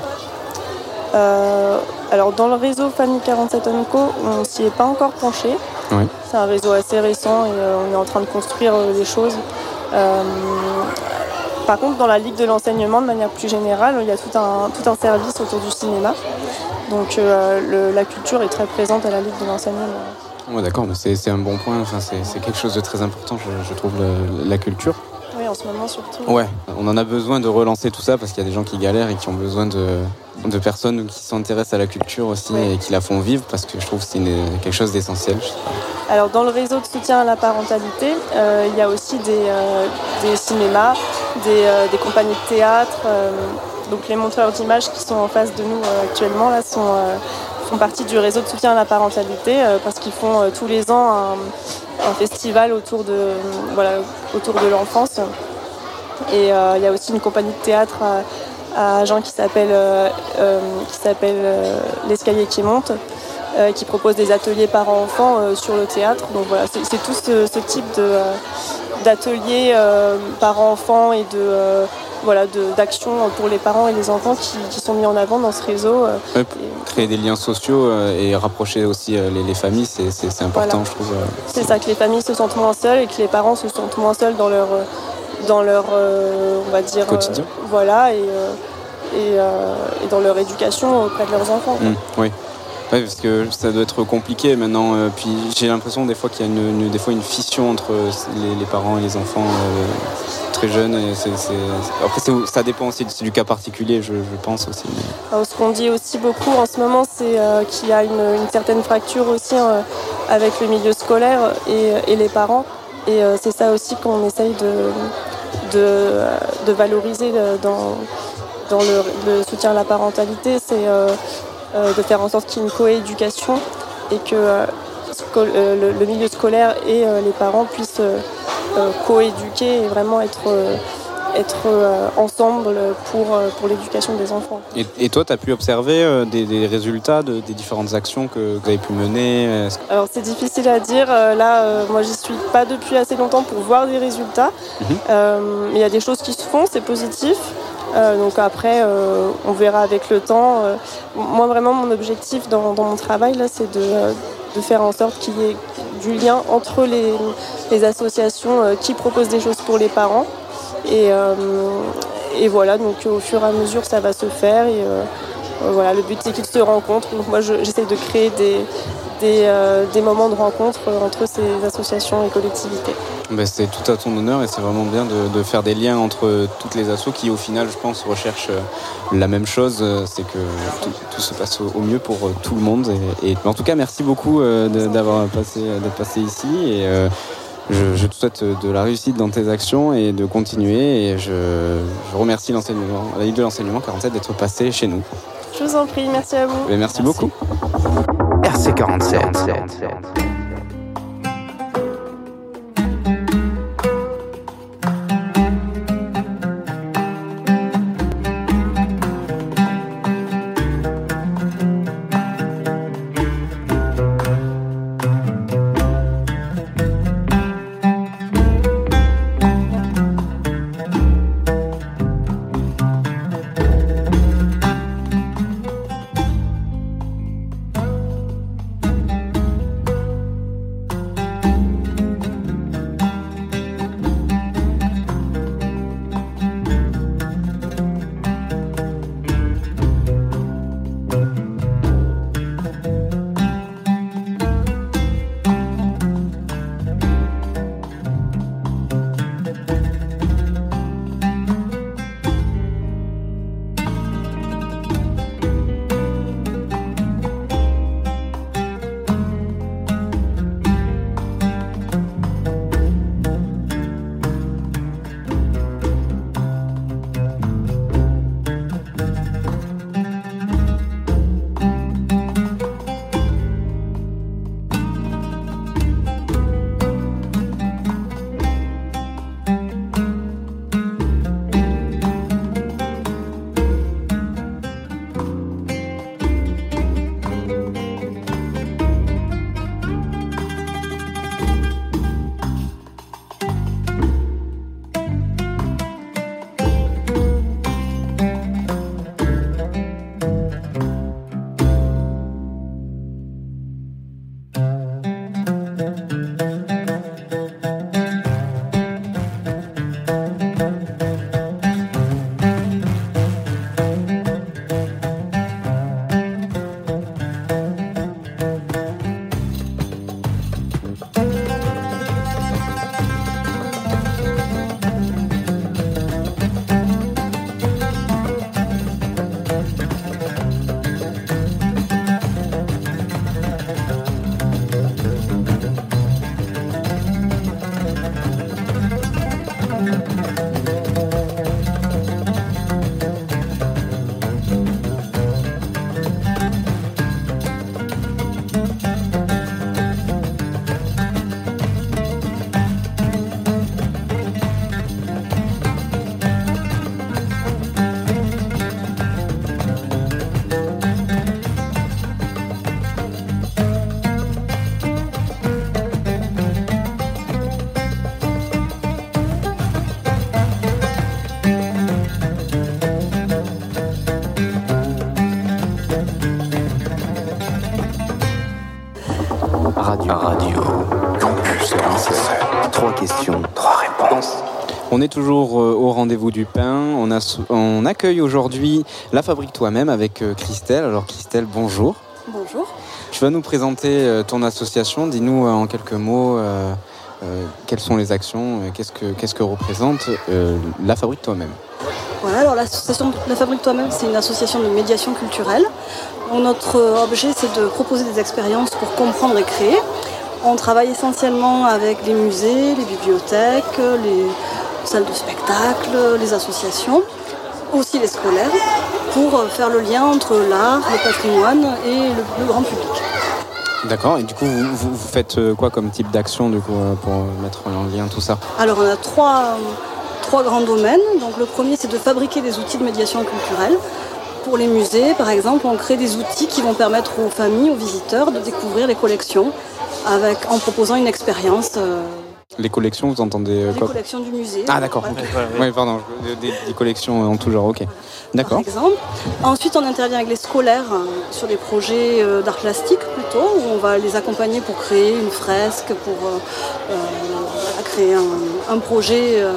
Euh, 1.14 1.78
alors 2.10 2.32
dans 2.32 2.48
le 2.48 2.54
réseau 2.54 2.88
Famille 2.90 3.20
47 3.24 3.68
Co, 3.90 3.98
on 4.24 4.40
ne 4.40 4.44
s'y 4.44 4.64
est 4.64 4.70
pas 4.70 4.84
encore 4.84 5.12
penché. 5.12 5.50
C'est 6.30 6.38
un 6.38 6.46
réseau 6.46 6.72
assez 6.72 6.98
récent 7.00 7.44
et 7.44 7.50
on 7.50 7.92
est 7.92 7.96
en 7.96 8.04
train 8.04 8.20
de 8.20 8.26
construire 8.26 8.72
des 8.94 9.04
choses. 9.04 9.36
par 11.66 11.78
contre, 11.78 11.98
dans 11.98 12.06
la 12.06 12.18
Ligue 12.18 12.36
de 12.36 12.46
l'enseignement, 12.46 13.02
de 13.02 13.06
manière 13.06 13.28
plus 13.28 13.48
générale, 13.48 13.96
il 14.00 14.06
y 14.06 14.10
a 14.10 14.16
tout 14.16 14.38
un, 14.38 14.70
tout 14.70 14.88
un 14.88 14.96
service 14.96 15.38
autour 15.38 15.60
du 15.60 15.70
cinéma. 15.70 16.14
Donc 16.88 17.18
la 17.18 18.04
culture 18.06 18.42
est 18.42 18.48
très 18.48 18.64
présente 18.64 19.04
à 19.04 19.10
la 19.10 19.20
Ligue 19.20 19.38
de 19.38 19.46
l'enseignement. 19.46 19.84
Ouais, 20.52 20.62
d'accord, 20.62 20.86
mais 20.86 20.94
c'est 20.94 21.30
un 21.30 21.38
bon 21.38 21.56
point. 21.58 21.80
Enfin, 21.80 21.98
c'est 22.00 22.40
quelque 22.40 22.58
chose 22.58 22.74
de 22.74 22.80
très 22.80 23.02
important, 23.02 23.38
je, 23.68 23.74
trouve, 23.74 23.92
la 24.44 24.58
culture. 24.58 24.94
Oui, 25.38 25.48
en 25.48 25.54
ce 25.54 25.64
moment 25.64 25.88
surtout. 25.88 26.24
Ouais, 26.30 26.46
on 26.78 26.86
en 26.88 26.96
a 26.96 27.04
besoin 27.04 27.40
de 27.40 27.48
relancer 27.48 27.90
tout 27.90 28.02
ça 28.02 28.18
parce 28.18 28.32
qu'il 28.32 28.42
y 28.42 28.46
a 28.46 28.48
des 28.48 28.54
gens 28.54 28.64
qui 28.64 28.76
galèrent 28.76 29.08
et 29.08 29.16
qui 29.16 29.28
ont 29.28 29.34
besoin 29.34 29.64
de, 29.66 30.00
de 30.44 30.58
personnes 30.58 31.06
qui 31.06 31.20
s'intéressent 31.20 31.74
à 31.74 31.78
la 31.78 31.86
culture 31.86 32.26
aussi 32.26 32.54
et 32.56 32.76
qui 32.76 32.92
la 32.92 33.00
font 33.00 33.20
vivre 33.20 33.44
parce 33.50 33.64
que 33.64 33.80
je 33.80 33.86
trouve 33.86 34.00
que 34.00 34.04
c'est 34.04 34.20
quelque 34.62 34.74
chose 34.74 34.92
d'essentiel. 34.92 35.38
Alors 36.10 36.28
dans 36.28 36.42
le 36.42 36.50
réseau 36.50 36.80
de 36.80 36.86
soutien 36.86 37.20
à 37.20 37.24
la 37.24 37.36
parentalité, 37.36 38.12
euh, 38.34 38.68
il 38.70 38.78
y 38.78 38.82
a 38.82 38.88
aussi 38.88 39.18
des, 39.18 39.30
euh, 39.30 39.86
des 40.22 40.36
cinémas, 40.36 40.94
des, 41.44 41.64
euh, 41.64 41.86
des, 41.90 41.98
compagnies 41.98 42.34
de 42.34 42.54
théâtre. 42.54 42.98
donc 43.90 44.08
les 44.08 44.16
montreurs 44.16 44.52
d'images 44.52 44.90
qui 44.90 45.00
sont 45.00 45.14
en 45.14 45.28
face 45.28 45.54
de 45.54 45.62
nous 45.62 45.80
actuellement 46.04 46.50
là 46.50 46.62
sont 46.62 46.94
partie 47.78 48.04
du 48.04 48.18
réseau 48.18 48.40
de 48.40 48.46
soutien 48.46 48.72
à 48.72 48.74
la 48.74 48.84
parentalité 48.84 49.62
euh, 49.62 49.78
parce 49.82 49.98
qu'ils 49.98 50.12
font 50.12 50.42
euh, 50.42 50.50
tous 50.56 50.66
les 50.66 50.90
ans 50.90 51.36
un, 52.04 52.14
festival 52.18 52.72
autour 52.72 53.04
de, 53.04 53.28
voilà, 53.74 53.92
autour 54.34 54.54
de 54.54 54.66
l'enfance. 54.68 55.20
Et 56.32 56.52
euh, 56.52 56.74
il 56.76 56.82
y 56.82 56.86
a 56.86 56.92
aussi 56.92 57.12
une 57.12 57.20
compagnie 57.20 57.52
de 57.52 57.64
théâtre 57.64 57.98
à, 58.76 59.04
s'appelle 59.30 59.74
qui 60.88 60.96
s'appelle 60.96 61.36
l'escalier 62.08 62.46
qui 62.46 62.62
monte. 62.62 62.92
qui 63.74 63.84
propose 63.84 64.16
des 64.16 64.32
ateliers 64.32 64.66
parents-enfants 64.66 65.54
sur 65.54 65.76
le 65.76 65.84
théâtre. 65.84 66.26
Donc 66.34 66.46
voilà, 66.48 66.64
c'est 66.66 67.02
tout 67.02 67.12
ce, 67.12 67.58
type 67.60 67.84
d'ateliers 69.04 69.76
parents-enfants 70.40 71.12
et 71.12 71.24
de 71.32 71.86
voilà, 72.24 72.46
d'actions 72.76 73.30
pour 73.36 73.48
les 73.48 73.58
parents 73.58 73.88
et 73.88 73.92
les 73.92 74.10
enfants 74.10 74.34
qui, 74.34 74.80
sont 74.80 74.94
mis 74.94 75.06
en 75.06 75.16
avant 75.16 75.38
dans 75.38 75.52
ce 75.52 75.62
réseau. 75.62 76.06
créer 76.86 77.06
des 77.06 77.16
liens 77.16 77.36
sociaux 77.36 77.90
et 78.18 78.34
rapprocher 78.36 78.84
aussi 78.84 79.12
les, 79.12 79.54
familles, 79.54 79.86
c'est 79.86 80.42
important, 80.42 80.84
je 80.84 80.90
trouve. 80.92 81.12
C'est 81.46 81.64
ça, 81.64 81.78
que 81.78 81.86
les 81.86 81.94
familles 81.94 82.22
se 82.22 82.34
sentent 82.34 82.56
moins 82.56 82.72
seules 82.72 83.00
et 83.00 83.06
que 83.06 83.18
les 83.18 83.28
parents 83.28 83.56
se 83.56 83.68
sentent 83.68 83.98
moins 83.98 84.14
seuls 84.14 84.36
dans 84.36 84.48
leur, 84.48 84.68
dans 85.48 85.62
leur 85.62 85.84
on 85.92 86.70
va 86.70 86.82
dire, 86.82 87.06
quotidien. 87.06 87.44
voilà, 87.68 88.12
et, 88.14 88.24
et, 89.16 89.36
dans 90.10 90.20
leur 90.20 90.38
éducation 90.38 91.04
auprès 91.04 91.26
de 91.26 91.30
leurs 91.30 91.50
enfants. 91.50 91.78
Mmh, 91.80 91.94
oui. 92.18 92.32
Oui, 92.92 93.00
parce 93.00 93.14
que 93.14 93.46
ça 93.50 93.72
doit 93.72 93.84
être 93.84 94.04
compliqué 94.04 94.54
maintenant. 94.54 94.94
Euh, 94.94 95.08
puis 95.14 95.30
j'ai 95.56 95.66
l'impression 95.66 96.04
des 96.04 96.14
fois 96.14 96.28
qu'il 96.28 96.44
y 96.44 96.48
a 96.48 96.52
une, 96.52 96.90
des 96.90 96.98
fois 96.98 97.14
une 97.14 97.22
fission 97.22 97.70
entre 97.70 97.92
les, 98.58 98.66
parents 98.66 98.98
et 98.98 99.00
les 99.00 99.16
enfants 99.16 99.46
euh, 99.46 99.86
très 100.52 100.68
jeunes. 100.68 100.94
Après, 102.04 102.20
ça 102.46 102.62
dépend 102.62 102.88
aussi 102.88 103.06
du 103.22 103.32
cas 103.32 103.44
particulier, 103.44 104.02
je, 104.02 104.12
pense 104.42 104.68
aussi. 104.68 104.84
ce 105.32 105.54
qu'on 105.56 105.70
dit 105.70 105.88
aussi 105.88 106.18
beaucoup 106.18 106.50
en 106.50 106.66
ce 106.66 106.78
moment, 106.78 107.04
c'est 107.10 107.38
euh, 107.38 107.64
qu'il 107.64 107.88
y 107.88 107.92
a 107.92 108.04
une, 108.04 108.48
certaine 108.52 108.82
fracture 108.82 109.26
aussi 109.28 109.54
avec 110.28 110.60
le 110.60 110.66
milieu 110.66 110.92
scolaire 110.92 111.54
et, 112.06 112.14
les 112.14 112.28
parents. 112.28 112.66
Et 113.08 113.20
c'est 113.40 113.56
ça 113.56 113.72
aussi 113.72 113.96
qu'on 113.96 114.26
essaye 114.26 114.54
de, 115.72 116.72
valoriser 116.72 117.32
dans, 117.62 117.96
dans 118.72 118.80
le, 118.80 119.42
soutien 119.48 119.70
à 119.70 119.74
la 119.74 119.84
parentalité. 119.84 120.58
C'est 120.58 120.86
euh, 120.86 121.08
de 121.74 122.02
faire 122.02 122.20
en 122.20 122.28
sorte 122.28 122.46
qu'il 122.46 122.62
y 122.62 122.64
ait 122.64 122.68
une 122.68 122.74
coéducation 122.74 123.58
et 124.10 124.16
que 124.18 124.34
euh, 124.34 124.66
euh, 125.36 125.92
le, 125.98 126.06
milieu 126.06 126.28
scolaire 126.28 126.74
et 126.86 127.04
les 127.24 127.30
parents 127.38 127.64
puissent 127.64 128.02
coéduquer 129.06 129.82
et 129.82 129.86
vraiment 129.86 130.20
être 130.20 130.50
être 131.34 131.66
ensemble 132.18 132.74
pour, 133.10 133.24
pour 133.58 133.68
l'éducation 133.68 134.16
des 134.16 134.32
enfants. 134.32 134.60
Et, 134.76 135.08
toi, 135.08 135.24
tu 135.24 135.32
as 135.32 135.38
pu 135.38 135.52
observer 135.52 136.26
des, 136.30 136.66
résultats 136.66 137.22
de, 137.22 137.40
des 137.40 137.54
différentes 137.54 137.94
actions 137.94 138.28
que 138.28 138.58
vous 138.58 138.68
avez 138.68 138.76
pu 138.76 138.92
mener 138.92 139.68
Alors 139.88 140.08
c'est 140.12 140.20
difficile 140.20 140.68
à 140.68 140.78
dire. 140.78 141.06
là, 141.06 141.84
moi, 141.88 142.02
j'y 142.02 142.12
suis 142.12 142.34
pas 142.52 142.66
depuis 142.66 142.98
assez 142.98 143.16
longtemps 143.16 143.42
pour 143.42 143.60
voir 143.60 143.86
des 143.86 143.96
résultats. 143.96 144.50
Mhm. 144.82 145.70
il 145.72 145.78
y 145.78 145.84
a 145.84 145.88
des 145.90 146.00
choses 146.00 146.20
qui 146.20 146.34
se 146.34 146.42
font, 146.42 146.64
c'est 146.70 146.82
positif. 146.82 147.38
Euh, 147.94 148.16
donc 148.16 148.38
après, 148.38 148.82
euh, 148.82 149.30
on 149.46 149.52
verra 149.52 149.80
avec 149.80 150.08
le 150.10 150.20
temps. 150.20 150.62
Euh, 150.64 150.76
moi, 151.14 151.46
vraiment, 151.46 151.72
mon 151.72 151.90
objectif 151.90 152.48
dans, 152.48 152.74
mon 152.74 152.96
travail, 152.96 153.34
là, 153.34 153.46
c'est 153.52 153.70
de, 153.70 154.60
faire 154.60 154.82
en 154.82 154.92
sorte 154.92 155.18
qu'il 155.18 155.38
y 155.38 155.50
ait 155.50 155.56
du 156.02 156.14
lien 156.14 156.42
entre 156.50 156.84
les, 156.84 157.84
associations 157.84 158.76
qui 158.80 158.92
proposent 158.92 159.28
des 159.28 159.40
choses 159.40 159.56
pour 159.56 159.78
les 159.78 159.88
parents. 159.88 160.26
Et, 160.90 162.48
voilà, 162.48 162.78
donc 162.78 163.06
au 163.06 163.18
fur 163.18 163.42
et 163.42 163.46
à 163.46 163.52
mesure, 163.52 163.84
ça 163.84 164.00
va 164.00 164.12
se 164.12 164.26
faire. 164.26 164.66
Et 164.66 164.84
voilà, 165.62 165.94
le 165.94 166.02
but, 166.02 166.18
c'est 166.22 166.32
qu'ils 166.32 166.46
se 166.46 166.58
rencontrent. 166.58 167.14
Donc 167.16 167.28
moi, 167.28 167.40
j'essaie 167.40 167.86
de 167.86 167.96
créer 167.96 168.30
des, 168.30 168.58
euh, 169.22 169.84
des, 169.92 170.00
moments 170.00 170.28
de 170.28 170.34
rencontre 170.34 170.80
entre 171.02 171.26
ces 171.28 171.64
associations 171.64 172.26
et 172.26 172.30
collectivités. 172.30 172.92
Ben, 173.30 173.46
c'est 173.46 173.68
tout 173.68 173.90
à 173.90 173.96
ton 173.96 174.16
honneur 174.16 174.42
et 174.42 174.46
c'est 174.46 174.60
vraiment 174.60 174.84
bien 174.84 175.04
de, 175.04 175.42
faire 175.42 175.62
des 175.62 175.74
liens 175.74 175.98
entre 175.98 176.46
toutes 176.58 176.74
les 176.74 176.90
assos 176.90 177.12
qui 177.12 177.30
au 177.30 177.36
final 177.36 177.68
je 177.70 177.78
pense 177.78 178.02
recherchent 178.02 178.50
euh, 178.50 178.60
la 179.16 179.28
même 179.28 179.46
chose, 179.46 179.78
euh, 179.80 180.04
c'est 180.06 180.24
que 180.24 180.38
tout, 181.14 181.20
se 181.20 181.34
passe 181.34 181.60
au, 181.60 181.80
mieux 181.80 181.98
pour 181.98 182.18
tout 182.42 182.54
le 182.54 182.60
monde. 182.60 182.92
Et, 183.22 183.36
en 183.44 183.54
tout 183.54 183.62
cas 183.62 183.74
merci 183.74 184.02
beaucoup 184.02 184.42
d'avoir 184.42 185.26
passé, 185.26 185.60
d'être 185.60 185.94
passé 185.94 186.20
ici 186.20 186.48
et 186.64 186.86
je, 187.70 188.06
te 188.06 188.14
souhaite 188.14 188.44
de 188.44 188.70
la 188.70 188.82
réussite 188.82 189.16
dans 189.16 189.28
tes 189.28 189.48
actions 189.48 189.92
et 189.92 190.12
de 190.12 190.26
continuer 190.26 191.10
et 191.10 191.18
je, 191.18 191.78
remercie 192.14 192.52
l'enseignement, 192.52 193.04
la 193.18 193.24
Ligue 193.24 193.36
de 193.36 193.42
l'enseignement 193.42 193.80
47 193.80 194.12
d'être 194.12 194.32
passé 194.34 194.72
chez 194.72 194.88
nous. 194.88 195.02
Je 195.58 195.64
vous 195.64 195.76
en 195.76 195.86
prie, 195.86 196.08
merci 196.10 196.36
à 196.36 196.46
vous. 196.46 196.56
merci, 196.68 196.78
merci. 196.78 197.02
beaucoup. 197.02 197.30
RC47. 198.52 200.31
Questions, 383.06 383.42
trois 383.54 383.76
réponses. 383.76 384.36
On 384.92 385.00
est 385.00 385.08
toujours 385.08 385.60
euh, 385.60 385.74
au 385.74 385.90
rendez-vous 385.90 386.30
du 386.30 386.44
pain. 386.44 386.76
On, 386.96 387.10
a, 387.10 387.18
on 387.50 387.84
accueille 387.84 388.20
aujourd'hui 388.20 388.84
la 389.12 389.22
fabrique 389.22 389.52
toi-même 389.52 389.88
avec 389.88 390.22
euh, 390.22 390.34
Christelle. 390.34 390.84
Alors 390.84 391.06
Christelle, 391.06 391.46
bonjour. 391.52 391.96
Bonjour. 392.28 392.68
Tu 393.10 393.20
vas 393.24 393.30
nous 393.30 393.40
présenter 393.40 393.88
euh, 393.88 394.22
ton 394.22 394.42
association. 394.42 395.08
Dis-nous 395.08 395.48
en 395.48 395.66
quelques 395.66 395.94
mots 395.94 396.38
euh, 396.38 396.72
euh, 397.24 397.44
quelles 397.66 397.80
sont 397.80 397.96
les 397.96 398.12
actions, 398.12 398.60
qu'est-ce 398.74 398.92
que, 398.92 399.12
qu'est-ce 399.12 399.34
que 399.34 399.42
représente 399.42 400.08
euh, 400.28 400.56
la 400.84 400.94
fabrique 400.94 401.22
toi-même. 401.22 401.50
Voilà, 402.22 402.40
alors 402.40 402.54
l'association 402.54 403.12
La 403.28 403.34
Fabrique 403.34 403.62
Toi-même, 403.62 403.90
c'est 403.90 404.06
une 404.06 404.14
association 404.14 404.60
de 404.60 404.68
médiation 404.68 405.12
culturelle. 405.12 405.64
Donc, 406.30 406.44
notre 406.44 406.78
objet, 407.02 407.30
c'est 407.34 407.52
de 407.60 407.66
proposer 407.66 408.04
des 408.04 408.20
expériences 408.20 408.70
pour 408.70 408.94
comprendre 408.94 409.38
et 409.38 409.42
créer. 409.42 409.76
On 410.44 410.56
travaille 410.56 410.90
essentiellement 410.90 411.66
avec 411.66 412.04
les 412.04 412.14
musées, 412.14 412.74
les 412.74 412.84
bibliothèques, 412.84 413.78
les 413.78 414.26
salles 414.84 415.04
de 415.04 415.12
spectacle, 415.12 415.90
les 416.20 416.32
associations, 416.34 417.02
aussi 417.72 417.98
les 418.00 418.08
scolaires, 418.08 418.50
pour 419.12 419.44
faire 419.50 419.68
le 419.68 419.80
lien 419.80 420.02
entre 420.04 420.34
l'art, 420.50 420.80
le 420.90 420.98
patrimoine 421.08 421.64
et 421.86 422.08
le, 422.08 422.24
le 422.40 422.44
grand 422.46 422.62
public. 422.62 422.88
D'accord. 423.84 424.18
Et 424.18 424.24
du 424.24 424.34
coup, 424.34 424.44
vous, 424.46 424.74
vous- 424.76 424.90
vous 424.94 425.08
faites 425.08 425.38
euh, 425.38 425.54
quoi 425.54 425.70
comme 425.70 425.90
type 425.90 426.10
d'action 426.10 426.48
du 426.50 426.58
coup, 426.60 426.72
euh, 426.74 426.94
pour 426.94 427.12
mettre 427.42 427.60
en 427.66 427.84
lien 427.96 428.06
tout 428.12 428.20
ça? 428.20 428.38
Alors 428.58 428.78
on 428.80 428.86
a 428.88 428.96
trois, 428.96 429.56
trois 430.22 430.42
grands 430.42 430.60
domaines. 430.60 431.00
Donc 431.20 431.36
le 431.38 431.46
premier 431.46 431.76
c'est 431.76 431.90
de 431.90 431.98
fabriquer 431.98 432.40
des 432.40 432.58
outils 432.58 432.78
de 432.78 432.84
médiation 432.84 433.24
culturelle. 433.24 433.76
Pour 434.44 434.56
les 434.56 434.66
musées 434.66 435.14
par 435.14 435.30
exemple, 435.30 435.66
on 435.66 435.76
crée 435.76 435.96
des 435.96 436.16
outils 436.16 436.46
qui 436.48 436.62
vont 436.62 436.74
permettre 436.74 437.12
aux 437.24 437.28
familles, 437.28 437.70
aux 437.70 437.76
visiteurs 437.76 438.30
de 438.32 438.38
découvrir 438.40 438.86
les 438.88 438.94
collections 438.96 439.52
avec, 440.06 440.38
en 440.50 440.58
proposant 440.58 440.94
une 440.96 441.06
expérience 441.06 441.72
euh, 441.76 442.02
Les 442.58 442.68
collections, 442.68 443.08
vous 443.10 443.20
entendez 443.20 443.62
euh, 443.64 443.72
des 443.72 443.78
quoi 443.78 443.88
collections 443.88 444.20
du 444.20 444.30
musée. 444.30 444.64
Ah 444.68 444.80
d'accord. 444.80 445.04
Voilà. 445.32 445.48
Ouais, 445.58 445.72
pardon. 445.72 446.00
Des, 446.40 446.52
des 446.66 446.74
collections 446.74 447.30
en 447.30 447.36
tout 447.36 447.50
genre. 447.50 447.66
Ok. 447.66 447.82
D'accord. 448.34 448.58
Par 448.58 448.60
exemple. 448.60 448.96
Ensuite, 449.42 449.76
on 449.76 449.84
intervient 449.86 450.16
avec 450.18 450.28
les 450.30 450.36
scolaires 450.36 450.90
euh, 450.92 451.04
sur 451.30 451.46
des 451.48 451.56
projets 451.56 452.22
euh, 452.22 452.40
d'art 452.42 452.56
plastique 452.56 452.98
plutôt, 452.98 453.46
où 453.56 453.62
on 453.74 453.78
va 453.78 453.98
les 453.98 454.16
accompagner 454.16 454.60
pour 454.60 454.76
créer 454.78 455.12
une 455.18 455.30
fresque, 455.30 455.92
pour 456.04 456.14
euh, 456.28 456.38
euh, 456.90 456.94
créer 457.84 458.14
un, 458.14 458.24
un 458.74 458.78
projet. 458.78 459.34
euh, 459.42 459.52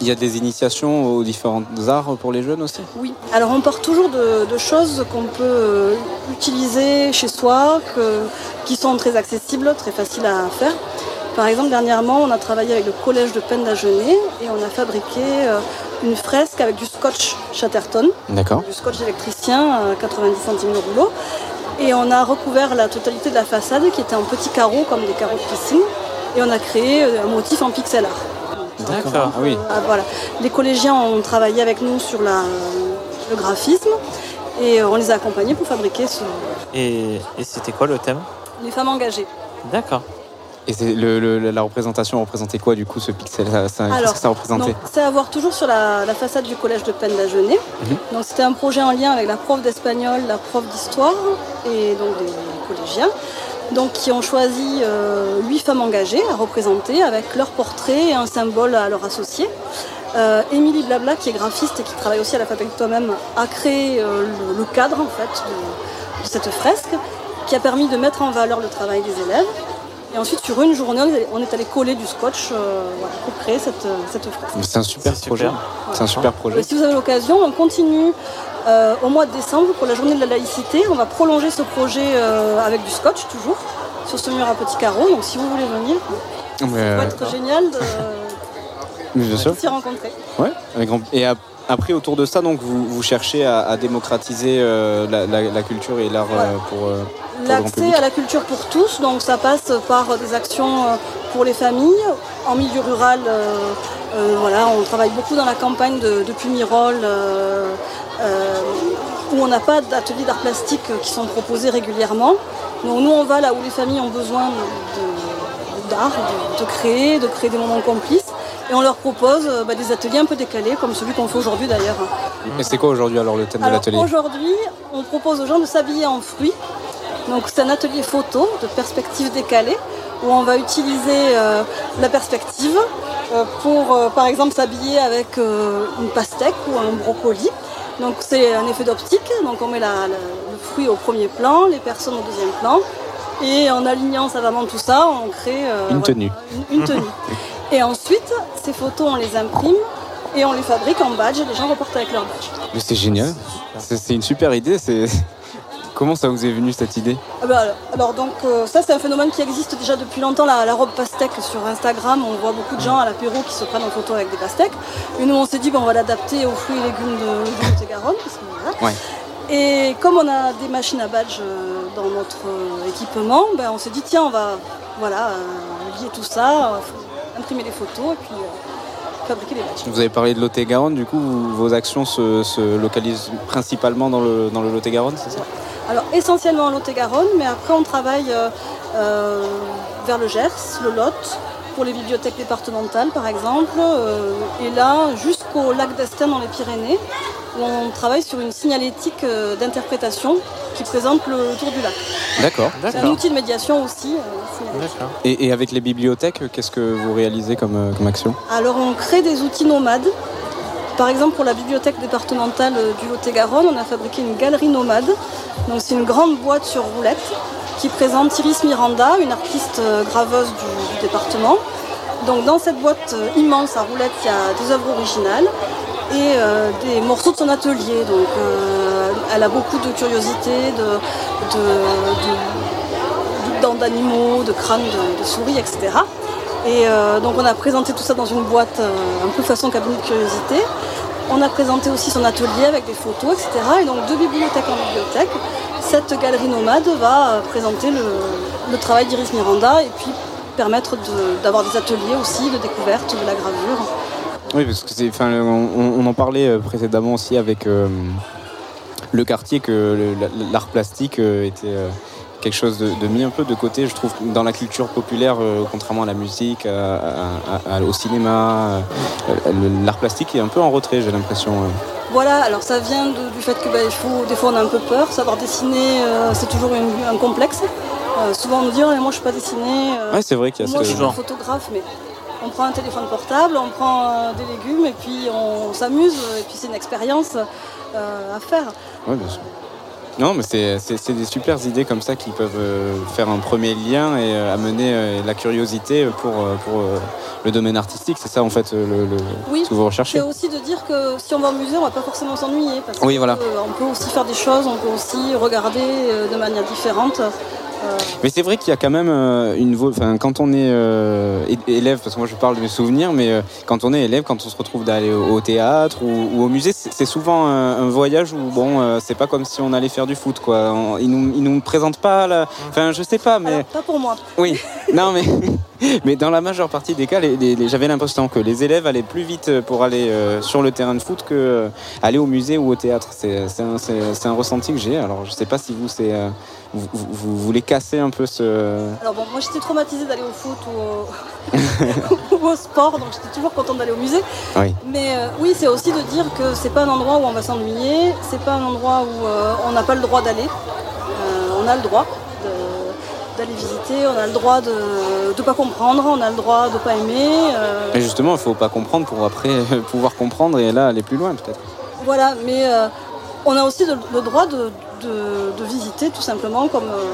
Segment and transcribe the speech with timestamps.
[0.00, 2.80] Il y a des initiations aux différents arts pour les jeunes aussi?
[2.98, 5.94] Oui, alors on part toujours de, de choses qu'on peut euh,
[6.30, 8.26] utiliser chez soi, que-
[8.66, 10.74] qui sont très accessibles, très faciles à faire.
[11.34, 14.68] Par exemple, dernièrement, on a travaillé avec le collège de Penn d'Agenais et on a
[14.68, 15.58] fabriqué euh,
[16.04, 18.62] une fresque avec du scotch Chatterton, D'accord.
[18.66, 21.10] du scotch électricien à 90 centimes le rouleau.
[21.80, 25.00] Et on a recouvert la totalité de la façade qui était en petits carreaux, comme
[25.00, 25.80] des carreaux de piscine.
[26.36, 28.20] Et on a créé euh, un motif en pixel art.
[28.80, 29.12] D'accord.
[29.36, 29.56] Ah oui.
[29.70, 30.02] Ah, voilà.
[30.40, 32.42] Les collégiens ont travaillé avec nous sur la-
[33.30, 33.88] le graphisme
[34.60, 36.20] et euh, on les a accompagnés pour fabriquer ce-
[36.74, 38.18] Et, et c'était quoi le thème?
[38.62, 39.26] Les femmes engagées.
[39.72, 40.02] D'accord.
[40.68, 43.46] Et c'est le, le- la représentation représentait quoi du coup ce pixel?
[43.50, 44.74] Ça, ça- Qu'est-ce Alors, que ça représentait?
[44.92, 47.58] c'est à voir toujours sur la, la façade du collège de Penn d'Agenais.
[47.82, 47.96] Mhm.
[48.12, 51.14] Donc c'était un projet en lien avec la prof d'espagnol, la prof d'histoire
[51.66, 53.08] et donc les collégiens.
[53.72, 58.26] Donc qui ont choisi euh, huit femmes engagées à représenter avec leur portrait et un
[58.26, 59.48] symbole à leur associer.
[60.14, 63.46] Euh, Émilie Blabla, qui est graphiste et qui travaille aussi à la fabrique toi-même, a
[63.46, 66.88] créé euh, le, le cadre en fait de, de cette fresque
[67.48, 69.46] qui a permis de mettre en valeur le travail des élèves.
[70.14, 72.82] Et ensuite, sur une journée, on est allé- on est allé coller du scotch euh,
[73.00, 74.54] voilà, pour créer cette, euh, cette fresque.
[74.62, 75.44] C'est un super projet.
[75.46, 75.60] super.
[75.92, 76.62] C'est un super Euh, projet.
[76.62, 78.12] Si vous avez l'occasion, on continue
[78.66, 80.82] euh, au mois de décembre pour la journée de la laïcité.
[80.90, 83.56] On va prolonger ce projet euh, avec du scotch toujours
[84.06, 85.08] sur ce mur à petits carreaux.
[85.08, 85.96] Donc si vous voulez venir,
[86.58, 87.78] ça va être génial de
[89.36, 89.54] sûr.
[89.56, 90.12] s'y rencontrer.
[90.38, 90.52] Ouais.
[90.74, 94.58] Avec grand- Et ap- après autour de ça, donc vous, vous cherchez à, à démocratiser
[94.60, 96.86] euh, la, la- la culture et l'art euh, pour.
[96.88, 97.02] euh,
[97.46, 100.84] L'accès à la culture pour tous, donc ça passe par des actions
[101.32, 102.06] pour les familles.
[102.46, 107.66] En milieu rural, euh, voilà, on travaille beaucoup dans la campagne de, de Pumirol, euh,
[108.22, 108.54] euh,
[109.32, 112.34] où on n'a pas d'ateliers d'art plastique qui sont proposés régulièrement.
[112.84, 116.10] Donc nous, on va là où les familles ont besoin de- d'art,
[116.58, 118.24] de, de créer, de créer des moments complices.
[118.70, 121.38] Et on leur propose euh, bah, des ateliers un peu décalés, comme celui qu'on fait
[121.38, 121.96] aujourd'hui d'ailleurs.
[122.58, 124.54] Et c'est quoi aujourd'hui alors le thème de l'atelier aujourd'hui,
[124.92, 126.52] on propose aux gens de s'habiller en fruits.
[127.28, 129.76] Donc c'est un atelier photo de perspective décalée
[130.24, 131.62] où on va utiliser euh,
[132.00, 132.76] la perspective
[133.34, 137.48] euh, pour euh, par exemple s'habiller avec une pastèque ou un brocoli.
[138.00, 140.18] Donc c'est un effet d'optique, donc on met la- la-
[140.52, 142.78] le fruit au premier plan, les personnes au deuxième plan.
[143.42, 146.30] Et en alignant savamment tout ça, on crée Une voilà, tenue.
[146.70, 147.00] une- une tenue.
[147.72, 149.76] Et ensuite, ces photos, on les imprime
[150.36, 152.48] et on les fabrique en badge et les gens repartent avec leur badge.
[152.74, 153.34] Mais c'est génial.
[153.78, 154.78] C'est une super idée.
[154.78, 155.06] C'est
[155.94, 157.16] comment ça vous est venu cette idée?
[157.42, 160.64] Ah bah, alors, donc euh, ça c'est un phénomène qui existe déjà depuis longtemps, la,
[160.64, 163.82] la robe pastèque sur Instagram, on voit beaucoup de gens à l'apéro qui se prennent
[163.82, 164.72] en photo avec des pastèques.
[165.18, 168.14] Et nous on s'est dit on va l'adapter aux fruits et légumes de, du Lot-et-Garonne.
[168.22, 168.84] parce que, voilà.
[168.84, 168.96] Ouais.
[169.48, 173.78] Et comme on a des machines à badge euh, dans notre euh, équipement, ben, on
[173.78, 174.58] s'est dit tiens on va
[174.98, 175.30] voilà,
[176.00, 176.80] lier tout ça,
[177.38, 179.84] imprimer les photos et puis euh, fabriquer les badges.
[179.86, 180.94] Vous avez parlé de Lot-et-Garonne.
[180.94, 185.40] Du coup, vos actions se, se localisent principalement dans le dans le Lot-et-Garonne, c'est ça?
[185.88, 188.48] Alors essentiellement en Lot-et-Garonne, mais après on travaille euh,
[188.96, 189.46] euh,
[190.06, 191.38] vers le Gers, le Lot,
[191.74, 193.78] pour les bibliothèques départementales par exemple,
[194.64, 196.98] et là jusqu'au lac d'Estaing dans les Pyrénées,
[197.58, 199.24] où on travaille sur une signalétique
[199.60, 200.36] d'interprétation
[200.76, 201.94] qui présente le tour du lac.
[202.42, 202.70] D'accord.
[202.82, 204.14] C'est un outil de médiation aussi.
[204.14, 205.04] euh.
[205.24, 208.34] Et, et avec les bibliothèques, qu'est-ce que vous réalisez comme, euh, comme action?
[208.50, 210.08] Alors on crée des outils nomades.
[210.96, 215.10] Par exemple pour la bibliothèque départementale euh, du Lot-et-Garonne, on a fabriqué une galerie nomade.
[215.68, 217.26] Donc c'est une grande boîte sur roulette
[217.78, 221.56] qui présente Iris Miranda, une artiste graveuse du, du département.
[222.26, 225.46] Donc dans cette boîte immense à roulettes, il y a des œuvres originales
[226.12, 227.98] et euh, des morceaux de son atelier.
[228.08, 228.85] Donc euh,
[229.34, 230.84] elle a beaucoup de curiosités, de,
[231.54, 231.64] de-
[232.26, 235.78] de- de dents d'animaux, de crânes de, souris, etc.
[236.66, 238.88] Et euh, donc on a présenté tout ça dans une boîte euh,
[239.24, 240.56] un peu façon cabinet de curiosité.
[241.30, 243.48] On a présenté aussi son atelier avec des photos, etc.
[243.82, 245.30] Et donc de bibliothèque en bibliothèque,
[245.80, 250.10] cette galerie nomade va euh, présenter le, travail d'Iris Miranda et puis
[250.56, 250.96] permettre
[251.42, 253.86] d'avoir des ateliers aussi de découverte de la gravure.
[254.54, 257.66] Oui, parce que c'est, enfin, on, en parlait précédemment aussi avec
[259.12, 260.14] le quartier que
[260.52, 261.88] l'art plastique euh, était euh,
[262.40, 265.36] quelque chose de, de mis un peu de côté, je trouve, dans la culture populaire,
[265.40, 266.96] euh, contrairement à la musique, à-
[267.72, 268.82] à- à- au cinéma.
[269.30, 269.34] euh,
[269.84, 271.52] l'art plastique est un peu en retrait, j'ai l'impression.
[271.52, 271.66] euh.
[272.12, 274.60] Voilà, alors ça vient de- du fait que bah, il faut, des fois on a
[274.62, 277.60] un peu peur, savoir dessiner euh, c'est toujours une- un complexe.
[278.18, 279.98] Euh, souvent on nous dit Oh, mais moi je ne sais pas dessiner.
[279.98, 280.90] euh, Ouais, c'est vrai qu'il y a Moi, ce...
[280.90, 281.82] je suis un photographe, mais
[282.44, 286.14] on prend un téléphone portable, on prend euh, des légumes et puis on s'amuse.
[286.38, 287.34] Et puis c'est une expérience
[287.94, 288.64] euh, à faire.
[289.06, 289.40] Ouais, bien sûr.
[290.18, 290.78] Non, mais c'est,
[291.12, 294.92] des super idées comme ça qui peuvent euh, faire un premier lien et euh, amener
[294.94, 296.32] euh, la curiosité pour,
[296.64, 296.80] pour
[297.44, 298.16] le domaine artistique.
[298.18, 299.16] C'est ça, en fait, le, le-
[299.50, 300.18] Oui, ce que vous recherchez.
[300.18, 302.80] C'est aussi de dire que si on va au musée, on va pas forcément s'ennuyer.
[302.86, 303.36] Parce Oui, voilà.
[303.68, 305.80] on peut aussi faire des choses, on peut aussi regarder
[306.32, 307.20] de manière différente.
[307.84, 310.70] Euh, Mais c'est vrai qu'il y a quand même euh, une enfin quand on est
[310.70, 314.02] euh, élève parce que moi je parle de mes souvenirs mais euh, quand on est
[314.04, 317.82] élève quand on se retrouve d'aller au, théâtre ou, ou au musée c'est souvent un,
[317.82, 320.72] un voyage où bon euh, c'est pas comme si on allait faire du foot quoi.
[320.72, 322.46] On- ils nous ils nous présentent pas la...
[322.70, 324.16] enfin je sais pas mais alors, pas pour moi.
[324.38, 324.58] oui.
[324.94, 325.22] Non mais
[326.04, 327.20] mais dans la majeure partie des cas
[327.66, 331.00] j'avais l'impression que les élèves allaient plus vite pour aller euh, sur le terrain de
[331.02, 331.68] foot que euh,
[332.02, 333.08] aller au musée ou au théâtre.
[333.10, 333.76] C'est un,
[334.24, 334.96] un ressenti que j'ai.
[334.96, 336.28] Alors je sais pas si vous c'est euh,
[336.74, 340.58] vous, vous- voulez casser un peu ce Alors bon, moi j'étais traumatisée d'aller au foot
[340.68, 344.22] ou au, ou au sport, donc j'étais toujours contente d'aller au musée.
[344.56, 344.74] Oui.
[344.86, 347.42] Mais euh, oui, c'est aussi de dire que c'est pas un endroit où on va
[347.42, 350.42] s'ennuyer, c'est pas un endroit où euh, on n'a pas le droit d'aller.
[350.44, 352.04] Euh, on a le droit
[353.38, 354.72] d'aller visiter, on a le droit de
[355.36, 357.30] ne pas comprendre, on a le droit de pas aimer.
[357.94, 359.50] Et justement, il faut pas comprendre pour après
[359.90, 361.60] pouvoir comprendre et là aller plus loin peut-être.
[362.04, 362.64] Voilà, mais
[363.44, 364.70] on a aussi le droit de,
[365.02, 367.04] de- de visiter tout simplement comme euh,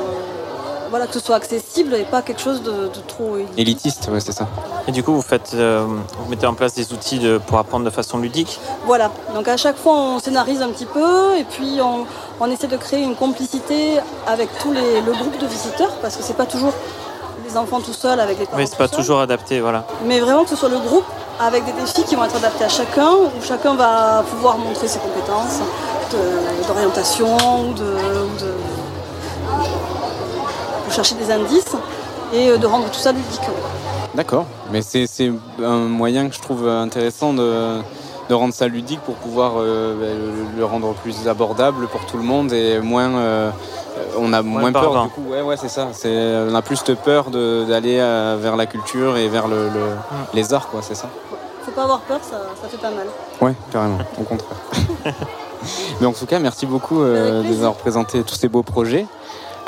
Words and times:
voilà 0.90 1.06
que 1.06 1.14
ce 1.14 1.20
soit 1.20 1.36
accessible 1.36 1.94
et 1.94 2.02
pas 2.04 2.20
quelque 2.20 2.40
chose 2.42 2.62
de, 2.62 2.70
de 2.70 3.00
trop 3.08 3.36
Élitiste, 3.56 4.08
ouais, 4.12 4.20
c'est 4.20 4.32
ça. 4.32 4.46
Et 4.86 4.92
du 4.92 5.02
coup, 5.02 5.14
vous 5.14 5.22
faites, 5.22 5.52
euh, 5.54 5.86
vous 6.18 6.28
mettez 6.28 6.46
en 6.46 6.52
place 6.54 6.74
des 6.74 6.92
outils 6.92 7.18
de- 7.18 7.38
pour 7.46 7.56
apprendre 7.58 7.84
de 7.86 7.90
façon 7.90 8.18
ludique. 8.18 8.60
Voilà, 8.84 9.10
donc 9.34 9.48
à 9.48 9.56
chaque 9.56 9.76
fois 9.78 9.94
on 9.94 10.18
scénarise 10.18 10.60
un 10.60 10.68
petit 10.68 10.84
peu 10.86 11.36
et 11.38 11.44
puis 11.44 11.78
on, 11.80 12.04
on 12.40 12.50
essaie 12.50 12.66
de 12.68 12.76
créer 12.76 13.02
une 13.02 13.14
complicité 13.16 13.98
avec 14.26 14.48
tous 14.58 14.72
les, 14.72 15.00
le 15.00 15.12
groupe 15.12 15.38
de 15.38 15.46
visiteurs 15.46 15.92
parce 16.02 16.16
que 16.16 16.22
c'est 16.22 16.36
pas 16.36 16.46
toujours 16.46 16.72
les 17.52 17.58
enfants 17.58 17.80
tout 17.80 17.92
seuls 17.92 18.18
avec 18.20 18.38
les 18.38 18.46
parents. 18.46 18.56
Mais 18.58 18.66
c'est 18.66 18.76
pas 18.78 18.88
toujours 18.88 19.20
adapté, 19.20 19.60
voilà. 19.60 19.84
Mais 20.06 20.20
vraiment 20.20 20.44
que 20.44 20.50
ce 20.50 20.56
soit 20.56 20.68
le 20.68 20.78
groupe 20.78 21.04
avec 21.40 21.64
des 21.64 21.72
défis 21.72 22.04
qui 22.04 22.14
vont 22.14 22.24
être 22.24 22.36
adaptés 22.36 22.64
à 22.64 22.68
chacun, 22.68 23.10
où 23.12 23.30
chacun 23.42 23.74
va 23.74 24.22
pouvoir 24.30 24.58
montrer 24.58 24.88
ses 24.88 24.98
compétences 24.98 25.58
d'orientation 26.68 27.36
ou 27.68 27.72
de, 27.74 27.82
ou 27.82 28.40
de- 28.40 28.54
pour 30.84 30.92
chercher 30.92 31.14
des 31.14 31.30
indices 31.30 31.74
et 32.34 32.48
euh, 32.50 32.56
de 32.58 32.66
rendre 32.66 32.84
tout 32.90 32.98
ça 32.98 33.12
ludique. 33.12 33.40
D'accord. 34.14 34.44
Mais 34.70 34.82
c'est 34.82 35.06
un 35.62 35.78
moyen 35.78 36.28
que 36.28 36.34
je 36.34 36.40
trouve 36.40 36.68
intéressant 36.68 37.32
de, 37.32 37.80
de 38.28 38.34
rendre 38.34 38.54
ça 38.54 38.68
ludique 38.68 39.00
pour 39.00 39.14
pouvoir 39.16 39.54
euh, 39.58 40.46
le, 40.56 40.64
rendre 40.64 40.92
plus 40.94 41.28
abordable 41.28 41.86
pour 41.88 42.04
tout 42.06 42.16
le 42.16 42.22
monde 42.22 42.52
et 42.52 42.78
moins. 42.80 43.10
euh, 43.16 43.50
on 44.18 44.32
a 44.32 44.42
moins, 44.42 44.72
peur 44.72 45.02
du 45.04 45.08
coup. 45.10 45.22
Ouais, 45.30 45.42
ouais, 45.42 45.56
c'est 45.56 45.68
ça. 45.68 45.88
C'est- 45.92 46.46
On 46.50 46.54
a 46.54 46.62
plus 46.62 46.82
de 46.84 46.94
peur 46.94 47.30
d'aller 47.30 47.98
euh, 48.00 48.36
vers 48.40 48.56
la 48.56 48.66
culture 48.66 49.16
et 49.16 49.28
vers 49.28 49.48
le, 49.48 49.68
le- 49.68 49.96
les 50.34 50.54
arts, 50.54 50.68
quoi. 50.68 50.80
C'est 50.82 50.94
ça. 50.94 51.08
Faut 51.64 51.70
pas 51.72 51.82
avoir 51.84 52.00
peur, 52.00 52.20
ça, 52.22 52.40
ça 52.60 52.68
fait 52.68 52.76
pas 52.78 52.90
mal. 52.90 53.06
Ouais, 53.40 53.54
carrément, 53.70 53.98
au 54.18 54.22
contraire. 54.22 54.56
Mais 56.00 56.06
en 56.06 56.12
tout 56.12 56.26
cas, 56.26 56.38
merci 56.40 56.66
beaucoup 56.66 57.02
euh, 57.02 57.42
de 57.42 57.46
nous 57.48 57.58
avoir 57.58 57.74
présenté 57.74 58.22
tous 58.24 58.34
ces 58.34 58.48
beaux 58.48 58.62
projets. 58.64 59.06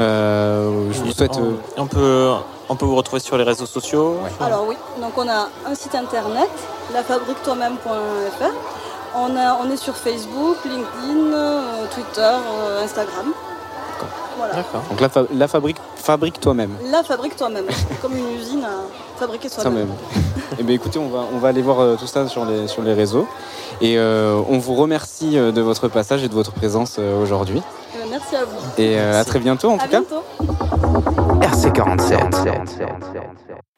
Euh, 0.01 0.89
je 0.91 1.01
vous 1.03 1.13
souhaite. 1.13 1.39
On, 1.77 1.83
on 1.83 1.87
peut, 1.87 2.33
on 2.69 2.77
peut 2.77 2.87
vous 2.87 2.97
retrouver 2.97 3.21
sur 3.21 3.37
les 3.37 3.45
réseaux 3.45 3.67
sociaux. 3.67 4.17
Alors 4.41 4.65
oui, 4.67 4.77
donc 5.01 5.13
on 5.19 5.29
a 5.29 5.49
un 5.67 5.75
site 5.75 5.95
internet, 5.95 6.49
lafabriquetoi-même.fr. 6.93 8.53
On, 9.17 9.29
on 9.37 9.71
est 9.71 9.77
sur 9.77 9.95
Facebook, 9.97 10.57
LinkedIn, 10.65 11.33
euh, 11.35 11.87
Twitter, 11.95 12.21
euh, 12.23 12.85
Instagram. 12.85 13.33
D'accord. 14.53 14.83
Donc 14.91 15.01
la, 15.01 15.09
la 15.33 15.49
fabrique, 15.49 15.77
fabrique 15.97 16.41
toi-même. 16.41 16.77
La 16.91 17.03
fabrique 17.05 17.37
toi-même, 17.37 17.67
comme 18.03 18.17
une 18.17 18.31
usine 18.35 18.65
à 18.65 19.19
fabriquer 19.21 19.49
soi-même. 19.49 19.89
Et 20.53 20.57
eh 20.61 20.63
bien 20.63 20.75
écoutez, 20.75 20.99
on 20.99 21.09
va, 21.09 21.21
on 21.33 21.39
va 21.39 21.49
aller 21.49 21.63
voir 21.63 21.81
euh, 21.81 21.97
tout 21.97 22.07
ça 22.07 22.27
sur 22.29 22.45
les, 22.45 22.67
sur 22.67 22.83
les 22.83 22.95
réseaux. 22.95 23.27
Et 23.81 23.99
on 23.99 24.59
vous 24.59 24.75
remercie 24.75 25.33
de 25.37 25.61
votre 25.61 25.89
passage 25.89 26.23
et 26.23 26.29
de 26.29 26.35
votre 26.35 26.53
présence 26.53 26.99
aujourd'hui. 26.99 27.61
merci 28.09 28.37
à 28.37 28.45
vous. 28.45 28.83
Et 28.83 28.99
à 28.99 29.25
très 29.25 29.41
bientôt 29.41 29.71
en 29.71 29.79
à 29.79 29.83
tout 29.83 29.89
bientôt. 29.89 30.23
cas. 30.39 31.11
AC47. 31.55 33.74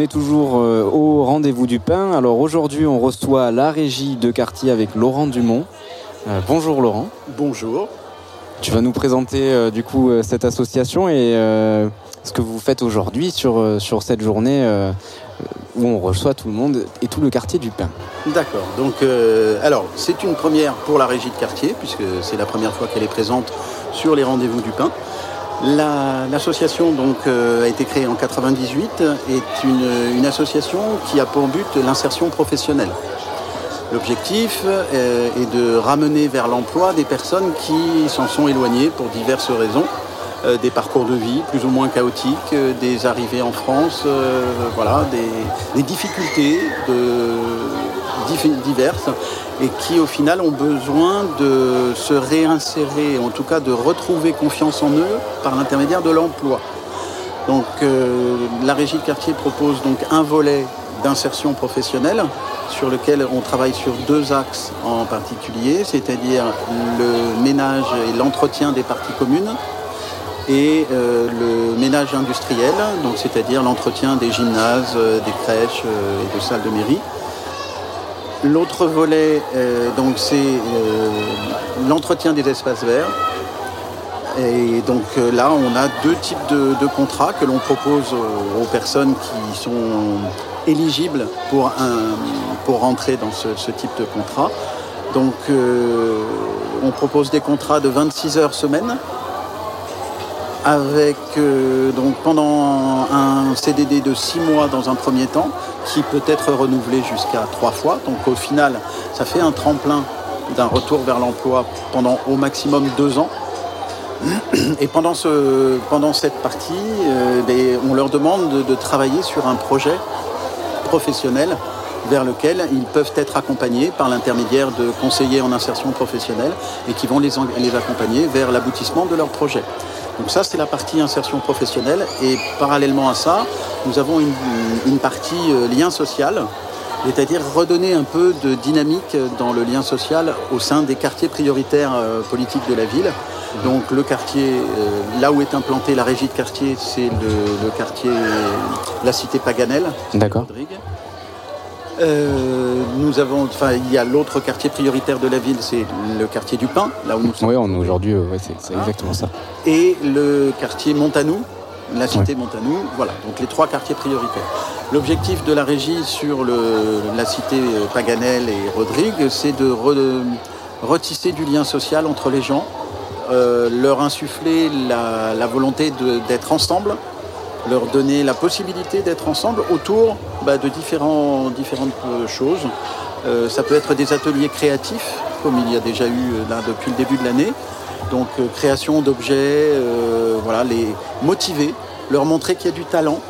On 0.00 0.02
est 0.02 0.06
toujours 0.06 0.56
euh, 0.56 0.82
au 0.82 1.24
rendez-vous 1.24 1.66
du 1.66 1.78
pain. 1.78 2.14
Alors 2.14 2.38
aujourd'hui, 2.38 2.86
on 2.86 2.98
reçoit 2.98 3.50
la 3.50 3.70
régie 3.70 4.16
de 4.16 4.30
quartier 4.30 4.70
avec 4.70 4.94
Laurent 4.94 5.26
Dumont. 5.26 5.66
Euh, 6.26 6.40
bonjour 6.48 6.80
Laurent. 6.80 7.10
Bonjour. 7.36 7.86
Tu 8.62 8.70
vas 8.70 8.80
nous 8.80 8.92
présenter 8.92 9.52
euh, 9.52 9.70
du 9.70 9.84
coup 9.84 10.10
cette 10.22 10.46
association 10.46 11.10
et 11.10 11.34
euh, 11.36 11.90
ce 12.24 12.32
que 12.32 12.40
vous 12.40 12.58
faites 12.58 12.80
aujourd'hui 12.80 13.30
sur, 13.30 13.76
sur 13.78 14.02
cette 14.02 14.22
journée 14.22 14.66
où 15.76 15.86
on 15.86 15.98
reçoit 15.98 16.32
tout 16.32 16.48
le 16.48 16.54
monde 16.54 16.86
et 17.02 17.06
tout 17.06 17.20
le 17.20 17.28
quartier 17.28 17.58
du 17.58 17.70
pain. 17.70 17.90
D'accord. 18.28 18.64
Donc, 18.78 18.94
alors, 19.62 19.84
c'est 19.96 20.22
une 20.22 20.34
première 20.34 20.72
pour 20.86 20.96
la 20.96 21.06
régie 21.06 21.28
de 21.28 21.36
quartier, 21.36 21.74
puisque 21.78 22.04
c'est 22.22 22.38
la 22.38 22.46
première 22.46 22.72
fois 22.72 22.86
qu'elle 22.86 23.02
est 23.02 23.06
présente 23.06 23.52
sur 23.92 24.14
les 24.14 24.24
rendez-vous 24.24 24.62
du 24.62 24.70
pain. 24.70 24.90
La- 25.64 26.26
L'association 26.30 26.94
euh, 27.26 27.64
a 27.64 27.68
été 27.68 27.84
créée 27.84 28.06
en 28.06 28.14
98, 28.14 29.02
est 29.30 29.64
une, 29.64 30.24
association 30.24 30.78
qui 31.06 31.18
a 31.20 31.26
pour 31.26 31.48
but 31.48 31.66
l'insertion 31.84 32.28
professionnelle. 32.28 32.90
L'objectif 33.92 34.62
euh, 34.64 35.28
est 35.36 35.52
de 35.54 35.76
ramener 35.76 36.28
vers 36.28 36.46
l'emploi 36.46 36.92
des 36.92 37.04
personnes 37.04 37.52
qui 37.60 38.08
s'en 38.08 38.28
sont 38.28 38.46
éloignées 38.48 38.90
pour 38.90 39.06
diverses 39.08 39.50
raisons, 39.50 39.84
euh, 40.44 40.56
des 40.56 40.70
parcours 40.70 41.04
de 41.04 41.14
vie 41.14 41.42
plus 41.50 41.64
ou 41.64 41.68
moins 41.68 41.88
chaotiques, 41.88 42.54
des 42.80 43.06
arrivées 43.06 43.42
en 43.42 43.52
France, 43.52 44.04
voilà, 44.76 45.04
des, 45.10 45.28
des 45.74 45.82
difficultés 45.82 46.60
de, 46.88 47.34
diverses 48.64 49.08
et 49.62 49.68
qui 49.80 49.98
au 49.98 50.06
final 50.06 50.40
ont 50.40 50.50
besoin 50.50 51.24
de 51.38 51.92
se 51.94 52.14
réinsérer, 52.14 53.18
en 53.18 53.30
tout 53.30 53.42
cas 53.42 53.60
de 53.60 53.72
retrouver 53.72 54.32
confiance 54.32 54.82
en 54.82 54.90
eux 54.90 55.18
par 55.42 55.54
l'intermédiaire 55.56 56.02
de 56.02 56.10
l'emploi. 56.10 56.60
Donc 57.48 57.64
euh, 57.82 58.36
la 58.64 58.74
régie 58.74 58.98
de 58.98 59.02
quartier 59.02 59.32
propose 59.32 59.82
donc 59.82 59.98
un 60.10 60.22
volet 60.22 60.66
d'insertion 61.02 61.52
professionnelle 61.52 62.22
sur 62.68 62.90
lequel 62.90 63.26
on 63.32 63.40
travaille 63.40 63.74
sur 63.74 63.92
deux 64.06 64.32
axes 64.32 64.72
en 64.84 65.04
particulier, 65.04 65.82
c'est-à-dire 65.84 66.44
le 66.98 67.42
ménage 67.42 67.86
et 68.08 68.16
l'entretien 68.16 68.72
des 68.72 68.82
parties 68.82 69.12
communes 69.18 69.50
et 70.48 70.86
euh, 70.92 71.28
le 71.28 71.78
ménage 71.78 72.14
industriel, 72.14 72.74
donc 73.02 73.14
c'est-à-dire 73.16 73.62
l'entretien 73.62 74.16
des 74.16 74.30
gymnases, 74.30 74.94
euh, 74.96 75.18
des 75.20 75.32
crèches 75.44 75.82
et 75.84 76.36
de 76.36 76.40
salles 76.40 76.62
de 76.62 76.70
mairie. 76.70 76.98
L'autre 78.42 78.86
volet, 78.86 79.42
euh, 79.54 79.90
c'est 80.16 80.34
euh, 80.34 81.10
l'entretien 81.86 82.32
des 82.32 82.48
espaces 82.48 82.82
verts. 82.82 83.08
Et 84.38 84.80
donc 84.86 85.02
euh, 85.18 85.30
là, 85.30 85.50
on 85.52 85.76
a 85.76 85.88
deux 86.02 86.14
types 86.22 86.38
de, 86.48 86.86
contrats 86.86 87.34
que 87.34 87.44
l'on 87.44 87.58
propose 87.58 88.14
aux, 88.14 88.64
personnes 88.72 89.14
qui 89.14 89.58
sont 89.58 90.20
éligibles 90.66 91.26
pour, 91.50 91.70
pour 92.64 92.80
rentrer 92.80 93.18
dans 93.18 93.32
ce, 93.32 93.48
ce 93.56 93.70
type 93.72 93.90
de 93.98 94.04
contrat. 94.04 94.50
Donc 95.12 95.34
on 96.82 96.90
propose 96.92 97.30
des 97.30 97.40
contrats 97.40 97.80
de 97.80 97.88
26 97.88 98.38
heures 98.38 98.54
semaine 98.54 98.96
avec 100.64 101.16
euh, 101.38 101.90
donc 101.92 102.16
pendant 102.22 103.06
un 103.10 103.54
CDD 103.54 104.00
de 104.00 104.14
6 104.14 104.40
mois 104.40 104.68
dans 104.68 104.90
un 104.90 104.94
premier 104.94 105.26
temps 105.26 105.48
qui 105.86 106.02
peut 106.02 106.22
être 106.26 106.52
renouvelé 106.52 107.02
jusqu'à 107.02 107.46
3 107.52 107.70
fois. 107.72 107.98
Donc 108.06 108.26
au 108.26 108.34
final, 108.34 108.80
ça 109.14 109.24
fait 109.24 109.40
un 109.40 109.52
tremplin 109.52 110.02
d'un 110.56 110.66
retour 110.66 111.00
vers 111.00 111.18
l'emploi 111.18 111.64
pendant 111.92 112.18
au 112.26 112.36
maximum 112.36 112.88
2 112.96 113.18
ans. 113.18 113.28
Et 114.80 114.86
pendant, 114.86 115.14
ce, 115.14 115.78
pendant 115.88 116.12
cette 116.12 116.34
partie, 116.42 116.74
euh, 116.74 117.40
ben, 117.46 117.78
on 117.88 117.94
leur 117.94 118.10
demande 118.10 118.66
de, 118.66 118.74
travailler 118.74 119.22
sur 119.22 119.46
un 119.46 119.54
projet 119.54 119.94
professionnel 120.84 121.56
vers 122.10 122.24
lequel 122.24 122.68
ils 122.72 122.84
peuvent 122.84 123.12
être 123.16 123.36
accompagnés 123.36 123.92
par 123.96 124.08
l'intermédiaire 124.08 124.72
de 124.72 124.90
conseillers 125.00 125.40
en 125.40 125.52
insertion 125.52 125.90
professionnelle 125.92 126.52
et 126.88 126.92
qui 126.92 127.06
vont 127.06 127.18
les 127.18 127.38
accompagner 127.76 128.26
vers 128.26 128.50
l'aboutissement 128.50 129.06
de 129.06 129.14
leur 129.16 129.28
projet. 129.28 129.62
Donc 130.20 130.30
ça, 130.30 130.44
c'est 130.44 130.58
la 130.58 130.66
partie 130.66 131.00
insertion 131.00 131.38
professionnelle. 131.38 132.04
Et 132.22 132.36
parallèlement 132.58 133.08
à 133.08 133.14
ça, 133.14 133.46
nous 133.86 133.98
avons 133.98 134.20
une, 134.20 134.34
une 134.86 134.98
partie 134.98 135.34
euh, 135.50 135.66
lien 135.66 135.88
social, 135.90 136.42
c'est-à-dire 137.06 137.40
redonner 137.54 137.94
un 137.94 138.04
peu 138.04 138.34
de 138.44 138.54
dynamique 138.54 139.16
dans 139.38 139.54
le 139.54 139.64
lien 139.64 139.80
social 139.80 140.34
au 140.52 140.58
sein 140.58 140.82
des 140.82 140.94
quartiers 140.96 141.28
prioritaires 141.28 141.92
euh, 141.94 142.20
politiques 142.20 142.68
de 142.68 142.74
la 142.74 142.84
ville. 142.84 143.10
Donc 143.64 143.90
le 143.90 144.02
quartier, 144.02 144.50
euh, 144.50 145.20
là 145.22 145.32
où 145.32 145.40
est 145.40 145.54
implantée 145.54 145.94
la 145.94 146.04
régie 146.04 146.26
de 146.28 146.32
quartier, 146.32 146.76
c'est 146.78 147.08
le, 147.08 147.64
le 147.64 147.70
quartier, 147.78 148.10
la 149.02 149.12
cité 149.14 149.38
Paganel, 149.38 149.84
D'accord. 150.12 150.44
Euh, 152.00 152.82
nous 152.98 153.18
avons, 153.20 153.44
enfin, 153.44 153.72
il 153.72 153.92
y 153.92 153.98
a 153.98 154.04
l'autre 154.04 154.40
quartier 154.40 154.70
prioritaire 154.70 155.18
de 155.18 155.28
la 155.28 155.38
ville, 155.38 155.56
c'est 155.60 155.84
le 156.18 156.26
quartier 156.26 156.56
du 156.56 156.66
Pin, 156.66 156.90
là 157.06 157.16
où 157.16 157.20
nous 157.20 157.34
sommes. 157.34 157.48
Oui, 157.50 157.56
on 157.56 157.68
est 157.74 157.76
aujourd'hui, 157.76 158.12
euh, 158.14 158.24
ouais, 158.30 158.38
c'est 158.40 158.54
exactement 158.74 159.12
ça. 159.12 159.28
Et 159.66 159.96
le 160.02 160.52
quartier 160.58 160.94
Montanou, 160.94 161.42
la 161.94 162.06
cité 162.06 162.34
Montanou, 162.34 162.78
voilà, 162.96 163.12
donc 163.26 163.38
les 163.40 163.46
trois 163.46 163.66
quartiers 163.66 163.94
prioritaires. 163.94 164.42
L'objectif 164.92 165.44
de 165.44 165.52
la 165.52 165.64
régie 165.64 166.02
sur 166.04 166.42
le- 166.44 167.02
la 167.16 167.24
cité 167.26 167.56
euh, 167.56 167.84
Paganel 167.92 168.48
et 168.48 168.70
Rodrigue, 168.74 169.28
c'est 169.28 169.52
de 169.56 169.70
re- 169.70 170.22
retisser 170.82 171.32
du 171.32 171.44
lien 171.44 171.64
social 171.64 172.06
entre 172.06 172.30
les 172.30 172.40
gens, 172.40 172.64
euh, 173.30 173.68
leur 173.70 174.00
insuffler 174.00 174.70
la, 174.88 175.34
la 175.34 175.46
volonté 175.46 175.92
d'être 176.28 176.52
ensemble, 176.52 176.96
leur 177.68 177.86
donner 177.86 178.22
la 178.22 178.34
possibilité 178.34 179.02
d'être 179.02 179.28
ensemble 179.28 179.62
autour 179.70 180.16
bah, 180.44 180.58
de 180.58 180.68
différentes 180.68 181.54
euh, 182.06 182.26
choses. 182.26 182.66
Euh, 183.26 183.48
ça 183.48 183.62
peut 183.62 183.74
être 183.74 183.94
des 183.94 184.12
ateliers 184.12 184.48
créatifs, 184.48 185.14
comme 185.42 185.58
il 185.66 185.72
y 185.72 185.76
a 185.76 185.80
déjà 185.80 186.06
eu 186.06 186.08
euh, 186.08 186.48
là, 186.48 186.60
depuis 186.66 186.90
le 186.90 186.96
début 186.96 187.16
de 187.16 187.24
l'année. 187.24 187.52
Donc 188.10 188.28
création 188.56 189.02
d'objets, 189.02 189.72
voilà, 190.42 190.64
les 190.64 190.88
motiver, 191.22 191.72
leur 192.10 192.24
montrer 192.24 192.56
qu'il 192.56 192.70
y 192.70 192.74
a 192.74 192.76
du 192.76 192.84
talent, 192.84 193.20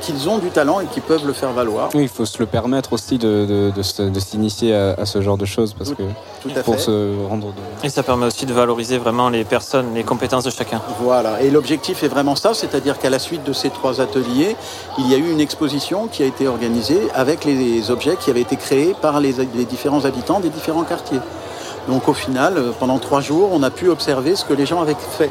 qu'ils 0.00 0.28
ont 0.28 0.38
du 0.38 0.50
talent 0.50 0.80
et 0.80 0.86
qu'ils 0.86 1.02
peuvent 1.02 1.26
le 1.26 1.32
faire 1.32 1.52
valoir. 1.52 1.88
Oui, 1.94 2.02
il 2.02 2.08
faut 2.08 2.26
se 2.26 2.38
le 2.38 2.46
permettre 2.46 2.92
aussi 2.92 3.18
de, 3.18 3.46
de- 3.46 3.72
de 3.74 3.82
se- 3.82 4.02
de 4.02 4.20
s'initier 4.20 4.74
à, 4.74 4.94
à 4.98 5.06
ce 5.06 5.20
genre 5.22 5.38
de 5.38 5.44
choses 5.44 5.74
parce 5.74 5.90
que 5.90 6.02
Tout 6.42 6.50
à 6.56 6.60
pour 6.62 6.74
fait. 6.74 6.80
se 6.82 7.26
rendre 7.28 7.48
de... 7.48 7.86
Et 7.86 7.88
ça 7.88 8.02
permet 8.02 8.26
aussi 8.26 8.46
de 8.46 8.52
valoriser 8.52 8.98
vraiment 8.98 9.28
les 9.30 9.44
personnes, 9.44 9.94
les 9.94 10.04
compétences 10.04 10.44
de 10.44 10.50
chacun. 10.50 10.80
Voilà, 11.00 11.40
et 11.42 11.50
l'objectif 11.50 12.02
est 12.02 12.08
vraiment 12.08 12.36
ça, 12.36 12.54
c'est-à-dire 12.54 12.98
qu'à 12.98 13.10
la 13.10 13.18
suite 13.18 13.44
de 13.44 13.52
ces 13.52 13.70
trois 13.70 14.00
ateliers, 14.00 14.56
il 14.98 15.08
y 15.10 15.14
a 15.14 15.18
eu 15.18 15.30
une 15.30 15.40
exposition 15.40 16.06
qui 16.06 16.22
a 16.22 16.26
été 16.26 16.48
organisée 16.48 17.08
avec 17.14 17.44
les 17.44 17.90
objets 17.90 18.16
qui 18.16 18.30
avaient 18.30 18.42
été 18.42 18.56
créés 18.56 18.94
par 19.00 19.20
les, 19.20 19.34
les 19.54 19.64
différents 19.64 20.04
habitants 20.04 20.40
des 20.40 20.50
différents 20.50 20.84
quartiers. 20.84 21.20
Donc 21.88 22.06
au 22.08 22.12
final, 22.14 22.54
euh, 22.58 22.70
pendant 22.78 22.98
trois 22.98 23.20
jours, 23.22 23.48
on 23.52 23.62
a 23.62 23.70
pu 23.70 23.88
observer 23.88 24.36
ce 24.36 24.44
que 24.44 24.52
les 24.52 24.66
gens 24.66 24.82
avaient 24.82 24.96
fait. 25.18 25.30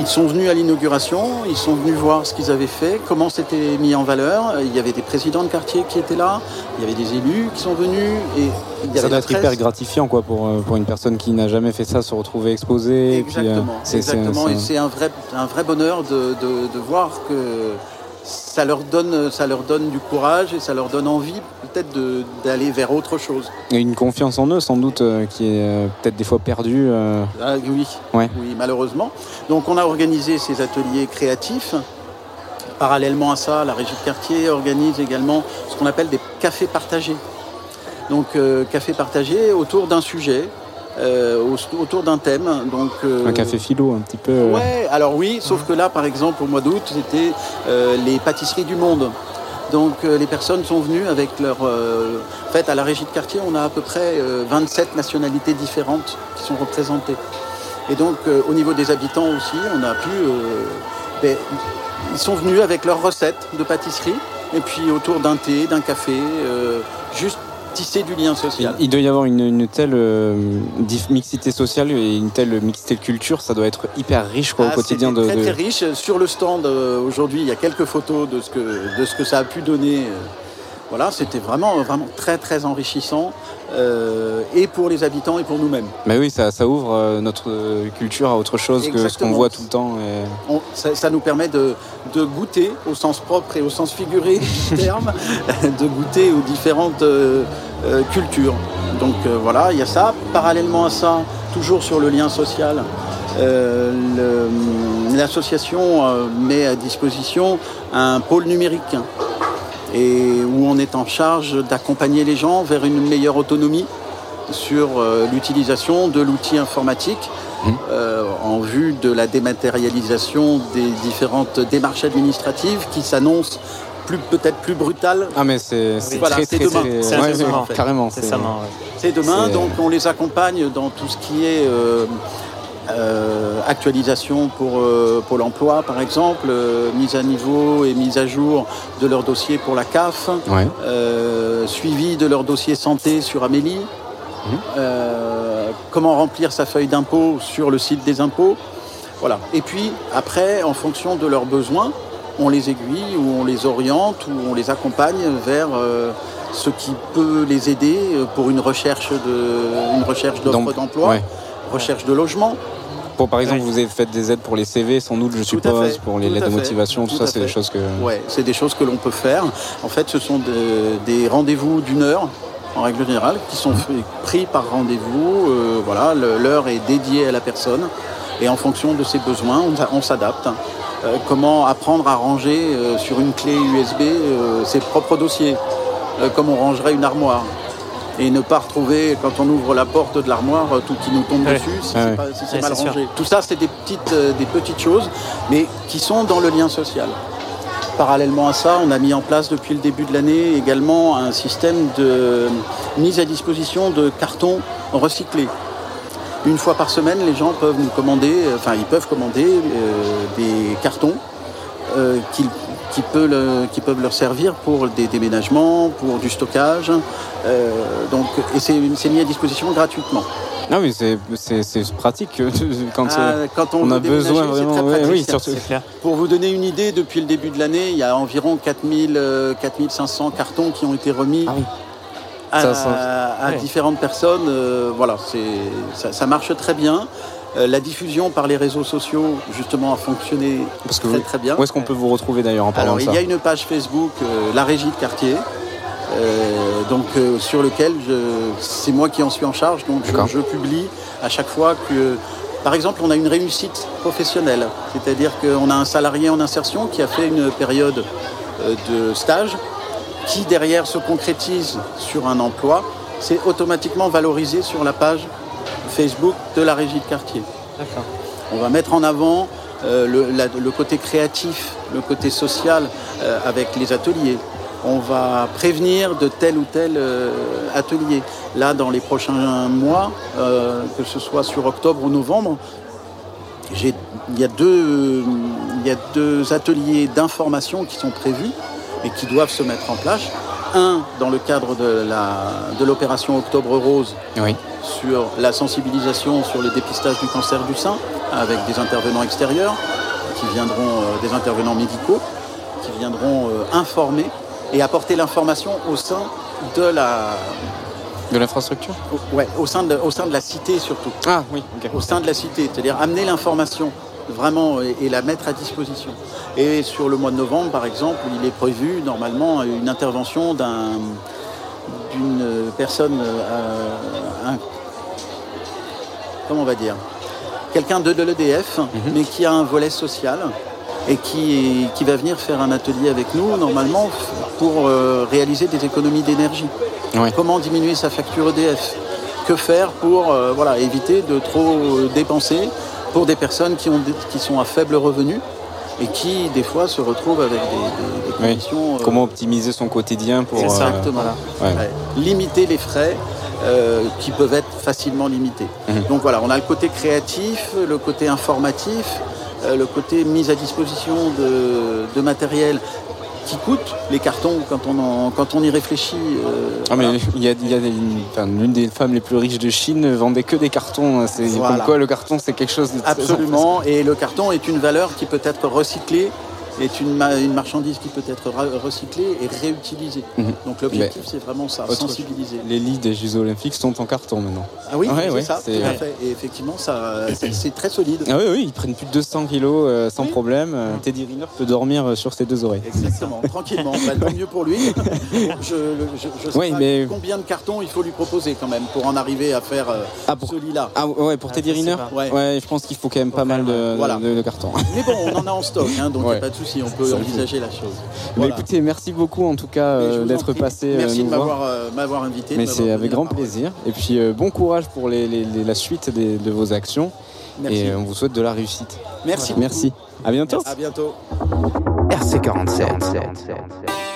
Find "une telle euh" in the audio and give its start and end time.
69.24-70.34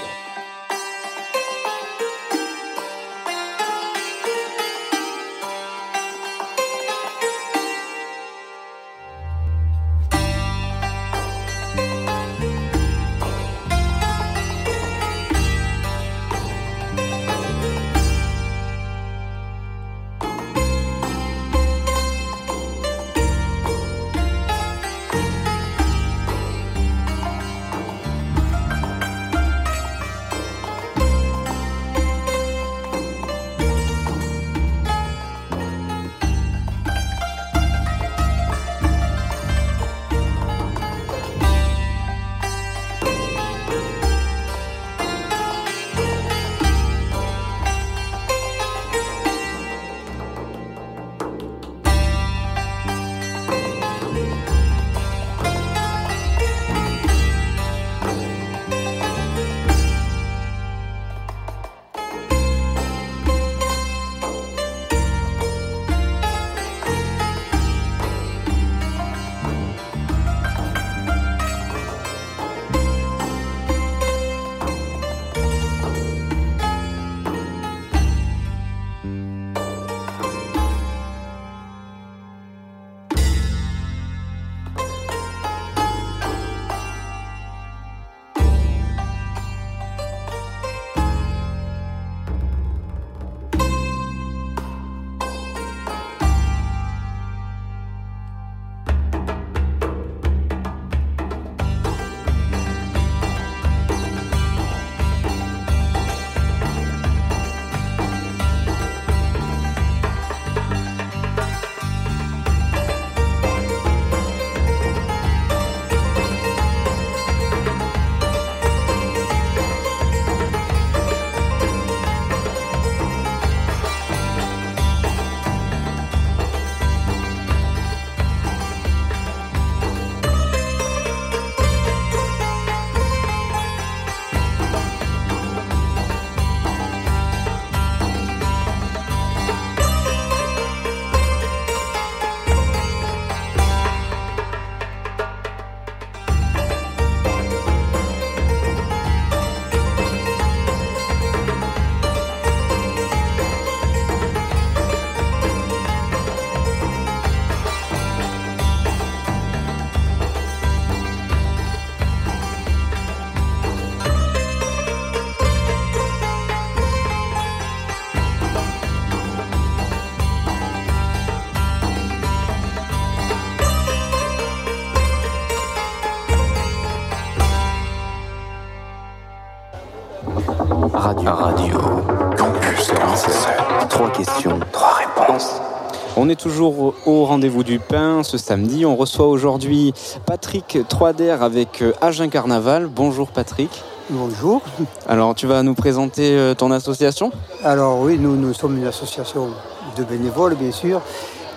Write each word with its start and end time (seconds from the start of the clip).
Est 186.33 186.37
toujours 186.37 186.95
au- 187.07 187.24
rendez-vous 187.24 187.62
du 187.62 187.78
pain 187.78 188.22
ce 188.22 188.39
samedi. 188.39 188.85
On 188.87 188.97
reçoit 188.97 189.26
aujourd'hui 189.26 189.93
Patrick 190.26 190.78
Troider 190.89 191.30
avec 191.30 191.83
euh, 191.83 191.93
Agen 192.01 192.28
Carnaval. 192.30 192.87
Bonjour 192.87 193.28
Patrick. 193.28 193.70
Bonjour. 194.11 194.62
Alors 195.09 195.35
tu 195.35 195.47
vas 195.47 195.62
nous 195.62 195.74
présenter 195.74 196.37
euh, 196.37 196.55
ton 196.55 196.70
association? 196.70 197.30
Alors 197.62 198.01
oui, 198.01 198.18
nous, 198.18 198.35
nous 198.37 198.55
sommes 198.55 198.78
une 198.78 198.87
association 198.87 199.49
de 199.97 200.05
bénévoles, 200.05 200.55
bien 200.55 200.72
sûr, 200.72 201.03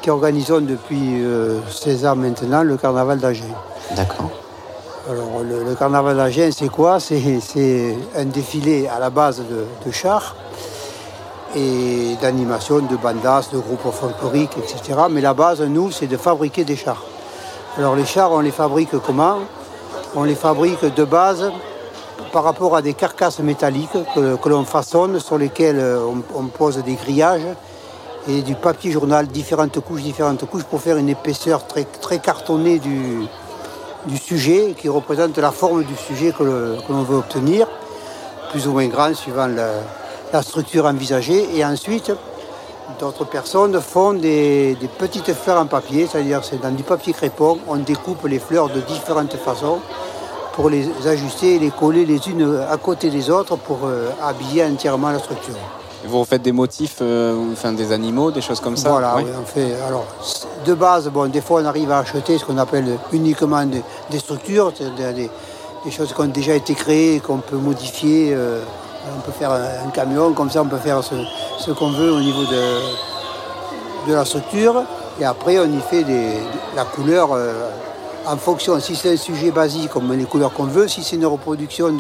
qui 0.01 0.09
organisons 0.09 0.59
depuis 0.61 1.23
euh, 1.23 1.57
16 1.71 2.05
ans 2.05 2.15
maintenant 2.17 2.61
le 2.63 2.75
carnaval 2.77 3.19
d'Agen. 3.19 3.45
D'accord. 3.95 4.29
Alors 5.09 5.41
le, 5.43 5.63
le 5.63 5.75
carnaval 5.75 6.17
d'Agen, 6.17 6.49
c'est 6.51 6.67
quoi? 6.69 6.99
C'est 6.99 7.39
c'est 7.39 7.95
un 8.15 8.25
défilé 8.25 8.87
à 8.87 8.99
la 8.99 9.09
base 9.09 9.37
de, 9.39 9.65
de 9.87 9.91
chars 9.91 10.35
et 11.55 12.15
d'animation, 12.21 12.79
de 12.79 12.95
bandas, 12.97 13.49
de 13.51 13.57
groupes 13.57 13.91
folkloriques, 13.91 14.57
etc. 14.57 14.99
Mais 15.09 15.21
la 15.21 15.33
base, 15.33 15.61
nous, 15.61 15.89
c'est 15.91 16.07
de 16.07 16.17
fabriquer 16.17 16.65
des 16.65 16.75
chars. 16.75 17.03
Alors 17.77 17.95
les 17.95 18.05
chars, 18.05 18.31
on 18.31 18.41
les 18.41 18.51
fabrique 18.51 18.97
comment? 19.05 19.39
On 20.15 20.23
les 20.23 20.35
fabrique 20.35 20.83
de 20.83 21.03
base 21.03 21.51
par 22.31 22.43
rapport 22.43 22.75
à 22.75 22.81
des 22.81 22.93
carcasses 22.93 23.39
métalliques 23.39 23.97
que, 24.13 24.49
l'on 24.49 24.65
façonne, 24.65 25.19
sur 25.19 25.37
lesquelles 25.37 25.79
euh, 25.79 26.05
on, 26.35 26.47
pose 26.47 26.77
des 26.83 26.95
grillages 26.95 27.47
et 28.27 28.41
du 28.41 28.55
papier 28.55 28.91
journal, 28.91 29.27
différentes 29.27 29.79
couches, 29.79 30.01
différentes 30.01 30.45
couches, 30.45 30.63
pour 30.63 30.81
faire 30.81 30.97
une 30.97 31.09
épaisseur 31.09 31.65
très, 31.67 32.19
cartonnée 32.19 32.79
du, 32.79 33.27
sujet 34.17 34.75
qui 34.77 34.89
représente 34.89 35.37
la 35.37 35.51
forme 35.51 35.83
du 35.83 35.95
sujet 35.95 36.33
que 36.37 36.43
l'on 36.43 37.03
veut 37.03 37.17
obtenir, 37.17 37.67
plus 38.51 38.67
ou 38.67 38.71
moins 38.71 38.87
grand 38.87 39.13
suivant 39.13 39.47
la, 39.47 39.69
la 40.33 40.41
structure 40.41 40.85
envisagée. 40.85 41.47
Et 41.55 41.65
ensuite, 41.65 42.11
d'autres 42.99 43.25
personnes 43.25 43.79
font 43.81 44.13
des, 44.13 44.77
petites 44.97 45.33
fleurs 45.33 45.59
en 45.59 45.65
papier, 45.65 46.07
c'est-à-dire 46.09 46.43
c'est 46.43 46.61
dans 46.61 46.71
du 46.71 46.83
papier 46.83 47.13
crépon, 47.13 47.59
on 47.67 47.77
découpe 47.77 48.25
les 48.25 48.39
fleurs 48.39 48.69
de 48.69 48.81
différentes 48.81 49.35
façons 49.35 49.79
pour 50.53 50.69
les 50.69 50.87
ajuster 51.05 51.55
et 51.55 51.59
les 51.59 51.71
coller 51.71 52.05
les 52.05 52.29
unes 52.29 52.61
à 52.69 52.77
côté 52.77 53.09
des 53.09 53.29
autres 53.29 53.57
pour 53.57 53.79
euh, 53.83 54.09
habiller 54.23 54.63
entièrement 54.63 55.11
la 55.11 55.19
structure. 55.19 55.55
Vous 56.07 56.19
refaites 56.19 56.43
des 56.43 56.51
motifs, 56.51 56.97
euh, 57.01 57.35
enfin 57.51 57.73
des 57.73 57.91
animaux, 57.91 58.31
des 58.31 58.41
choses 58.41 58.59
comme 58.59 58.77
ça 58.77 58.89
Voilà, 58.89 59.17
on 59.17 59.45
fait. 59.45 59.73
Alors, 59.87 60.05
de 60.65 60.73
base, 60.73 61.09
bon, 61.09 61.29
des 61.29 61.41
fois 61.41 61.61
on 61.61 61.65
arrive 61.65 61.91
à 61.91 61.99
acheter 61.99 62.37
ce 62.37 62.45
qu'on 62.45 62.57
appelle 62.57 62.97
uniquement 63.11 63.65
des, 63.65 64.19
structures, 64.19 64.71
des, 64.71 65.29
des, 65.83 65.91
choses 65.91 66.13
qui 66.13 66.21
ont 66.21 66.25
déjà 66.25 66.53
été 66.53 66.73
créées, 66.73 67.19
qu'on 67.19 67.37
peut 67.39 67.57
modifier. 67.57 68.33
Euh, 68.33 68.61
on 69.15 69.21
peut 69.21 69.31
faire 69.31 69.51
un, 69.51 69.89
camion, 69.91 70.33
comme 70.33 70.49
ça 70.49 70.61
on 70.61 70.67
peut 70.67 70.77
faire 70.77 71.01
ce, 71.03 71.71
qu'on 71.71 71.91
veut 71.91 72.11
au 72.11 72.19
niveau 72.19 72.43
de, 72.43 74.09
de 74.09 74.13
la 74.13 74.25
structure. 74.25 74.83
Et 75.19 75.25
après 75.25 75.59
on 75.59 75.65
y 75.65 75.81
fait 75.81 76.03
des, 76.03 76.33
la 76.75 76.83
couleur 76.83 77.29
euh, 77.33 77.69
en 78.25 78.37
fonction. 78.37 78.79
Si 78.79 78.95
c'est 78.95 79.13
un 79.13 79.17
sujet 79.17 79.51
basique, 79.51 79.89
comme 79.89 80.11
les 80.13 80.25
couleurs 80.25 80.53
qu'on 80.53 80.65
veut. 80.65 80.87
Si 80.87 81.03
c'est 81.03 81.15
une 81.15 81.25
reproduction 81.25 81.91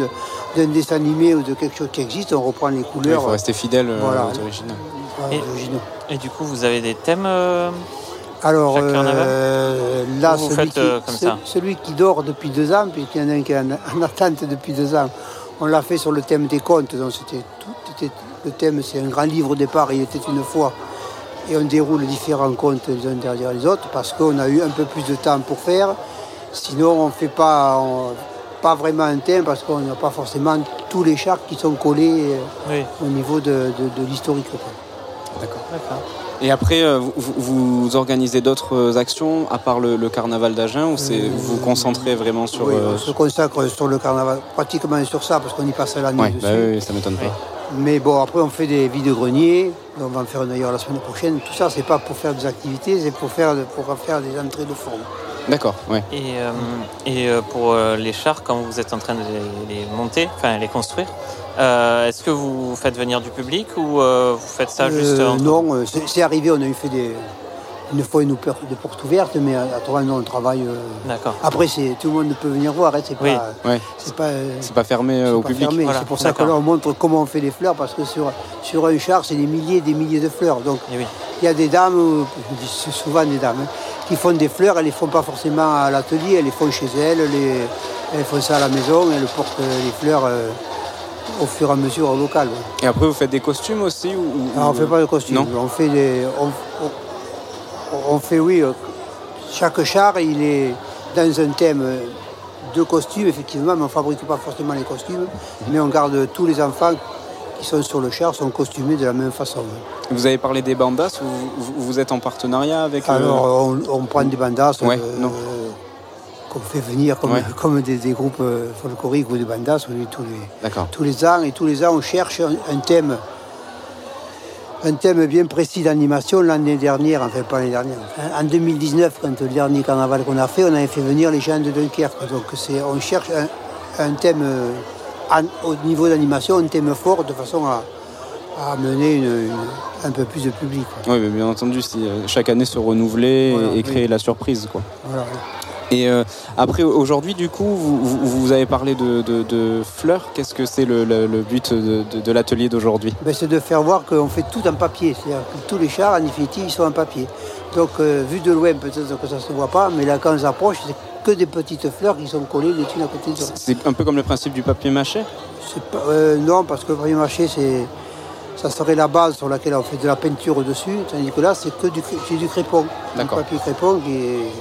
d'un 0.55 0.67
dessin 0.67 0.95
animé 0.95 1.33
ou 1.33 1.43
de 1.43 1.53
quelque 1.53 1.77
chose 1.77 1.89
qui 1.91 2.01
existe, 2.01 2.33
on 2.33 2.41
reprend 2.41 2.69
les 2.69 2.83
couleurs. 2.83 3.21
Il 3.21 3.23
faut 3.23 3.31
rester 3.31 3.53
fidèle 3.53 3.87
euh, 3.89 4.01
aux 4.01 4.39
originaux. 4.41 5.79
Et, 6.09 6.17
du 6.17 6.29
coup, 6.29 6.43
vous 6.43 6.65
avez 6.65 6.81
des 6.81 6.93
thèmes 6.93 7.25
euh, 7.25 7.71
alors 8.43 8.79
là, 8.79 10.37
celui, 10.37 10.69
qui, 10.69 10.79
celui, 11.45 11.75
qui, 11.77 11.93
dort 11.93 12.21
depuis 12.21 12.49
deux 12.49 12.71
ans, 12.71 12.87
puisqu'il 12.93 13.23
y 13.23 13.25
en 13.25 13.29
a 13.29 13.33
un 13.33 13.41
qui 13.41 13.53
est 13.53 13.57
en 13.57 14.01
attente 14.03 14.43
depuis 14.43 14.73
deux 14.73 14.93
ans, 14.93 15.09
on 15.61 15.65
l'a 15.65 15.81
fait 15.81 15.97
sur 15.97 16.11
le 16.11 16.21
thème 16.21 16.47
des 16.47 16.59
contes. 16.59 16.95
Donc 16.95 17.11
c'était 17.11 17.43
tout, 17.59 18.09
le 18.45 18.51
thème, 18.51 18.81
c'est 18.83 18.99
un 18.99 19.07
grand 19.07 19.23
livre 19.23 19.51
au 19.51 19.55
départ, 19.55 19.91
il 19.91 20.01
était 20.01 20.19
une 20.27 20.43
fois. 20.43 20.73
Et 21.49 21.57
on 21.57 21.61
déroule 21.61 22.05
différents 22.05 22.53
contes 22.53 22.87
les 22.87 23.07
uns 23.07 23.15
derrière 23.15 23.53
les 23.53 23.65
autres 23.65 23.89
parce 23.93 24.13
qu'on 24.13 24.39
a 24.39 24.47
eu 24.47 24.61
un 24.61 24.69
peu 24.69 24.85
plus 24.85 25.05
de 25.05 25.15
temps 25.15 25.39
pour 25.39 25.59
faire. 25.59 25.95
Sinon, 26.51 27.03
on 27.03 27.05
ne 27.07 27.11
fait 27.11 27.27
pas, 27.27 27.83
pas 28.61 28.75
vraiment 28.75 29.03
un 29.03 29.17
thème 29.17 29.43
parce 29.43 29.61
qu'on 29.61 29.79
n'a 29.79 29.95
pas 29.95 30.09
forcément 30.09 30.57
tous 30.89 31.03
les 31.03 31.17
chartes 31.17 31.41
qui 31.47 31.55
sont 31.55 31.73
collés 31.73 32.35
euh, 32.69 32.81
au 33.03 33.07
niveau 33.07 33.39
de, 33.39 33.71
l'historique. 34.07 34.47
D'accord. 35.39 36.01
Et 36.41 36.51
après, 36.51 36.83
euh, 36.83 36.99
vous, 36.99 37.95
organisez 37.95 38.41
d'autres 38.41 38.75
euh, 38.75 38.97
actions 38.97 39.49
à 39.51 39.57
part 39.57 39.79
le, 39.79 40.09
carnaval 40.09 40.53
d'Agen 40.53 40.91
ou 40.91 40.97
c'est, 40.97 41.19
vous 41.19 41.55
vous 41.55 41.57
concentrez 41.57 42.15
vraiment 42.15 42.47
sur. 42.47 42.67
Oui, 42.67 42.75
on 42.75 42.97
se 42.97 43.11
consacre 43.11 43.67
sur 43.67 43.87
le 43.87 43.97
carnaval, 43.97 44.39
pratiquement 44.53 45.03
sur 45.05 45.23
ça 45.23 45.39
parce 45.39 45.53
qu'on 45.53 45.67
y 45.67 45.71
passe 45.71 45.95
l'année 45.97 46.21
ouais, 46.21 46.29
dessus. 46.29 46.45
Bah 46.45 46.51
oui, 46.53 46.81
ça 46.81 46.93
m'étonne 46.93 47.15
pas. 47.15 47.33
Mais 47.77 47.99
bon, 47.99 48.21
après, 48.21 48.41
on 48.41 48.49
fait 48.49 48.67
des 48.67 48.87
vides 48.87 49.13
greniers. 49.13 49.71
On 49.99 50.07
va 50.07 50.21
en 50.21 50.25
faire 50.25 50.45
d'ailleurs 50.45 50.71
la 50.71 50.77
semaine 50.77 50.99
prochaine. 50.99 51.39
Tout 51.39 51.53
ça, 51.53 51.69
c'est 51.69 51.85
pas 51.85 51.99
pour 51.99 52.15
faire 52.15 52.33
des 52.33 52.45
activités, 52.45 52.99
c'est 52.99 53.11
pour 53.11 53.31
faire, 53.31 53.55
pour 53.75 53.85
faire 53.97 54.21
des 54.21 54.39
entrées 54.39 54.65
de 54.65 54.73
forme. 54.73 55.01
D'accord, 55.47 55.75
oui. 55.89 55.99
Et, 56.11 56.37
euh, 56.37 56.51
et 57.05 57.29
pour 57.51 57.75
les 57.75 58.13
chars, 58.13 58.43
quand 58.43 58.57
vous 58.57 58.79
êtes 58.79 58.93
en 58.93 58.97
train 58.97 59.13
de 59.13 59.19
les 59.69 59.85
monter, 59.95 60.27
enfin 60.35 60.57
les 60.57 60.67
construire, 60.67 61.07
euh, 61.57 62.07
est-ce 62.07 62.23
que 62.23 62.31
vous 62.31 62.75
faites 62.75 62.97
venir 62.97 63.21
du 63.21 63.29
public 63.29 63.67
ou 63.77 64.01
euh, 64.01 64.35
vous 64.37 64.47
faites 64.47 64.69
ça 64.69 64.89
juste 64.89 65.19
euh, 65.19 65.37
Non, 65.37 65.85
c'est 66.05 66.21
arrivé, 66.21 66.51
on 66.51 66.61
a 66.61 66.65
eu 66.65 66.73
fait 66.73 66.89
des, 66.89 67.11
une 67.93 68.03
fois 68.03 68.23
une 68.23 68.35
des 68.69 68.75
portes 68.75 69.01
ouvertes, 69.05 69.37
mais 69.37 69.55
à, 69.55 69.79
trois 69.83 70.01
non, 70.01 70.17
on 70.17 70.21
travaille. 70.21 70.65
D'accord. 71.05 71.35
Après, 71.41 71.67
tout 71.67 72.07
le 72.07 72.09
monde 72.09 72.35
peut 72.41 72.49
venir 72.49 72.73
voir, 72.73 72.93
hein, 72.93 72.99
c'est 73.03 73.17
pas, 73.17 74.31
c'est 74.59 74.73
pas, 74.73 74.83
fermé 74.83 75.29
au 75.29 75.41
public. 75.41 75.69
C'est 75.93 76.05
pour 76.05 76.19
ça 76.19 76.33
que 76.33 76.43
là, 76.43 76.55
on 76.55 76.61
montre 76.61 76.93
comment 76.93 77.21
on 77.21 77.25
fait 77.25 77.39
les 77.41 77.51
fleurs, 77.51 77.75
parce 77.75 77.93
que 77.93 78.03
sur, 78.03 78.31
sur 78.61 78.85
un 78.85 78.97
char, 78.97 79.23
c'est 79.23 79.35
des 79.35 79.47
milliers 79.47 79.77
et 79.77 79.81
des 79.81 79.93
milliers 79.93 80.19
de 80.19 80.29
fleurs. 80.29 80.59
Donc, 80.59 80.79
eh 80.91 80.97
il 81.41 81.45
y 81.45 81.47
a 81.49 81.53
des 81.53 81.67
dames, 81.67 82.25
souvent 82.91 83.25
des 83.25 83.37
dames, 83.37 83.57
hein, 83.61 83.67
qui 84.07 84.15
font 84.15 84.33
des 84.33 84.49
fleurs, 84.49 84.77
elles 84.77 84.85
les 84.85 84.91
font 84.91 85.07
pas 85.07 85.23
forcément 85.23 85.75
à 85.75 85.89
l'atelier, 85.89 86.35
elles 86.39 86.45
les 86.45 86.51
font 86.51 86.69
chez 86.71 86.87
elles, 86.97 87.19
elles 88.13 88.23
font 88.23 88.41
ça 88.41 88.57
à 88.57 88.59
la 88.59 88.69
maison, 88.69 89.07
elles 89.11 89.27
portent 89.35 89.59
les 89.59 89.91
fleurs 89.99 90.29
au 91.41 91.45
fur 91.45 91.69
et 91.69 91.73
à 91.73 91.75
mesure 91.75 92.09
au 92.09 92.15
local. 92.15 92.47
Et 92.81 92.87
après, 92.87 93.05
vous 93.05 93.13
faites 93.13 93.29
des 93.29 93.39
costumes 93.39 93.81
aussi 93.83 94.15
ou, 94.15 94.49
On 94.57 94.69
ne 94.69 94.73
fait 94.73 94.85
pas 94.85 95.01
de 95.01 95.05
costumes. 95.05 95.45
On 95.55 95.67
fait 95.67 95.89
des. 95.89 96.25
On, 98.07 98.19
fait, 98.19 98.39
oui. 98.39 98.61
Euh, 98.61 98.73
chaque 99.51 99.83
char, 99.83 100.19
il 100.19 100.41
est 100.41 100.73
dans 101.15 101.39
un 101.39 101.49
thème 101.49 101.85
de 102.75 102.83
costumes, 102.83 103.27
effectivement, 103.27 103.75
mais 103.75 103.81
on 103.81 103.85
ne 103.85 103.89
fabrique 103.89 104.25
pas 104.25 104.37
forcément 104.37 104.73
les 104.73 104.81
costumes. 104.83 105.27
Mais 105.69 105.79
on 105.79 105.87
garde 105.87 106.27
tous 106.33 106.45
les 106.45 106.61
enfants 106.61 106.93
qui 107.65 107.71
sont 107.71 107.81
sur 107.81 107.99
le 107.99 108.11
char 108.11 108.35
sont 108.35 108.49
costumés 108.49 108.95
de 108.95 109.05
la 109.05 109.13
même 109.13 109.31
façon. 109.31 109.63
Vous 110.11 110.27
avez 110.27 110.37
parlé 110.37 110.61
des 110.61 110.75
bandas, 110.75 111.19
vous, 111.57 111.73
vous 111.77 111.99
êtes 111.99 112.11
en 112.11 112.19
partenariat 112.19 112.83
avec... 112.83 113.09
Euh, 113.09 113.15
Alors, 113.15 113.75
on, 113.89 114.05
prend 114.05 114.23
des 114.23 114.37
bandas. 114.37 114.77
Ouais, 114.81 114.99
non 115.19 115.31
qu'on 116.49 116.59
fait 116.61 116.79
venir 116.79 117.17
comme, 117.19 117.81
des, 117.81 117.97
groupes 118.11 118.39
euh, 118.39 118.71
folkloriques 118.81 119.29
ou 119.29 119.35
des 119.35 119.43
bandas 119.43 119.79
tous, 119.79 119.91
les, 119.91 120.05
tous 120.91 121.03
les 121.03 121.25
ans. 121.25 121.41
Et 121.41 121.51
tous 121.51 121.65
les 121.65 121.83
ans, 121.83 121.95
on 121.95 122.01
cherche 122.01 122.39
un, 122.39 122.77
thème 122.77 123.17
un 124.85 124.93
thème 124.93 125.25
bien 125.25 125.47
précis 125.47 125.81
d'animation 125.81 126.41
l'année 126.41 126.77
dernière, 126.77 127.23
enfin 127.23 127.41
pas 127.41 127.59
l'année 127.59 127.71
dernière. 127.71 127.97
En 128.39 128.43
2019, 128.43 129.19
quand 129.21 129.41
le 129.41 129.47
dernier 129.47 129.81
carnaval 129.81 130.23
qu'on 130.23 130.37
a 130.37 130.47
fait, 130.47 130.63
on 130.63 130.73
avait 130.73 130.87
fait 130.87 131.01
venir 131.01 131.29
les 131.31 131.41
gens 131.41 131.59
de 131.59 131.71
Dunkerque. 131.71 132.29
Donc 132.29 132.43
on 132.87 132.99
cherche 133.01 133.31
un, 133.99 134.11
thème 134.11 134.43
au 135.63 135.75
niveau 135.85 136.07
d'animation, 136.07 136.57
un 136.57 136.67
thème 136.67 136.93
fort 136.95 137.23
de 137.23 137.33
façon 137.33 137.65
à, 137.65 137.83
amener 138.71 139.21
un 140.03 140.11
peu 140.11 140.23
plus 140.23 140.43
de 140.43 140.49
public. 140.49 140.85
Oui, 141.07 141.19
mais 141.19 141.29
bien 141.29 141.47
entendu, 141.47 141.81
chaque 142.27 142.47
année 142.49 142.65
se 142.65 142.79
renouveler 142.79 143.55
et, 143.75 143.83
créer 143.83 144.07
la 144.07 144.17
surprise. 144.17 144.69
Quoi. 144.71 144.81
Voilà. 145.03 145.25
Et 145.91 146.09
euh, 146.09 146.23
après, 146.57 146.83
aujourd'hui, 146.83 147.33
du 147.33 147.49
coup, 147.49 147.63
vous, 147.63 148.17
vous, 148.17 148.51
avez 148.51 148.65
parlé 148.65 148.95
de, 148.95 149.81
fleurs. 149.83 150.29
Qu'est-ce 150.33 150.53
que 150.53 150.65
c'est 150.65 150.85
le, 150.85 151.27
but 151.47 151.73
de, 151.73 152.31
l'atelier 152.31 152.69
d'aujourd'hui? 152.69 153.13
Ben, 153.21 153.33
C'est 153.33 153.47
de 153.47 153.59
faire 153.59 153.83
voir 153.83 154.03
qu'on 154.05 154.27
fait 154.27 154.45
tout 154.51 154.67
en 154.67 154.73
papier. 154.73 155.13
C'est-à-dire 155.13 155.43
que 155.53 155.69
tous 155.69 155.77
les 155.77 155.89
chars, 155.89 156.13
en 156.13 156.25
Infinity, 156.25 156.61
ils 156.65 156.71
sont 156.71 156.83
en 156.83 156.91
papier. 156.91 157.27
Donc, 157.75 157.89
euh, 157.99 158.23
vu 158.27 158.39
de 158.39 158.51
loin, 158.51 158.73
peut-être 158.73 159.19
que 159.19 159.27
ça 159.27 159.35
ne 159.35 159.39
se 159.39 159.53
voit 159.53 159.67
pas, 159.67 159.89
mais 159.95 160.05
là, 160.05 160.17
quand 160.17 160.33
on 160.33 160.39
s'approche, 160.39 160.77
c'est 160.85 160.95
que 161.25 161.31
des 161.31 161.47
petites 161.47 161.89
fleurs 161.89 162.17
qui 162.17 162.27
sont 162.27 162.41
collées 162.41 162.71
les 162.71 162.83
unes 162.95 163.03
à 163.03 163.07
côté 163.07 163.31
des 163.31 163.43
autres. 163.43 163.53
C'est 163.55 163.87
un 163.87 163.93
peu 163.93 164.03
comme 164.03 164.15
le 164.15 164.23
principe 164.23 164.53
du 164.53 164.61
papier 164.61 164.91
mâché? 164.91 165.21
Euh, 166.07 166.37
Non, 166.37 166.63
parce 166.63 166.83
que 166.83 166.91
le 166.91 166.97
papier 166.99 167.15
mâché, 167.15 167.47
c'est 167.47 167.85
ça 168.55 168.69
serait 168.69 168.95
la 168.95 169.07
base 169.07 169.35
sur 169.35 169.49
laquelle 169.49 169.75
on 169.75 169.83
fait 169.83 169.97
de 169.97 170.07
la 170.07 170.15
peinture 170.15 170.63
dessus, 170.63 170.97
tandis 171.11 171.31
que 171.31 171.41
là, 171.41 171.53
c'est 171.53 171.75
que 171.77 171.87
du, 171.87 172.01
du 172.37 172.47
crépon. 172.47 172.85
Du 173.17 173.25
papier 173.25 173.57
crépon 173.57 173.99
qui 173.99 174.15
est, 174.15 174.51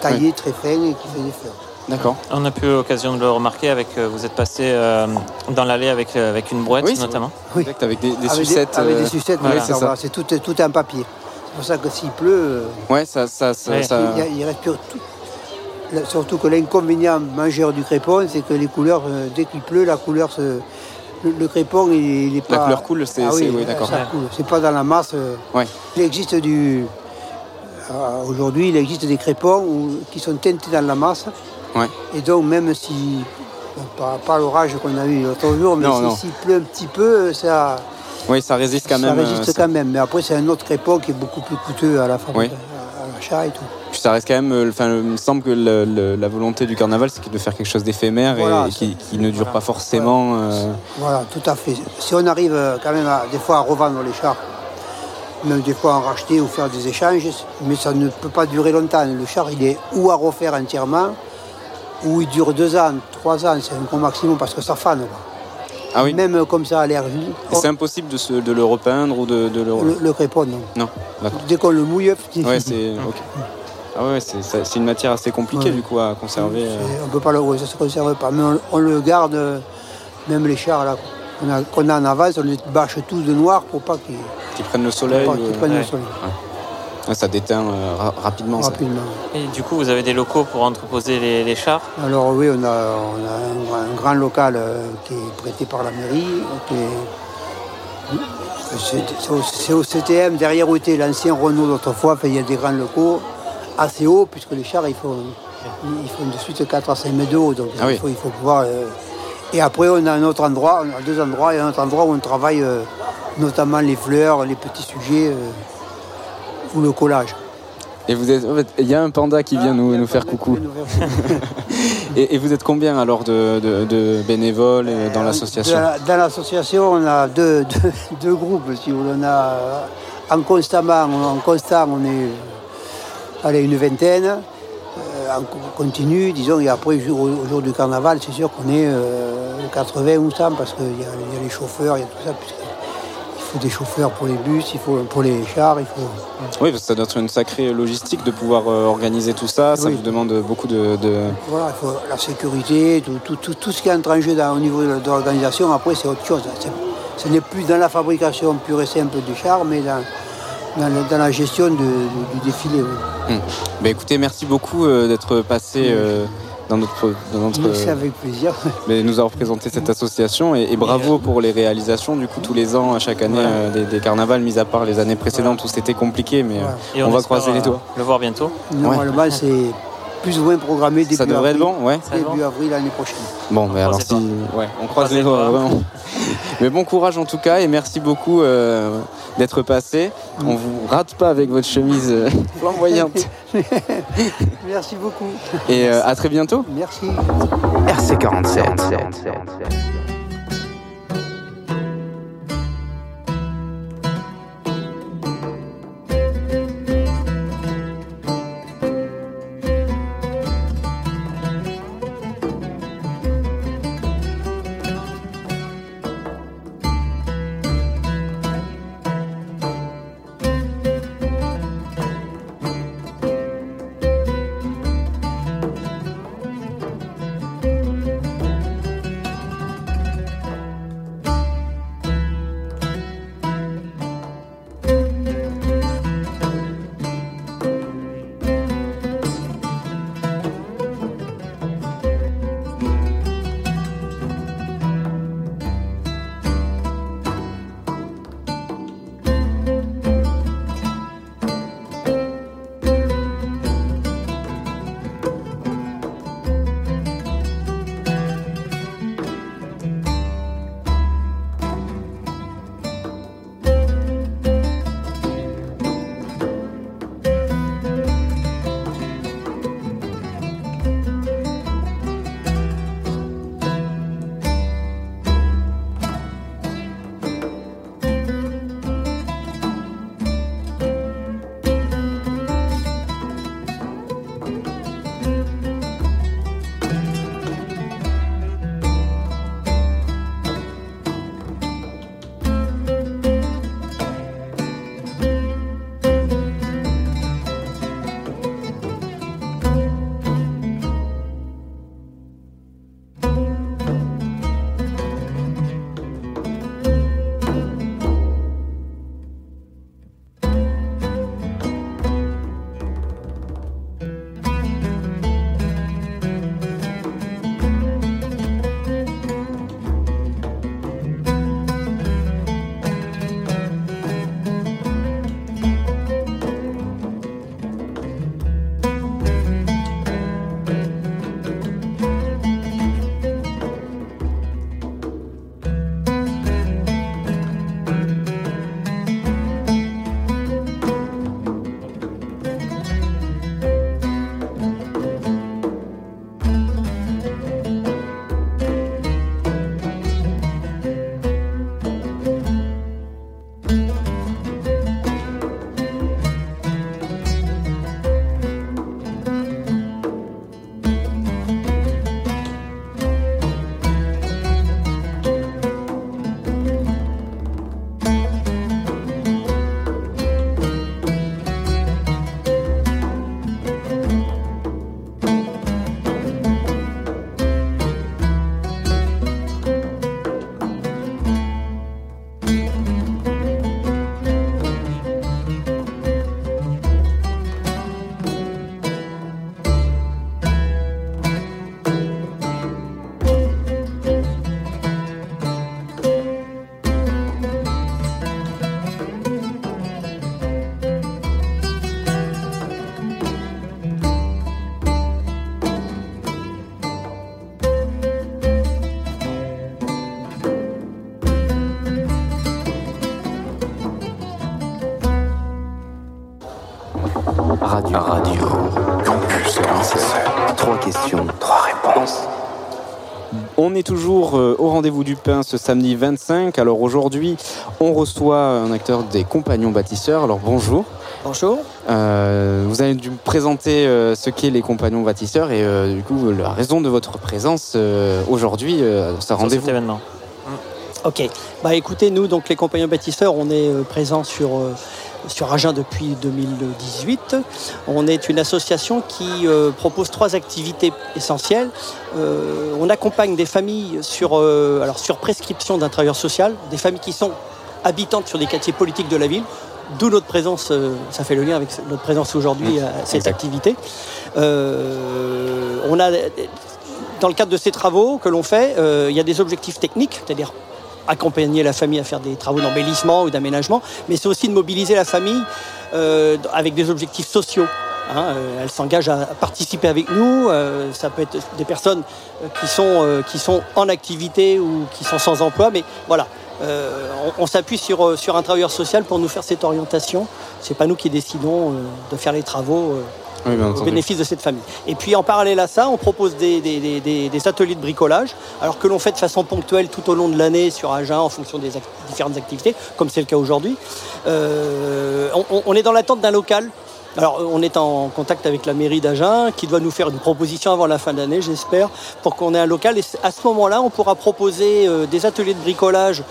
taillé 0.00 0.32
très 0.32 0.52
fin 0.52 0.70
et 0.70 0.94
qui 0.94 1.08
fait 1.08 1.22
des 1.22 1.30
fleurs. 1.30 1.54
D'accord. 1.88 2.16
On 2.32 2.44
a 2.44 2.50
pu 2.50 2.66
l'occasion 2.66 3.14
de 3.14 3.20
le 3.20 3.30
remarquer 3.30 3.70
avec. 3.70 3.86
Euh, 3.96 4.08
vous 4.08 4.26
êtes 4.26 4.32
passé 4.32 4.64
euh, 4.64 5.06
dans 5.50 5.64
l'allée 5.64 5.88
avec, 5.88 6.16
euh, 6.16 6.30
avec 6.30 6.50
une 6.50 6.64
brouette 6.64 6.98
notamment. 6.98 7.30
Oui. 7.54 7.64
Avec 7.80 8.00
des, 8.00 8.28
sucettes. 8.28 8.76
avec 8.76 8.98
des 8.98 9.06
sucettes. 9.06 9.38
c'est 9.96 10.10
tout, 10.10 10.24
tout 10.24 10.60
en 10.60 10.70
papier. 10.70 11.04
C'est 11.46 11.54
pour 11.54 11.64
ça 11.64 11.78
que 11.78 11.88
s'il 11.88 12.10
pleut. 12.10 12.64
Ouais, 12.90 13.04
ça, 13.04 13.28
ça, 13.28 13.54
ça, 13.54 13.76
Il, 13.78 14.44
respire 14.44 14.76
tout. 14.90 14.98
Surtout 16.08 16.38
que 16.38 16.48
l'inconvénient 16.48 17.20
majeur 17.20 17.72
du 17.72 17.82
crépon, 17.82 18.26
c'est 18.28 18.42
que 18.42 18.54
les 18.54 18.66
couleurs, 18.66 19.02
dès 19.34 19.44
qu'il 19.44 19.60
pleut, 19.60 19.84
la 19.84 19.96
couleur 19.96 20.32
se. 20.32 20.60
Le, 21.24 21.48
crépon, 21.48 21.90
il, 21.90 22.34
n'est 22.34 22.40
pas. 22.40 22.56
La 22.56 22.62
couleur 22.62 22.82
coule, 22.82 23.06
c'est. 23.06 23.24
Ah 23.24 23.30
oui, 23.32 23.50
d'accord. 23.64 23.90
C'est 24.36 24.46
pas 24.46 24.60
dans 24.60 24.72
la 24.72 24.82
masse. 24.82 25.14
Ouais. 25.54 25.66
Il 25.96 26.02
existe 26.02 26.34
du 26.34 26.84
euh, 27.90 28.24
aujourd'hui, 28.26 28.70
il 28.70 28.76
existe 28.76 29.04
des 29.04 29.16
crépons 29.16 29.64
qui 30.10 30.18
sont 30.18 30.34
teintés 30.34 30.70
dans 30.72 30.86
la 30.86 30.94
masse. 30.94 31.26
Et 32.14 32.22
donc, 32.22 32.44
même 32.44 32.74
si, 32.74 33.22
pas, 33.98 34.38
l'orage 34.38 34.74
qu'on 34.82 34.96
a 34.96 35.04
eu 35.04 35.24
l'autre 35.24 35.54
jour, 35.56 35.76
mais 35.76 35.86
s'il 36.16 36.30
pleut 36.30 36.56
un 36.56 36.60
petit 36.60 36.86
peu, 36.86 37.32
ça. 37.32 37.76
Oui, 38.28 38.40
ça 38.40 38.56
résiste 38.56 38.86
quand 38.88 38.98
même. 38.98 39.14
Ça 39.14 39.22
résiste 39.22 39.56
quand 39.56 39.68
même. 39.68 39.90
Mais 39.90 39.98
après, 39.98 40.22
c'est 40.22 40.34
un 40.34 40.48
autre 40.48 40.64
crépon 40.64 40.98
qui 40.98 41.10
est 41.10 41.14
beaucoup 41.14 41.42
plus 41.42 41.56
coûteux 41.56 42.00
à 42.00 42.08
la 42.08 42.18
fabrique, 42.18 42.52
à 42.52 42.75
et 43.32 43.50
tout. 43.50 43.64
ça 43.92 44.12
reste 44.12 44.28
quand 44.28 44.34
même. 44.34 44.52
Euh, 44.52 44.70
enfin, 44.70 44.88
il 44.88 45.02
me 45.02 45.16
semble 45.16 45.42
que 45.42 45.50
la 45.50 46.28
volonté 46.28 46.66
du 46.66 46.76
carnaval, 46.76 47.10
c'est 47.10 47.28
de 47.30 47.38
faire 47.38 47.54
quelque 47.54 47.66
chose 47.66 47.84
d'éphémère 47.84 48.38
et, 48.38 48.70
qui, 48.70 49.18
ne 49.18 49.30
dure 49.30 49.50
pas 49.52 49.60
forcément. 49.60 50.36
Euh, 50.36 50.72
voilà. 50.98 51.24
tout 51.30 51.42
à 51.48 51.54
fait. 51.54 51.74
Si 51.98 52.14
on 52.14 52.26
arrive 52.26 52.56
quand 52.82 52.92
même 52.92 53.08
des 53.32 53.38
fois 53.38 53.58
à 53.58 53.60
revendre 53.60 54.02
les 54.04 54.12
chars 54.12 54.36
même 55.44 55.60
des 55.60 55.74
fois 55.74 55.94
en 55.94 56.00
racheter 56.00 56.40
ou 56.40 56.46
faire 56.46 56.68
des 56.68 56.88
échanges, 56.88 57.28
mais 57.62 57.76
ça 57.76 57.92
ne 57.92 58.08
peut 58.08 58.28
pas 58.28 58.46
durer 58.46 58.72
longtemps. 58.72 59.04
Le 59.04 59.26
char, 59.26 59.50
il 59.50 59.62
est 59.62 59.78
ou 59.94 60.10
à 60.10 60.14
refaire 60.14 60.54
entièrement, 60.54 61.14
ou 62.04 62.22
il 62.22 62.28
dure 62.28 62.52
deux 62.52 62.76
ans, 62.76 62.94
trois 63.12 63.44
ans, 63.46 63.56
c'est 63.60 63.74
un 63.74 63.82
gros 63.86 63.98
maximum 63.98 64.36
parce 64.38 64.54
que 64.54 64.60
ça 64.60 64.74
fane. 64.74 65.06
Ah 65.98 66.04
oui. 66.04 66.12
Même 66.12 66.44
comme 66.44 66.66
ça 66.66 66.80
à 66.80 66.86
l'air 66.86 67.04
C'est 67.52 67.68
impossible 67.68 68.08
de, 68.08 68.40
de, 68.40 68.52
le 68.52 68.62
repeindre 68.64 69.18
ou 69.18 69.24
de, 69.24 69.48
le... 69.54 69.98
Le, 70.02 70.12
crépon, 70.12 70.44
non. 70.44 70.60
Non, 70.76 70.88
Dès 71.48 71.56
qu'on 71.56 71.70
le 71.70 71.82
mouille, 71.84 72.10
ouais, 72.10 72.60
c'est... 72.60 72.92
Ah 73.98 74.04
ouais, 74.04 74.18
c'est 74.20 74.76
une 74.76 74.84
matière 74.84 75.12
assez 75.12 75.30
compliquée 75.30 75.70
Ouais. 75.70 75.74
du 75.74 75.80
coup 75.80 75.98
à 75.98 76.14
conserver. 76.20 76.66
euh. 76.66 76.76
On 77.06 77.08
peut 77.08 77.18
pas 77.20 77.32
le, 77.32 77.40
ça 77.56 77.64
se 77.64 77.76
conserve 77.76 78.14
pas, 78.16 78.30
mais 78.30 78.42
on, 78.42 78.60
on 78.72 78.78
le 78.78 79.00
garde, 79.00 79.34
euh, 79.34 79.58
même 80.28 80.46
les 80.46 80.56
chars 80.56 80.84
là, 80.84 80.96
qu'on 81.74 81.88
a, 81.88 81.94
a 81.94 81.98
en 81.98 82.04
avance, 82.04 82.36
on 82.36 82.42
les 82.42 82.58
bâche 82.74 82.98
tous 83.08 83.22
de 83.22 83.32
noir 83.32 83.62
pour 83.62 83.80
pas 83.80 83.96
qu'ils 83.96 84.16
Qui 84.54 84.62
prennent 84.64 84.84
le 84.84 84.90
soleil. 84.90 85.24
pas 85.24 85.32
ou- 85.32 85.36
qu'ils 85.36 85.52
prennent 85.52 85.72
ouais. 85.72 85.78
le 85.78 85.84
soleil 85.84 86.04
Ça 87.14 87.28
déteint 87.28 87.60
euh, 87.62 87.94
ra- 87.98 88.14
rapidement. 88.22 88.62
ça. 88.62 88.72
Et 89.34 89.46
du 89.54 89.62
coup, 89.62 89.76
vous 89.76 89.88
avez 89.88 90.02
des 90.02 90.12
locaux 90.12 90.44
pour 90.44 90.62
entreposer 90.64 91.18
les, 91.20 91.44
les 91.44 91.54
chars? 91.54 91.80
Alors 92.04 92.28
oui, 92.30 92.48
on 92.50 92.62
a, 92.64 92.68
on 92.68 93.24
a 93.24 93.34
un, 93.36 93.64
grand- 93.64 93.92
un 93.92 93.94
grand 93.96 94.14
local 94.14 94.56
euh, 94.56 94.86
qui 95.04 95.14
est 95.14 95.36
prêté 95.36 95.64
par 95.66 95.82
la 95.82 95.90
mairie. 95.92 96.26
qui 96.68 96.74
est- 96.74 96.78
c'est 99.56 99.72
au, 99.72 99.82
CTM, 99.82 100.36
derrière 100.36 100.68
où 100.68 100.76
était 100.76 100.96
l'ancien 100.96 101.34
Renault 101.34 101.66
d'autrefois. 101.66 102.14
Enfin, 102.14 102.28
il 102.28 102.34
y 102.34 102.38
a 102.38 102.42
des 102.42 102.56
grands 102.56 102.70
locaux 102.72 103.20
assez 103.78 104.06
hauts, 104.06 104.26
puisque 104.30 104.52
les 104.52 104.64
chars, 104.64 104.86
il 104.88 104.94
faut, 104.94 105.16
il 106.02 106.08
faut 106.08 106.24
de 106.24 106.38
suite 106.38 106.66
4 106.66 106.90
à 106.90 106.96
5 106.96 107.12
mètres 107.12 107.30
de 107.30 107.36
haut. 107.36 107.54
Donc 107.54 107.68
Ah 107.80 107.84
oui. 107.86 107.94
il, 107.94 107.98
faut, 107.98 108.08
il 108.08 108.14
faut 108.16 108.28
pouvoir... 108.30 108.62
euh, 108.62 108.86
Et 109.52 109.60
après, 109.60 109.88
on 109.88 110.04
a 110.06 110.12
un 110.12 110.22
autre 110.24 110.42
endroit, 110.44 110.82
on 110.84 110.96
a 110.98 111.02
deux 111.02 111.20
endroits, 111.20 111.54
et 111.54 111.58
un 111.58 111.68
autre 111.68 111.80
endroit 111.80 112.04
où 112.04 112.12
on 112.14 112.18
travaille 112.18 112.62
euh, 112.62 112.82
notamment 113.38 113.80
les 113.80 113.96
fleurs, 113.96 114.44
les 114.44 114.54
petits 114.56 114.82
sujets 114.82 115.28
euh, 115.28 115.34
ou 116.76 116.80
le 116.80 116.92
collage. 116.92 117.34
Et 118.08 118.14
vous 118.14 118.30
êtes, 118.30 118.44
en 118.44 118.54
fait, 118.54 118.68
il 118.78 118.86
y 118.86 118.94
a 118.94 119.02
un 119.02 119.10
panda 119.10 119.42
qui 119.42 119.56
vient 119.56 119.74
nous, 119.74 119.96
nous 119.96 120.06
faire 120.06 120.24
coucou. 120.26 120.56
Et, 122.16 122.34
et 122.34 122.38
vous 122.38 122.52
êtes 122.52 122.62
combien 122.62 122.96
alors 122.98 123.24
de, 123.24 123.60
de- 123.60 123.84
de 123.84 124.22
bénévoles 124.26 124.86
euh, 124.88 125.12
dans 125.12 125.22
l'association 125.22 125.74
Dans 125.76 125.82
la- 125.82 125.98
Dans 125.98 126.16
l'association, 126.16 126.92
on 126.92 127.06
a 127.06 127.28
deux, 127.28 127.64
deux, 127.82 127.92
deux 128.22 128.34
groupes. 128.34 128.70
Si 128.82 128.90
vous. 128.90 129.02
On 129.06 129.22
a 129.22 129.26
euh, 129.28 129.80
en 130.30 130.40
constamment, 130.40 131.02
en 131.02 131.36
constant, 131.44 131.86
on 131.90 132.02
est 132.06 132.08
euh, 132.24 132.28
allez, 133.44 133.60
une 133.62 133.76
vingtaine. 133.76 134.24
Euh, 134.24 135.36
en 135.36 135.42
co- 135.42 135.58
continu, 135.76 136.32
disons, 136.32 136.58
et 136.60 136.68
après, 136.68 136.98
au, 137.10 137.14
au 137.14 137.46
jour 137.50 137.60
du 137.60 137.72
carnaval, 137.72 138.18
c'est 138.24 138.32
sûr 138.32 138.50
qu'on 138.50 138.70
est 138.72 138.86
euh, 138.86 139.58
80 139.74 140.16
ou 140.16 140.30
100 140.30 140.52
parce 140.52 140.72
qu'il 140.72 140.86
y, 140.86 141.00
y 141.02 141.04
a 141.04 141.42
les 141.42 141.50
chauffeurs, 141.50 141.98
il 141.98 142.00
y 142.00 142.04
a 142.04 142.06
tout 142.06 142.24
ça. 142.24 142.32
puisque 142.40 142.54
faut 143.46 143.58
des 143.58 143.70
chauffeurs 143.70 144.10
pour 144.10 144.26
les 144.26 144.34
bus, 144.34 144.72
il 144.74 144.80
faut 144.80 144.96
pour 145.08 145.22
les 145.22 145.44
chars, 145.54 145.78
il 145.80 145.86
faut. 145.86 146.02
Oui, 146.60 146.70
parce 146.70 146.82
que 146.82 146.86
ça 146.88 146.94
doit 146.94 147.04
être 147.04 147.16
une 147.16 147.28
sacrée 147.28 147.72
logistique 147.72 148.22
de 148.24 148.30
pouvoir 148.30 148.62
euh, 148.68 148.84
organiser 148.86 149.32
tout 149.34 149.46
ça. 149.48 149.76
Ça 149.76 149.88
vous 149.90 149.96
demande 150.02 150.32
beaucoup 150.46 150.66
de. 150.66 150.96
de- 150.96 151.24
Voilà, 151.48 151.68
il 151.74 151.78
faut 151.86 151.94
la 152.08 152.18
sécurité, 152.18 153.02
tout, 153.04 153.18
tout, 153.24 153.36
tout, 153.36 153.54
tout 153.54 153.72
ce 153.72 153.80
qui 153.82 153.90
entre 153.90 154.10
en 154.10 154.20
jeu 154.20 154.34
dans- 154.34 154.54
au 154.54 154.58
niveau 154.58 154.82
de, 154.82 154.98
l'organisation, 155.06 155.72
après 155.72 155.94
c'est 155.94 156.08
autre 156.08 156.24
chose. 156.26 156.42
Ce 157.16 157.28
n'est 157.28 157.40
plus 157.40 157.62
dans 157.64 157.78
la 157.78 157.88
fabrication 157.88 158.54
pure 158.54 158.82
et 158.82 158.86
simple 158.86 159.18
du 159.26 159.34
char, 159.34 159.64
mais 159.64 159.80
dans, 159.80 160.02
dans, 160.76 160.88
le- 160.88 161.08
dans 161.08 161.18
la 161.18 161.30
gestion 161.30 161.68
de- 161.68 161.76
du 161.76 162.40
défilé. 162.44 162.82
oui. 162.82 163.36
Bah, 163.80 163.88
écoutez, 163.88 164.18
merci 164.18 164.44
beaucoup 164.46 164.84
euh, 164.86 165.08
d'être 165.08 165.40
passé 165.40 165.86
euh, 165.90 166.26
dans 166.68 166.76
notre. 166.76 167.12
Dans 167.32 167.40
notre 167.40 167.74
C'est 167.74 167.90
avec 167.90 168.12
plaisir. 168.14 168.54
mais 168.88 169.02
nous 169.02 169.18
avoir 169.18 169.30
présenté 169.30 169.70
cette 169.70 169.88
association 169.90 170.54
et, 170.54 170.68
et 170.70 170.76
bravo 170.76 171.18
pour 171.18 171.40
les 171.40 171.52
réalisations. 171.52 172.16
Du 172.16 172.28
coup, 172.28 172.40
tous 172.40 172.54
les 172.54 172.74
ans, 172.76 172.94
à 172.94 172.98
chaque 172.98 173.22
année, 173.22 173.34
Voilà. 173.34 173.48
euh, 173.48 173.70
des, 173.72 173.84
des 173.84 174.00
carnavals, 174.00 174.40
mis 174.40 174.58
à 174.58 174.64
part 174.64 174.84
les 174.84 174.98
années 174.98 175.16
précédentes 175.16 175.62
où 175.64 175.68
c'était 175.68 175.94
compliqué, 175.94 176.42
mais 176.42 176.58
euh, 176.58 177.04
on, 177.06 177.10
va 177.10 177.22
croiser 177.22 177.52
les 177.52 177.60
euh, 177.60 177.62
doigts. 177.62 177.82
Le 177.96 178.02
voir 178.02 178.18
bientôt. 178.18 178.50
Normalement, 178.74 179.30
c'est 179.30 179.46
plus 180.22 180.38
ou 180.38 180.44
moins 180.44 180.56
programmé 180.56 181.02
début 181.04 181.16
Ça 181.16 181.26
devrait 181.26 181.50
être 181.50 181.58
bon, 181.58 181.74
ouais. 181.82 181.98
début 182.12 182.42
avril 182.42 182.70
l'année 182.70 182.90
prochaine. 182.90 183.16
Bon, 183.50 183.68
mais 183.68 183.80
alors 183.80 183.98
croise 183.98 184.06
si, 184.06 184.56
ouais, 184.56 184.68
on 184.82 184.86
croise 184.86 185.12
les 185.12 185.22
doigts. 185.22 185.50
vraiment. 185.50 185.82
mais 186.60 186.70
bon 186.70 186.84
courage 186.84 187.18
en 187.18 187.24
tout 187.24 187.38
cas 187.38 187.60
et 187.60 187.68
merci 187.68 188.00
beaucoup 188.00 188.42
euh, 188.42 189.00
d'être 189.38 189.62
passé. 189.62 190.10
On 190.44 190.56
vous 190.56 190.86
rate 190.88 191.14
pas 191.14 191.30
avec 191.30 191.50
votre 191.50 191.66
chemise 191.66 192.08
euh, 192.10 192.28
flamboyante. 192.58 193.28
Merci 194.66 194.96
beaucoup. 194.96 195.28
Et 195.68 195.88
euh, 195.88 196.02
à 196.04 196.14
très 196.14 196.28
bientôt. 196.28 196.64
Merci. 196.68 197.06
RC47. 197.86 200.15
On 423.68 423.74
est 423.74 423.82
toujours 423.82 424.38
euh, 424.38 424.54
au 424.60 424.68
rendez-vous 424.68 425.02
du 425.02 425.16
pain 425.16 425.42
ce 425.42 425.56
samedi 425.56 425.96
25. 425.96 426.56
Alors 426.60 426.80
aujourd'hui, 426.82 427.36
on 427.80 427.94
reçoit 427.94 428.38
un 428.38 428.70
acteur 428.70 429.02
des 429.02 429.24
Compagnons 429.24 429.72
Bâtisseurs. 429.72 430.22
Alors 430.22 430.38
bonjour. 430.38 430.84
Bonjour. 431.24 431.58
Euh, 431.90 432.64
vous 432.68 432.80
avez 432.80 432.94
dû 432.94 433.10
me 433.10 433.16
présenter 433.16 433.88
euh, 433.88 434.14
ce 434.14 434.30
qu'est 434.30 434.50
les 434.50 434.62
Compagnons 434.62 435.02
Bâtisseurs 435.02 435.50
et 435.50 435.64
euh, 435.64 435.92
du 435.96 436.04
coup 436.04 436.30
la 436.30 436.50
raison 436.50 436.80
de 436.80 436.88
votre 436.88 437.18
présence 437.18 437.72
euh, 437.74 438.22
aujourd'hui, 438.28 438.82
euh, 438.82 439.18
ce 439.18 439.32
rendez-vous. 439.32 439.62
cet 439.62 439.70
événement. 439.70 439.98
Ok. 441.06 441.22
Bah 441.62 441.74
écoutez, 441.76 442.10
nous, 442.10 442.26
donc 442.26 442.48
les 442.48 442.56
compagnons 442.56 442.88
bâtisseurs, 442.88 443.36
on 443.36 443.48
est 443.48 443.68
euh, 443.68 443.82
présents 443.82 444.24
sur, 444.24 444.56
euh, 444.56 444.74
sur 445.26 445.52
Agen 445.52 445.72
depuis 445.72 446.16
2018. 446.20 447.36
On 447.88 448.06
est 448.06 448.28
une 448.28 448.38
association 448.38 449.02
qui 449.06 449.46
euh, 449.46 449.70
propose 449.70 450.10
trois 450.10 450.34
activités 450.34 450.92
essentielles. 451.14 451.70
Euh, 452.16 452.74
on 452.80 452.88
accompagne 452.88 453.36
des 453.36 453.46
familles 453.46 453.98
sur, 454.02 454.38
euh, 454.38 454.80
alors, 454.82 454.98
sur 454.98 455.18
prescription 455.18 455.78
d'un 455.78 455.88
travailleur 455.88 456.16
social, 456.16 456.54
des 456.70 456.76
familles 456.76 457.00
qui 457.00 457.12
sont 457.12 457.32
habitantes 457.84 458.28
sur 458.28 458.38
des 458.38 458.46
quartiers 458.46 458.72
politiques 458.72 459.08
de 459.08 459.16
la 459.16 459.26
ville. 459.26 459.44
D'où 459.98 460.10
notre 460.10 460.26
présence, 460.26 460.72
ça 461.10 461.22
fait 461.22 461.36
le 461.36 461.44
lien 461.44 461.54
avec 461.54 461.68
notre 461.88 462.02
présence 462.02 462.34
aujourd'hui 462.34 462.80
à 462.80 463.04
cette 463.04 463.18
exact. 463.18 463.34
activité. 463.36 463.76
On 464.34 466.00
a, 466.00 466.10
dans 467.20 467.28
le 467.28 467.34
cadre 467.34 467.52
de 467.52 467.56
ces 467.56 467.70
travaux 467.70 468.18
que 468.18 468.28
l'on 468.28 468.42
fait, 468.42 468.74
il 469.08 469.14
y 469.14 469.20
a 469.20 469.22
des 469.22 469.40
objectifs 469.40 469.78
techniques, 469.78 470.20
c'est-à-dire 470.26 470.52
accompagner 471.08 471.62
la 471.62 471.72
famille 471.72 472.00
à 472.00 472.04
faire 472.04 472.20
des 472.20 472.36
travaux 472.36 472.60
d'embellissement 472.60 473.22
ou 473.22 473.30
d'aménagement, 473.30 473.82
mais 474.08 474.16
c'est 474.16 474.28
aussi 474.28 474.48
de 474.48 474.52
mobiliser 474.52 474.94
la 474.94 475.04
famille 475.04 475.42
euh, 475.94 476.36
avec 476.52 476.74
des 476.74 476.90
objectifs 476.90 477.28
sociaux. 477.28 477.66
Hein, 478.14 478.22
euh, 478.36 478.62
elle 478.62 478.70
s'engage 478.70 479.08
à 479.08 479.26
participer 479.26 479.88
avec 479.88 480.08
nous. 480.10 480.48
euh, 480.48 480.92
ça 480.92 481.10
peut 481.10 481.22
être 481.22 481.36
des 481.58 481.64
personnes 481.64 482.02
euh, 482.42 482.46
qui 482.60 482.68
sont, 482.68 483.22
qui 483.26 483.38
sont 483.38 483.62
en 483.74 483.88
activité 483.88 484.60
ou 484.60 484.86
qui 484.92 485.04
sont 485.04 485.18
sans 485.18 485.42
emploi, 485.42 485.70
mais 485.70 485.84
voilà. 486.06 486.26
On 487.38 487.46
s'appuie 487.46 487.76
sur, 487.76 488.18
sur 488.18 488.34
un 488.34 488.42
travailleur 488.42 488.70
social 488.70 489.04
pour 489.04 489.18
nous 489.18 489.28
faire 489.28 489.44
cette 489.44 489.62
orientation. 489.62 490.26
C'est 490.62 490.72
pas 490.72 490.86
nous 490.86 490.96
qui 490.96 491.10
décidons 491.10 491.74
de 492.10 492.16
faire 492.16 492.32
les 492.32 492.42
travaux 492.42 492.94
Oui, 493.46 493.54
au 493.80 493.82
bénéfice 493.84 494.18
de 494.18 494.24
cette 494.24 494.40
famille. 494.42 494.62
Et 494.86 494.94
puis 494.94 495.14
en 495.16 495.22
parallèle 495.22 495.60
à 495.60 495.66
ça, 495.66 495.88
on 495.88 495.96
propose 495.96 496.36
des, 496.36 496.60
des- 496.60 496.80
des- 497.00 497.28
des- 497.28 497.48
ateliers 497.48 497.74
de 497.76 497.80
bricolage, 497.80 498.30
alors 498.60 498.78
que 498.78 498.88
l'on 498.88 498.98
fait 498.98 499.12
de 499.12 499.18
façon 499.18 499.44
ponctuelle 499.44 499.88
tout 499.88 500.08
au 500.10 500.14
long 500.14 500.28
de 500.28 500.36
l'année 500.36 500.70
sur 500.70 500.92
Agen 500.92 501.18
en 501.18 501.28
fonction 501.28 501.58
des 501.58 501.70
différentes 502.08 502.36
activités, 502.36 502.74
comme 502.96 503.08
c'est 503.08 503.20
le 503.20 503.26
cas 503.26 503.36
aujourd'hui. 503.36 503.76
Euh, 504.26 505.28
on, 505.50 505.62
on- 505.66 505.74
est 505.74 505.82
dans 505.82 505.92
l'attente 505.92 506.20
d'un 506.20 506.30
local. 506.30 506.70
Alors 507.18 507.40
on 507.50 507.62
est 507.62 507.76
en 507.78 508.08
contact 508.08 508.44
avec 508.44 508.66
la 508.66 508.74
mairie 508.74 509.00
d'Agen 509.00 509.50
qui 509.56 509.66
doit 509.66 509.80
nous 509.80 509.90
faire 509.90 510.08
une 510.10 510.18
proposition 510.18 510.70
avant 510.72 510.86
la 510.86 510.98
fin 510.98 511.14
de 511.14 511.18
l'année, 511.18 511.40
j'espère, 511.40 511.88
pour 512.22 512.36
qu'on 512.36 512.54
ait 512.54 512.58
un 512.58 512.66
local. 512.66 512.98
Et 512.98 513.04
à 513.22 513.30
ce 513.30 513.40
moment-là, 513.46 513.80
on 513.80 513.88
pourra 513.88 514.14
proposer 514.16 514.86
euh, 514.86 515.06
des 515.06 515.24
ateliers 515.24 515.54
de 515.54 515.60
bricolage 515.60 516.22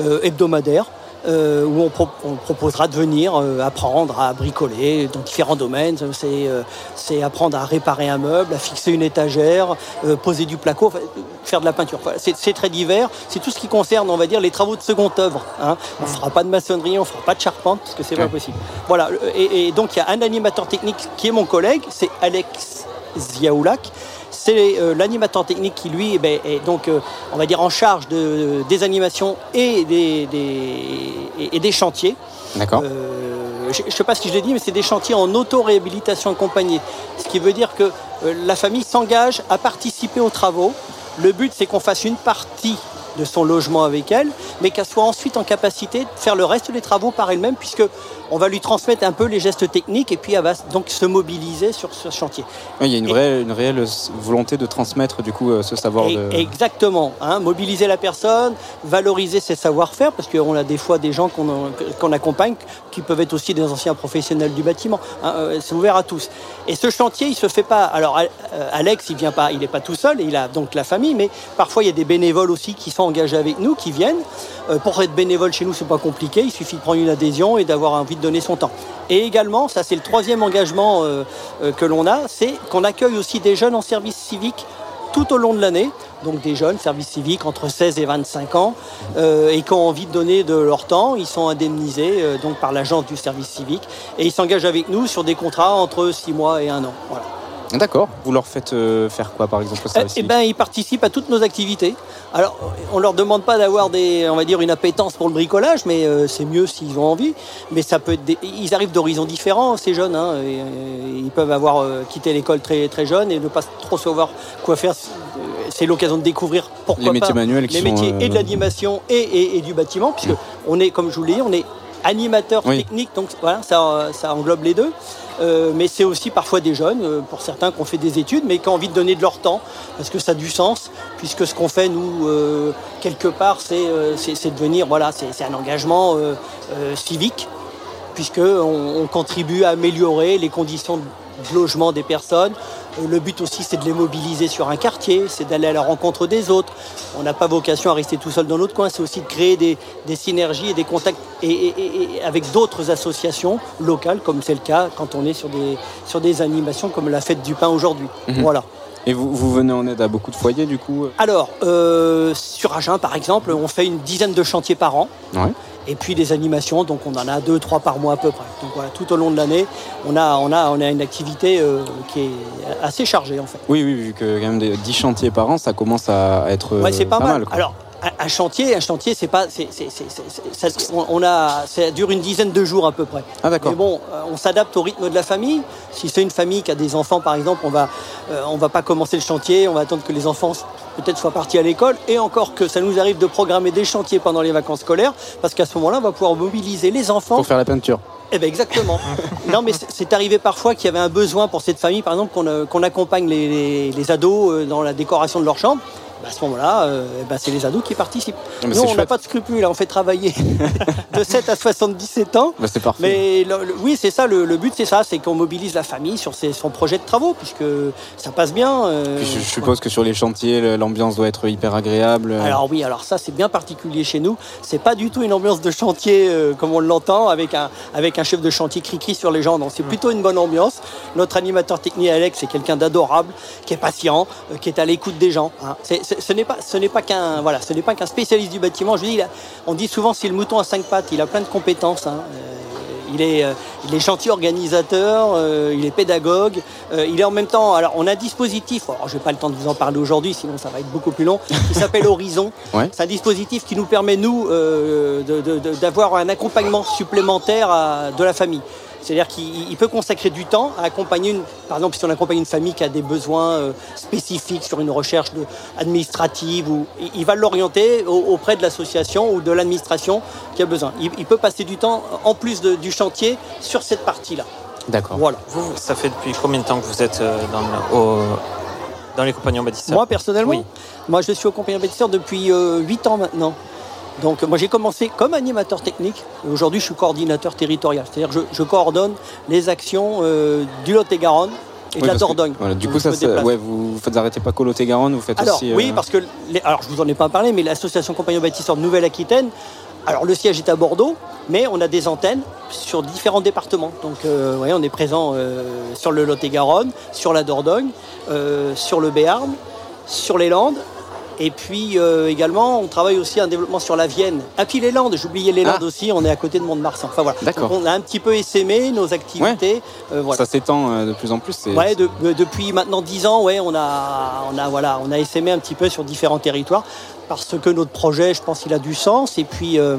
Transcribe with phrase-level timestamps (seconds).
[0.00, 0.86] euh, hebdomadaires
[1.26, 5.96] euh, où on, pro- on proposera de venir euh, apprendre à bricoler dans différents domaines.
[6.12, 6.62] C'est euh,
[6.94, 11.00] c'est apprendre à réparer un meuble, à fixer une étagère, euh, poser du placo, enfin,
[11.44, 11.98] faire de la peinture.
[12.04, 13.08] Enfin, c'est très divers.
[13.28, 15.44] C'est tout ce qui concerne, on va dire, les travaux de seconde œuvre.
[15.62, 15.76] hein.
[16.02, 18.56] On fera pas de maçonnerie, on fera pas de charpente parce que c'est pas possible.
[18.88, 19.08] Voilà.
[19.34, 22.84] Et, et donc il y a un animateur technique qui est mon collègue, c'est Alex
[23.18, 23.90] Ziaoulak.
[24.36, 27.00] C'est euh, l'animateur technique qui, lui, eh ben, est donc, euh,
[27.32, 32.16] on va dire, en charge de, des animations et des, des- et- et des chantiers.
[32.56, 32.82] D'accord.
[32.84, 36.30] Euh, je ne sais pas si je l'ai dit, mais c'est des chantiers en auto-réhabilitation
[36.30, 36.80] accompagnée.
[37.18, 37.84] Ce qui veut dire que
[38.24, 40.72] euh, la famille s'engage à participer aux travaux.
[41.18, 42.76] Le but, c'est qu'on fasse une partie
[43.18, 44.28] de son logement avec elle,
[44.60, 47.82] mais qu'elle soit ensuite en capacité de faire le reste des travaux par elle-même, puisque
[48.30, 51.04] on va lui transmettre un peu les gestes techniques et puis elle va donc se
[51.06, 52.44] mobiliser sur ce chantier.
[52.80, 53.84] Oui, il y a une, Et- vraie, une réelle
[54.20, 56.06] volonté de transmettre du coup euh, ce savoir.
[56.08, 56.30] Et- De...
[56.32, 57.12] Exactement.
[57.20, 58.54] hein, mobiliser la personne,
[58.84, 62.54] valoriser ses savoir-faire, parce qu'on a des fois des gens qu'on qu'on accompagne
[62.90, 64.98] qui peuvent être aussi des anciens professionnels du bâtiment.
[65.22, 66.30] hein, euh, c'est ouvert à tous.
[66.66, 67.84] Et ce chantier, il se fait pas.
[67.84, 70.74] Alors Al- euh, Alex, il vient pas, il n'est pas tout seul, il a donc
[70.74, 73.74] la famille, mais parfois il y a des bénévoles aussi qui sont engagés avec nous,
[73.74, 74.22] qui viennent.
[74.70, 76.42] Euh, pour être bénévole chez nous, c'est pas compliqué.
[76.42, 78.70] Il suffit de prendre une adhésion et d'avoir envie de donner son temps.
[79.10, 81.24] Et également, ça c'est le troisième engagement euh,
[81.62, 84.66] euh, que l'on a, c'est qu'on accueille aussi des jeunes en service civique
[85.12, 85.90] tout au long de l'année,
[86.24, 88.74] donc des jeunes, service civique entre 16 et 25 ans,
[89.16, 93.06] et qui ont envie de donner de leur temps, ils sont indemnisés donc par l'agence
[93.06, 93.82] du service civique,
[94.18, 96.92] et ils s'engagent avec nous sur des contrats entre 6 mois et 1 an.
[97.72, 98.08] D'accord.
[98.24, 99.82] Vous leur faites euh, faire quoi par exemple
[100.16, 101.94] Eh ben, ils participent à toutes nos activités.
[102.32, 102.56] Alors,
[102.92, 106.04] on leur demande pas d'avoir des, on va dire, une appétence pour le bricolage, mais
[106.04, 107.34] euh, c'est mieux s'ils ont envie.
[107.72, 110.14] Mais ça peut être, des- ils arrivent d'horizons différents, ces jeunes.
[110.16, 110.64] hein, et, euh,
[111.24, 114.30] ils peuvent avoir euh, quitté l'école très très jeunes et ne pas trop savoir
[114.64, 114.94] quoi faire.
[115.70, 118.34] C'est l'occasion de découvrir pourquoi Les métiers pas manuels qui les sont, métiers et de
[118.34, 120.36] l'animation et, et- et du bâtiment, puisque
[120.68, 121.64] on est, comme je vous l'ai dit, on est
[122.04, 122.78] animateur Oui.
[122.84, 124.92] technique, donc voilà, ça, ça englobe les deux.
[125.40, 128.44] Euh, mais c'est aussi parfois des jeunes, euh, pour certains qui ont fait des études,
[128.46, 129.60] mais qui ont envie de donner de leur temps,
[129.96, 133.74] parce que ça a du sens, puisque ce qu'on fait, nous, euh, quelque part, c'est
[133.76, 136.16] de venir, voilà, c'est un engagement
[136.94, 137.48] civique,
[138.14, 142.52] puisqu'on on contribue à améliorer les conditions de logement des personnes.
[143.02, 146.26] Le but aussi, c'est de les mobiliser sur un quartier, c'est d'aller à la rencontre
[146.28, 146.72] des autres.
[147.18, 149.56] On n'a pas vocation à rester tout seul dans notre coin, c'est aussi de créer
[149.56, 149.76] des,
[150.06, 154.54] des synergies et des contacts et, et- et- et avec d'autres associations locales, comme c'est
[154.54, 155.76] le cas quand on est sur des,
[156.06, 158.06] sur des animations comme la fête du pain aujourd'hui.
[158.28, 158.42] Mhm.
[158.42, 158.62] Voilà.
[159.06, 161.08] Et vous, vous venez en aide à beaucoup de foyers du coup?
[161.18, 165.08] Alors, euh, sur Agen, par exemple, on fait une dizaine de chantiers par an.
[165.34, 165.52] Ouais.
[165.86, 168.44] Et puis des animations, donc on en a deux, trois par mois à peu près.
[168.62, 169.66] Donc voilà, tout au long de l'année,
[170.06, 172.30] on a, on, a, on a une activité euh, qui est
[172.82, 173.58] assez chargée en fait.
[173.68, 176.74] Oui, oui, vu que quand même des 10 chantiers par an, ça commence à être
[176.76, 177.44] euh, Ouais, c'est pas, mal.
[177.44, 177.54] quoi.
[177.54, 177.74] Alors,
[178.18, 182.10] un chantier, un chantier, c'est pas, c'est, c'est, c'est, c'est- ça, on a, ça dure
[182.10, 183.24] une dizaine de jours à peu près.
[183.42, 183.72] Ah d'accord.
[183.72, 185.62] Mais bon, euh, on s'adapte au rythme de la famille.
[185.92, 187.88] Si c'est une famille qui a des enfants, par exemple, on va,
[188.30, 190.52] euh, on va pas commencer le chantier, on va attendre que les enfants
[190.96, 194.18] peut-être soient partis à l'école, et encore que ça nous arrive de programmer des chantiers
[194.20, 197.36] pendant les vacances scolaires, parce qu'à ce moment-là, on va pouvoir mobiliser les enfants.
[197.36, 197.98] Pour faire la peinture.
[198.32, 198.98] Eh ben exactement.
[199.52, 202.32] non, mais c'est- arrivé parfois qu'il y avait un besoin pour cette famille, par exemple,
[202.32, 205.80] qu'on euh, qu'on accompagne les, les- les ados dans la décoration de leur chambre.
[206.24, 208.34] Ben, à ce moment-là, euh, eh ben, c'est les ados qui participent.
[208.62, 210.34] mais Nous, on n'a pas de scrupules, hein, on fait travailler
[211.12, 212.54] de 7 à 77 ans.
[212.58, 213.02] Bah, c'est parfait.
[213.02, 215.82] Mais le- le- oui, c'est ça, le, le but c'est ça, c'est qu'on mobilise la
[215.82, 217.64] famille sur ses- son projet de travaux, puisque
[218.16, 218.86] ça passe bien.
[218.86, 222.32] euh, Puis je, je suppose que sur les chantiers, l'ambiance doit être hyper agréable.
[222.42, 224.36] alors oui, alors ça c'est bien particulier chez nous.
[224.62, 228.18] C'est pas du tout une ambiance de chantier euh, comme on l'entend avec un avec
[228.18, 229.58] un chef de chantier cri-cri sur les gens.
[229.58, 230.80] Donc c'est plutôt une bonne ambiance.
[231.16, 233.32] Notre animateur technique Alex c'est quelqu'un d'adorable,
[233.66, 234.26] qui est patient,
[234.60, 235.52] qui est à l'écoute des gens.
[235.62, 235.76] hein.
[235.82, 238.58] C'est- ce n'est pas ce n'est pas qu'un voilà, ce n'est pas qu'un spécialiste du
[238.58, 238.96] bâtiment.
[238.96, 239.28] Je dis, a-
[239.66, 241.06] on dit souvent c'est le mouton à cinq pattes.
[241.12, 242.06] Il a plein de compétences.
[242.06, 242.20] hein.
[242.34, 242.50] Euh,
[243.16, 243.52] il est, euh,
[243.86, 246.60] il est chantier organisateur, euh, il est pédagogue,
[246.92, 247.74] euh, il est en même temps.
[247.74, 249.98] Alors, on a un dispositif, alors, je n'ai pas le temps de vous en parler
[249.98, 251.38] aujourd'hui, sinon ça va être beaucoup plus long,
[251.68, 252.50] qui s'appelle Horizon.
[252.74, 252.88] Ouais.
[252.92, 255.22] C'est un dispositif qui nous permet, nous, euh,
[255.80, 258.62] d'avoir un accompagnement supplémentaire à- de la famille.
[259.04, 262.38] C'est-à-dire qu'il il peut consacrer du temps à accompagner, une, par exemple, si on accompagne
[262.38, 265.44] une famille qui a des besoins euh, spécifiques sur une recherche de,
[265.78, 270.22] administrative, ou, il- va l'orienter au- auprès de l'association ou de l'administration
[270.56, 270.92] qui a besoin.
[271.00, 274.44] Il, il peut passer du temps, en plus de- du chantier, sur cette partie-là.
[274.88, 275.18] D'accord.
[275.18, 275.36] Voilà.
[275.48, 278.36] Vous, ça fait depuis combien de temps que vous êtes euh, dans, le- au-
[279.18, 279.94] dans les compagnons bâtisseurs?
[279.94, 280.64] Moi, personnellement, Oui.
[281.08, 283.52] moi, je suis au compagnon bâtisseur depuis euh, 8 ans maintenant.
[284.22, 286.22] Donc, moi, j'ai commencé comme animateur technique.
[286.46, 288.04] et Aujourd'hui, je suis coordinateur territorial.
[288.10, 289.12] C'est-à-dire je, je coordonne
[289.48, 292.54] les actions euh, du Lot-et-Garonne et Oui, de la que- Dordogne.
[292.58, 295.72] voilà, du coup, ça, ouais, vous faites arrêter pas Coloté-Garonne, vous faites Alors, aussi.
[295.74, 296.18] oui, euh, parce que,
[296.50, 299.48] les- alors, je vous en ai pas parlé, mais l'association Compagnon Bâtisseur de Nouvelle-Aquitaine,
[300.06, 301.16] alors le siège est à Bordeaux,
[301.48, 303.92] mais on a des antennes sur différents départements.
[304.02, 305.62] Donc, euh, ouais, on est présent euh,
[305.94, 307.88] sur le Lot-et-Garonne, sur la Dordogne,
[308.30, 309.52] euh, sur le Béarn,
[310.06, 310.76] sur les Landes.
[311.40, 314.40] Et puis euh, également, on travaille aussi un développement sur la Vienne.
[314.56, 315.84] Ah, puis les Landes, j'oubliais les Landes Ah.
[315.84, 317.08] aussi, on est à côté de Mont-de-Marsan.
[317.10, 317.38] Enfin voilà.
[317.42, 317.68] D'accord.
[317.68, 319.82] Donc, on a un petit peu essaimé nos activités.
[320.12, 320.38] euh, voilà.
[320.38, 321.66] Ça s'étend euh, de plus en plus.
[321.66, 325.18] Ouais, de- de- depuis maintenant 10 ans, ouais, on a, on a, voilà, on a
[325.18, 326.84] essaimé un petit peu sur différents territoires
[327.28, 329.38] parce que notre projet, je pense, il a du sens.
[329.38, 329.96] Et puis, euh,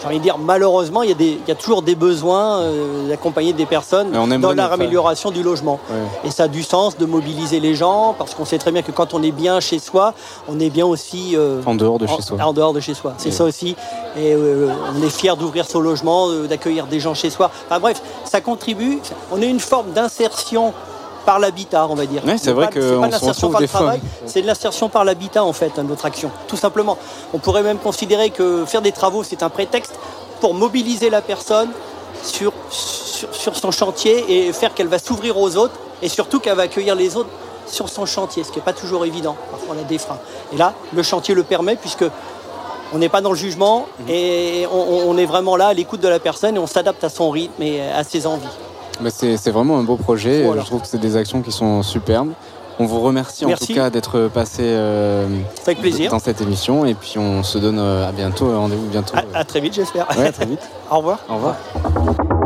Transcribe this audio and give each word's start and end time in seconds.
j'ai 0.00 0.06
envie 0.06 0.18
de 0.18 0.22
dire, 0.22 0.38
malheureusement, 0.38 1.02
il 1.02 1.08
y 1.08 1.12
a, 1.12 1.16
des, 1.16 1.38
il 1.44 1.48
y 1.48 1.50
a 1.50 1.54
toujours 1.54 1.82
des 1.82 1.94
besoins 1.94 2.60
euh, 2.60 3.08
d'accompagner 3.08 3.52
des 3.52 3.66
personnes 3.66 4.10
dans 4.12 4.26
la 4.26 4.36
le 4.36 4.40
faire. 4.54 4.72
amélioration 4.72 5.30
du 5.30 5.42
logement. 5.42 5.80
Ouais. 5.90 6.28
Et 6.28 6.30
ça 6.30 6.44
a 6.44 6.48
du 6.48 6.62
sens 6.62 6.96
de 6.96 7.04
mobiliser 7.06 7.58
les 7.60 7.74
gens 7.74 8.14
parce 8.16 8.34
qu'on 8.34 8.44
sait 8.44 8.58
très 8.58 8.70
bien 8.72 8.82
que 8.82 8.92
quand 8.92 9.14
on 9.14 9.22
est 9.22 9.32
bien 9.32 9.60
chez 9.60 9.78
soi, 9.78 10.14
on 10.48 10.60
est 10.60 10.70
bien 10.70 10.86
aussi 10.86 11.34
euh, 11.36 11.60
En 11.66 11.74
dehors 11.74 11.98
de 11.98 12.06
en, 12.06 12.16
chez 12.16 12.22
soi. 12.22 12.38
en 12.42 12.52
dehors 12.52 12.72
de 12.72 12.80
chez 12.80 12.94
soi. 12.94 13.14
C'est 13.18 13.30
ça 13.32 13.44
aussi. 13.44 13.76
Et 14.16 14.34
euh, 14.34 14.70
on 14.96 15.02
est 15.02 15.10
fier 15.10 15.36
d'ouvrir 15.36 15.66
son 15.68 15.80
logement, 15.80 16.28
euh, 16.28 16.46
d'accueillir 16.46 16.86
des 16.86 17.00
gens 17.00 17.14
chez 17.14 17.30
soi. 17.30 17.50
Enfin 17.66 17.80
bref, 17.80 18.00
ça 18.24 18.40
contribue. 18.40 19.00
On 19.32 19.42
est 19.42 19.48
une 19.48 19.60
forme 19.60 19.90
d'insertion 19.92 20.72
par 21.28 21.38
l'habitat, 21.38 21.86
on 21.90 21.94
va 21.94 22.06
dire. 22.06 22.24
Ouais, 22.24 22.38
c'est 22.38 22.52
vrai 22.52 22.66
pas- 22.68 22.72
que 22.72 22.80
c'est 22.80 22.96
pas 22.96 23.06
se 23.06 23.10
l'insertion 23.12 23.50
par 23.50 23.60
le 23.60 23.68
travail, 23.68 24.00
c'est 24.24 24.40
de 24.40 24.46
l'insertion 24.46 24.88
par 24.88 25.04
l'habitat 25.04 25.44
en 25.44 25.52
fait, 25.52 25.72
hein, 25.78 25.82
notre 25.86 26.06
action, 26.06 26.30
tout 26.46 26.56
simplement. 26.56 26.96
On 27.34 27.38
pourrait 27.38 27.62
même 27.62 27.76
considérer 27.76 28.30
que 28.30 28.64
faire 28.64 28.80
des 28.80 28.92
travaux, 28.92 29.22
c'est 29.22 29.42
un 29.42 29.50
prétexte 29.50 29.92
pour 30.40 30.54
mobiliser 30.54 31.10
la 31.10 31.20
personne 31.20 31.68
sur, 32.22 32.52
sur, 32.70 33.28
sur 33.34 33.54
son 33.56 33.70
chantier 33.70 34.14
et 34.48 34.52
faire 34.54 34.72
qu'elle 34.72 34.88
va 34.88 34.98
s'ouvrir 34.98 35.36
aux 35.36 35.54
autres 35.58 35.74
et 36.00 36.08
surtout 36.08 36.40
qu'elle 36.40 36.56
va 36.56 36.62
accueillir 36.62 36.94
les 36.94 37.14
autres 37.18 37.28
sur 37.66 37.90
son 37.90 38.06
chantier, 38.06 38.42
ce 38.42 38.50
qui 38.50 38.58
n'est 38.60 38.64
pas 38.64 38.72
toujours 38.72 39.04
évident. 39.04 39.36
Parfois, 39.50 39.74
on 39.76 39.80
a 39.80 39.84
des 39.84 39.98
freins. 39.98 40.18
Et 40.54 40.56
là, 40.56 40.72
le 40.94 41.02
chantier 41.02 41.34
le 41.34 41.42
permet 41.42 41.76
puisque 41.76 42.06
on 42.94 42.96
n'est 42.98 43.10
pas 43.10 43.20
dans 43.20 43.32
le 43.32 43.36
jugement 43.36 43.84
Mhm. 43.98 44.06
et 44.08 44.66
on 44.72 45.18
est 45.18 45.26
vraiment 45.26 45.56
là 45.56 45.66
à 45.66 45.74
l'écoute 45.74 46.00
de 46.00 46.08
la 46.08 46.20
personne 46.20 46.56
et 46.56 46.58
on 46.58 46.66
s'adapte 46.66 47.04
à 47.04 47.10
son 47.10 47.28
rythme 47.28 47.62
et 47.62 47.82
à 47.82 48.02
ses 48.02 48.26
envies. 48.26 48.48
Mais 49.00 49.10
c'est 49.10 49.36
c'est 49.36 49.50
vraiment 49.50 49.78
un 49.78 49.82
beau 49.84 49.96
projet. 49.96 50.44
Voilà. 50.44 50.62
Je 50.62 50.66
trouve 50.66 50.80
que 50.82 50.86
c'est 50.88 50.98
des 50.98 51.16
actions 51.16 51.42
qui 51.42 51.52
sont 51.52 51.82
superbes. 51.82 52.32
On 52.80 52.86
vous 52.86 53.00
remercie 53.00 53.44
en 53.44 53.54
tout 53.54 53.74
cas 53.74 53.90
d'être 53.90 54.28
passé 54.32 54.62
euh, 54.62 55.26
Avec 55.66 55.80
plaisir. 55.80 56.12
dans 56.12 56.20
cette 56.20 56.40
émission 56.40 56.86
et 56.86 56.94
puis 56.94 57.18
on 57.18 57.42
se 57.42 57.58
donne 57.58 57.80
euh, 57.80 58.08
à 58.08 58.12
bientôt, 58.12 58.56
rendez-vous 58.56 58.86
bientôt. 58.86 59.16
À, 59.16 59.38
à 59.38 59.44
très 59.44 59.58
vite, 59.60 59.74
j'espère. 59.74 60.08
Ouais, 60.16 60.28
à 60.28 60.32
très 60.32 60.46
vite. 60.46 60.60
Au 60.90 60.98
revoir. 60.98 61.18
Au 61.28 61.34
revoir. 61.34 61.56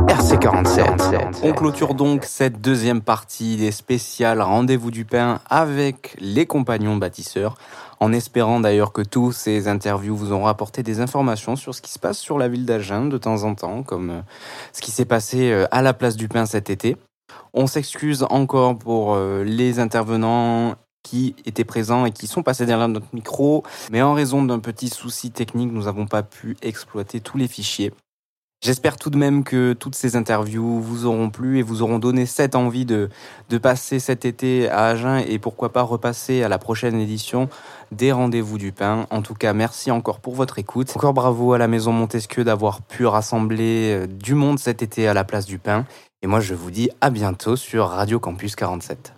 RC47. 0.07 1.41
On 1.43 1.53
clôture 1.53 1.95
donc 1.95 2.25
cette 2.25 2.61
deuxième 2.63 3.03
partie 3.03 3.57
des 3.57 3.73
spéciales 3.73 4.41
Rendez-vous 4.41 4.91
du 4.91 5.05
pain 5.05 5.41
avec 5.51 6.17
les 6.19 6.47
compagnons 6.47 6.97
bâtisseurs, 6.97 7.57
en 8.03 8.13
espérant 8.13 8.59
d'ailleurs 8.59 8.93
que 8.93 9.01
tous 9.01 9.31
ces 9.31 9.69
interviews 9.69 10.17
vous 10.17 10.33
auront 10.33 10.49
apporté 10.49 10.83
des 10.83 10.99
informations 10.99 11.55
sur 11.55 11.73
ce 11.73 11.81
qui 11.81 11.93
se 11.93 12.01
passe 12.01 12.19
sur 12.19 12.37
la 12.37 12.49
ville 12.49 12.67
d'Agen 12.67 13.05
de 13.05 13.17
temps 13.17 13.45
en 13.45 13.55
temps, 13.55 13.85
comme 13.85 14.11
euh, 14.11 14.21
ce 14.73 14.83
qui 14.83 14.91
s'est 14.91 15.05
passé 15.05 15.53
euh, 15.53 15.67
à 15.71 15.83
la 15.83 15.95
place 15.95 16.17
du 16.17 16.27
pain 16.27 16.45
cet 16.45 16.69
été. 16.69 16.97
On 17.55 17.69
s'excuse 17.69 18.27
encore 18.29 18.77
pour 18.77 19.15
euh, 19.15 19.45
les 19.45 19.79
intervenants 19.79 20.75
qui 21.05 21.37
étaient 21.47 21.65
présents 21.65 22.05
et 22.05 22.11
qui 22.11 22.27
sont 22.27 22.43
passés 22.43 22.67
derrière 22.67 22.89
notre 22.89 23.07
micro, 23.13 23.63
mais 23.93 24.03
en 24.03 24.15
raison 24.15 24.43
d'un 24.43 24.59
petit 24.59 24.89
souci 24.89 25.31
technique, 25.31 25.71
nous 25.71 25.85
n'avons 25.85 26.07
pas 26.07 26.25
pu 26.25 26.57
exploiter 26.61 27.21
tous 27.21 27.39
les 27.39 27.47
fichiers. 27.47 27.93
J'espère 28.63 28.97
tout 28.97 29.11
de 29.11 29.19
même 29.19 29.43
que 29.43 29.73
toutes 29.73 29.97
ces 29.97 30.15
interviews 30.15 30.81
vous 30.81 31.05
auront 31.05 31.31
plu 31.31 31.59
et 31.59 31.63
vous 31.63 31.83
auront 31.83 31.99
donné 31.99 32.27
cette 32.27 32.55
envie 32.55 32.85
de, 32.85 33.11
de 33.51 33.59
passer 33.59 33.99
cet 33.99 34.25
été 34.25 34.69
à 34.69 34.85
Agen 34.85 35.19
et 35.19 35.41
pourquoi 35.41 35.73
pas 35.73 35.83
repasser 35.83 36.45
à 36.45 36.49
la 36.49 36.61
prochaine 36.61 37.01
édition 37.01 37.49
des 37.91 38.13
Rendez-vous 38.13 38.59
du 38.59 38.71
Pain. 38.71 39.09
En 39.11 39.21
tout 39.21 39.35
cas, 39.35 39.53
merci 39.53 39.91
encore 39.91 40.21
pour 40.21 40.37
votre 40.37 40.61
écoute. 40.61 40.93
Encore 40.95 41.13
bravo 41.13 41.55
à 41.55 41.59
la 41.59 41.67
Maison 41.67 41.91
Montesquieu 41.91 42.45
d'avoir 42.45 42.83
pu 42.83 43.05
rassembler 43.05 43.97
euh, 43.97 44.07
du 44.07 44.35
monde 44.35 44.61
cet 44.61 44.81
été 44.81 45.09
à 45.09 45.15
la 45.15 45.25
place 45.25 45.47
du 45.47 45.59
pain. 45.59 45.85
Et 46.23 46.29
moi, 46.29 46.39
je 46.39 46.55
vous 46.55 46.71
dis 46.71 46.89
à 47.01 47.11
bientôt 47.11 47.57
sur 47.57 47.89
Radio 47.89 48.21
Campus 48.21 48.55
47. 48.55 49.11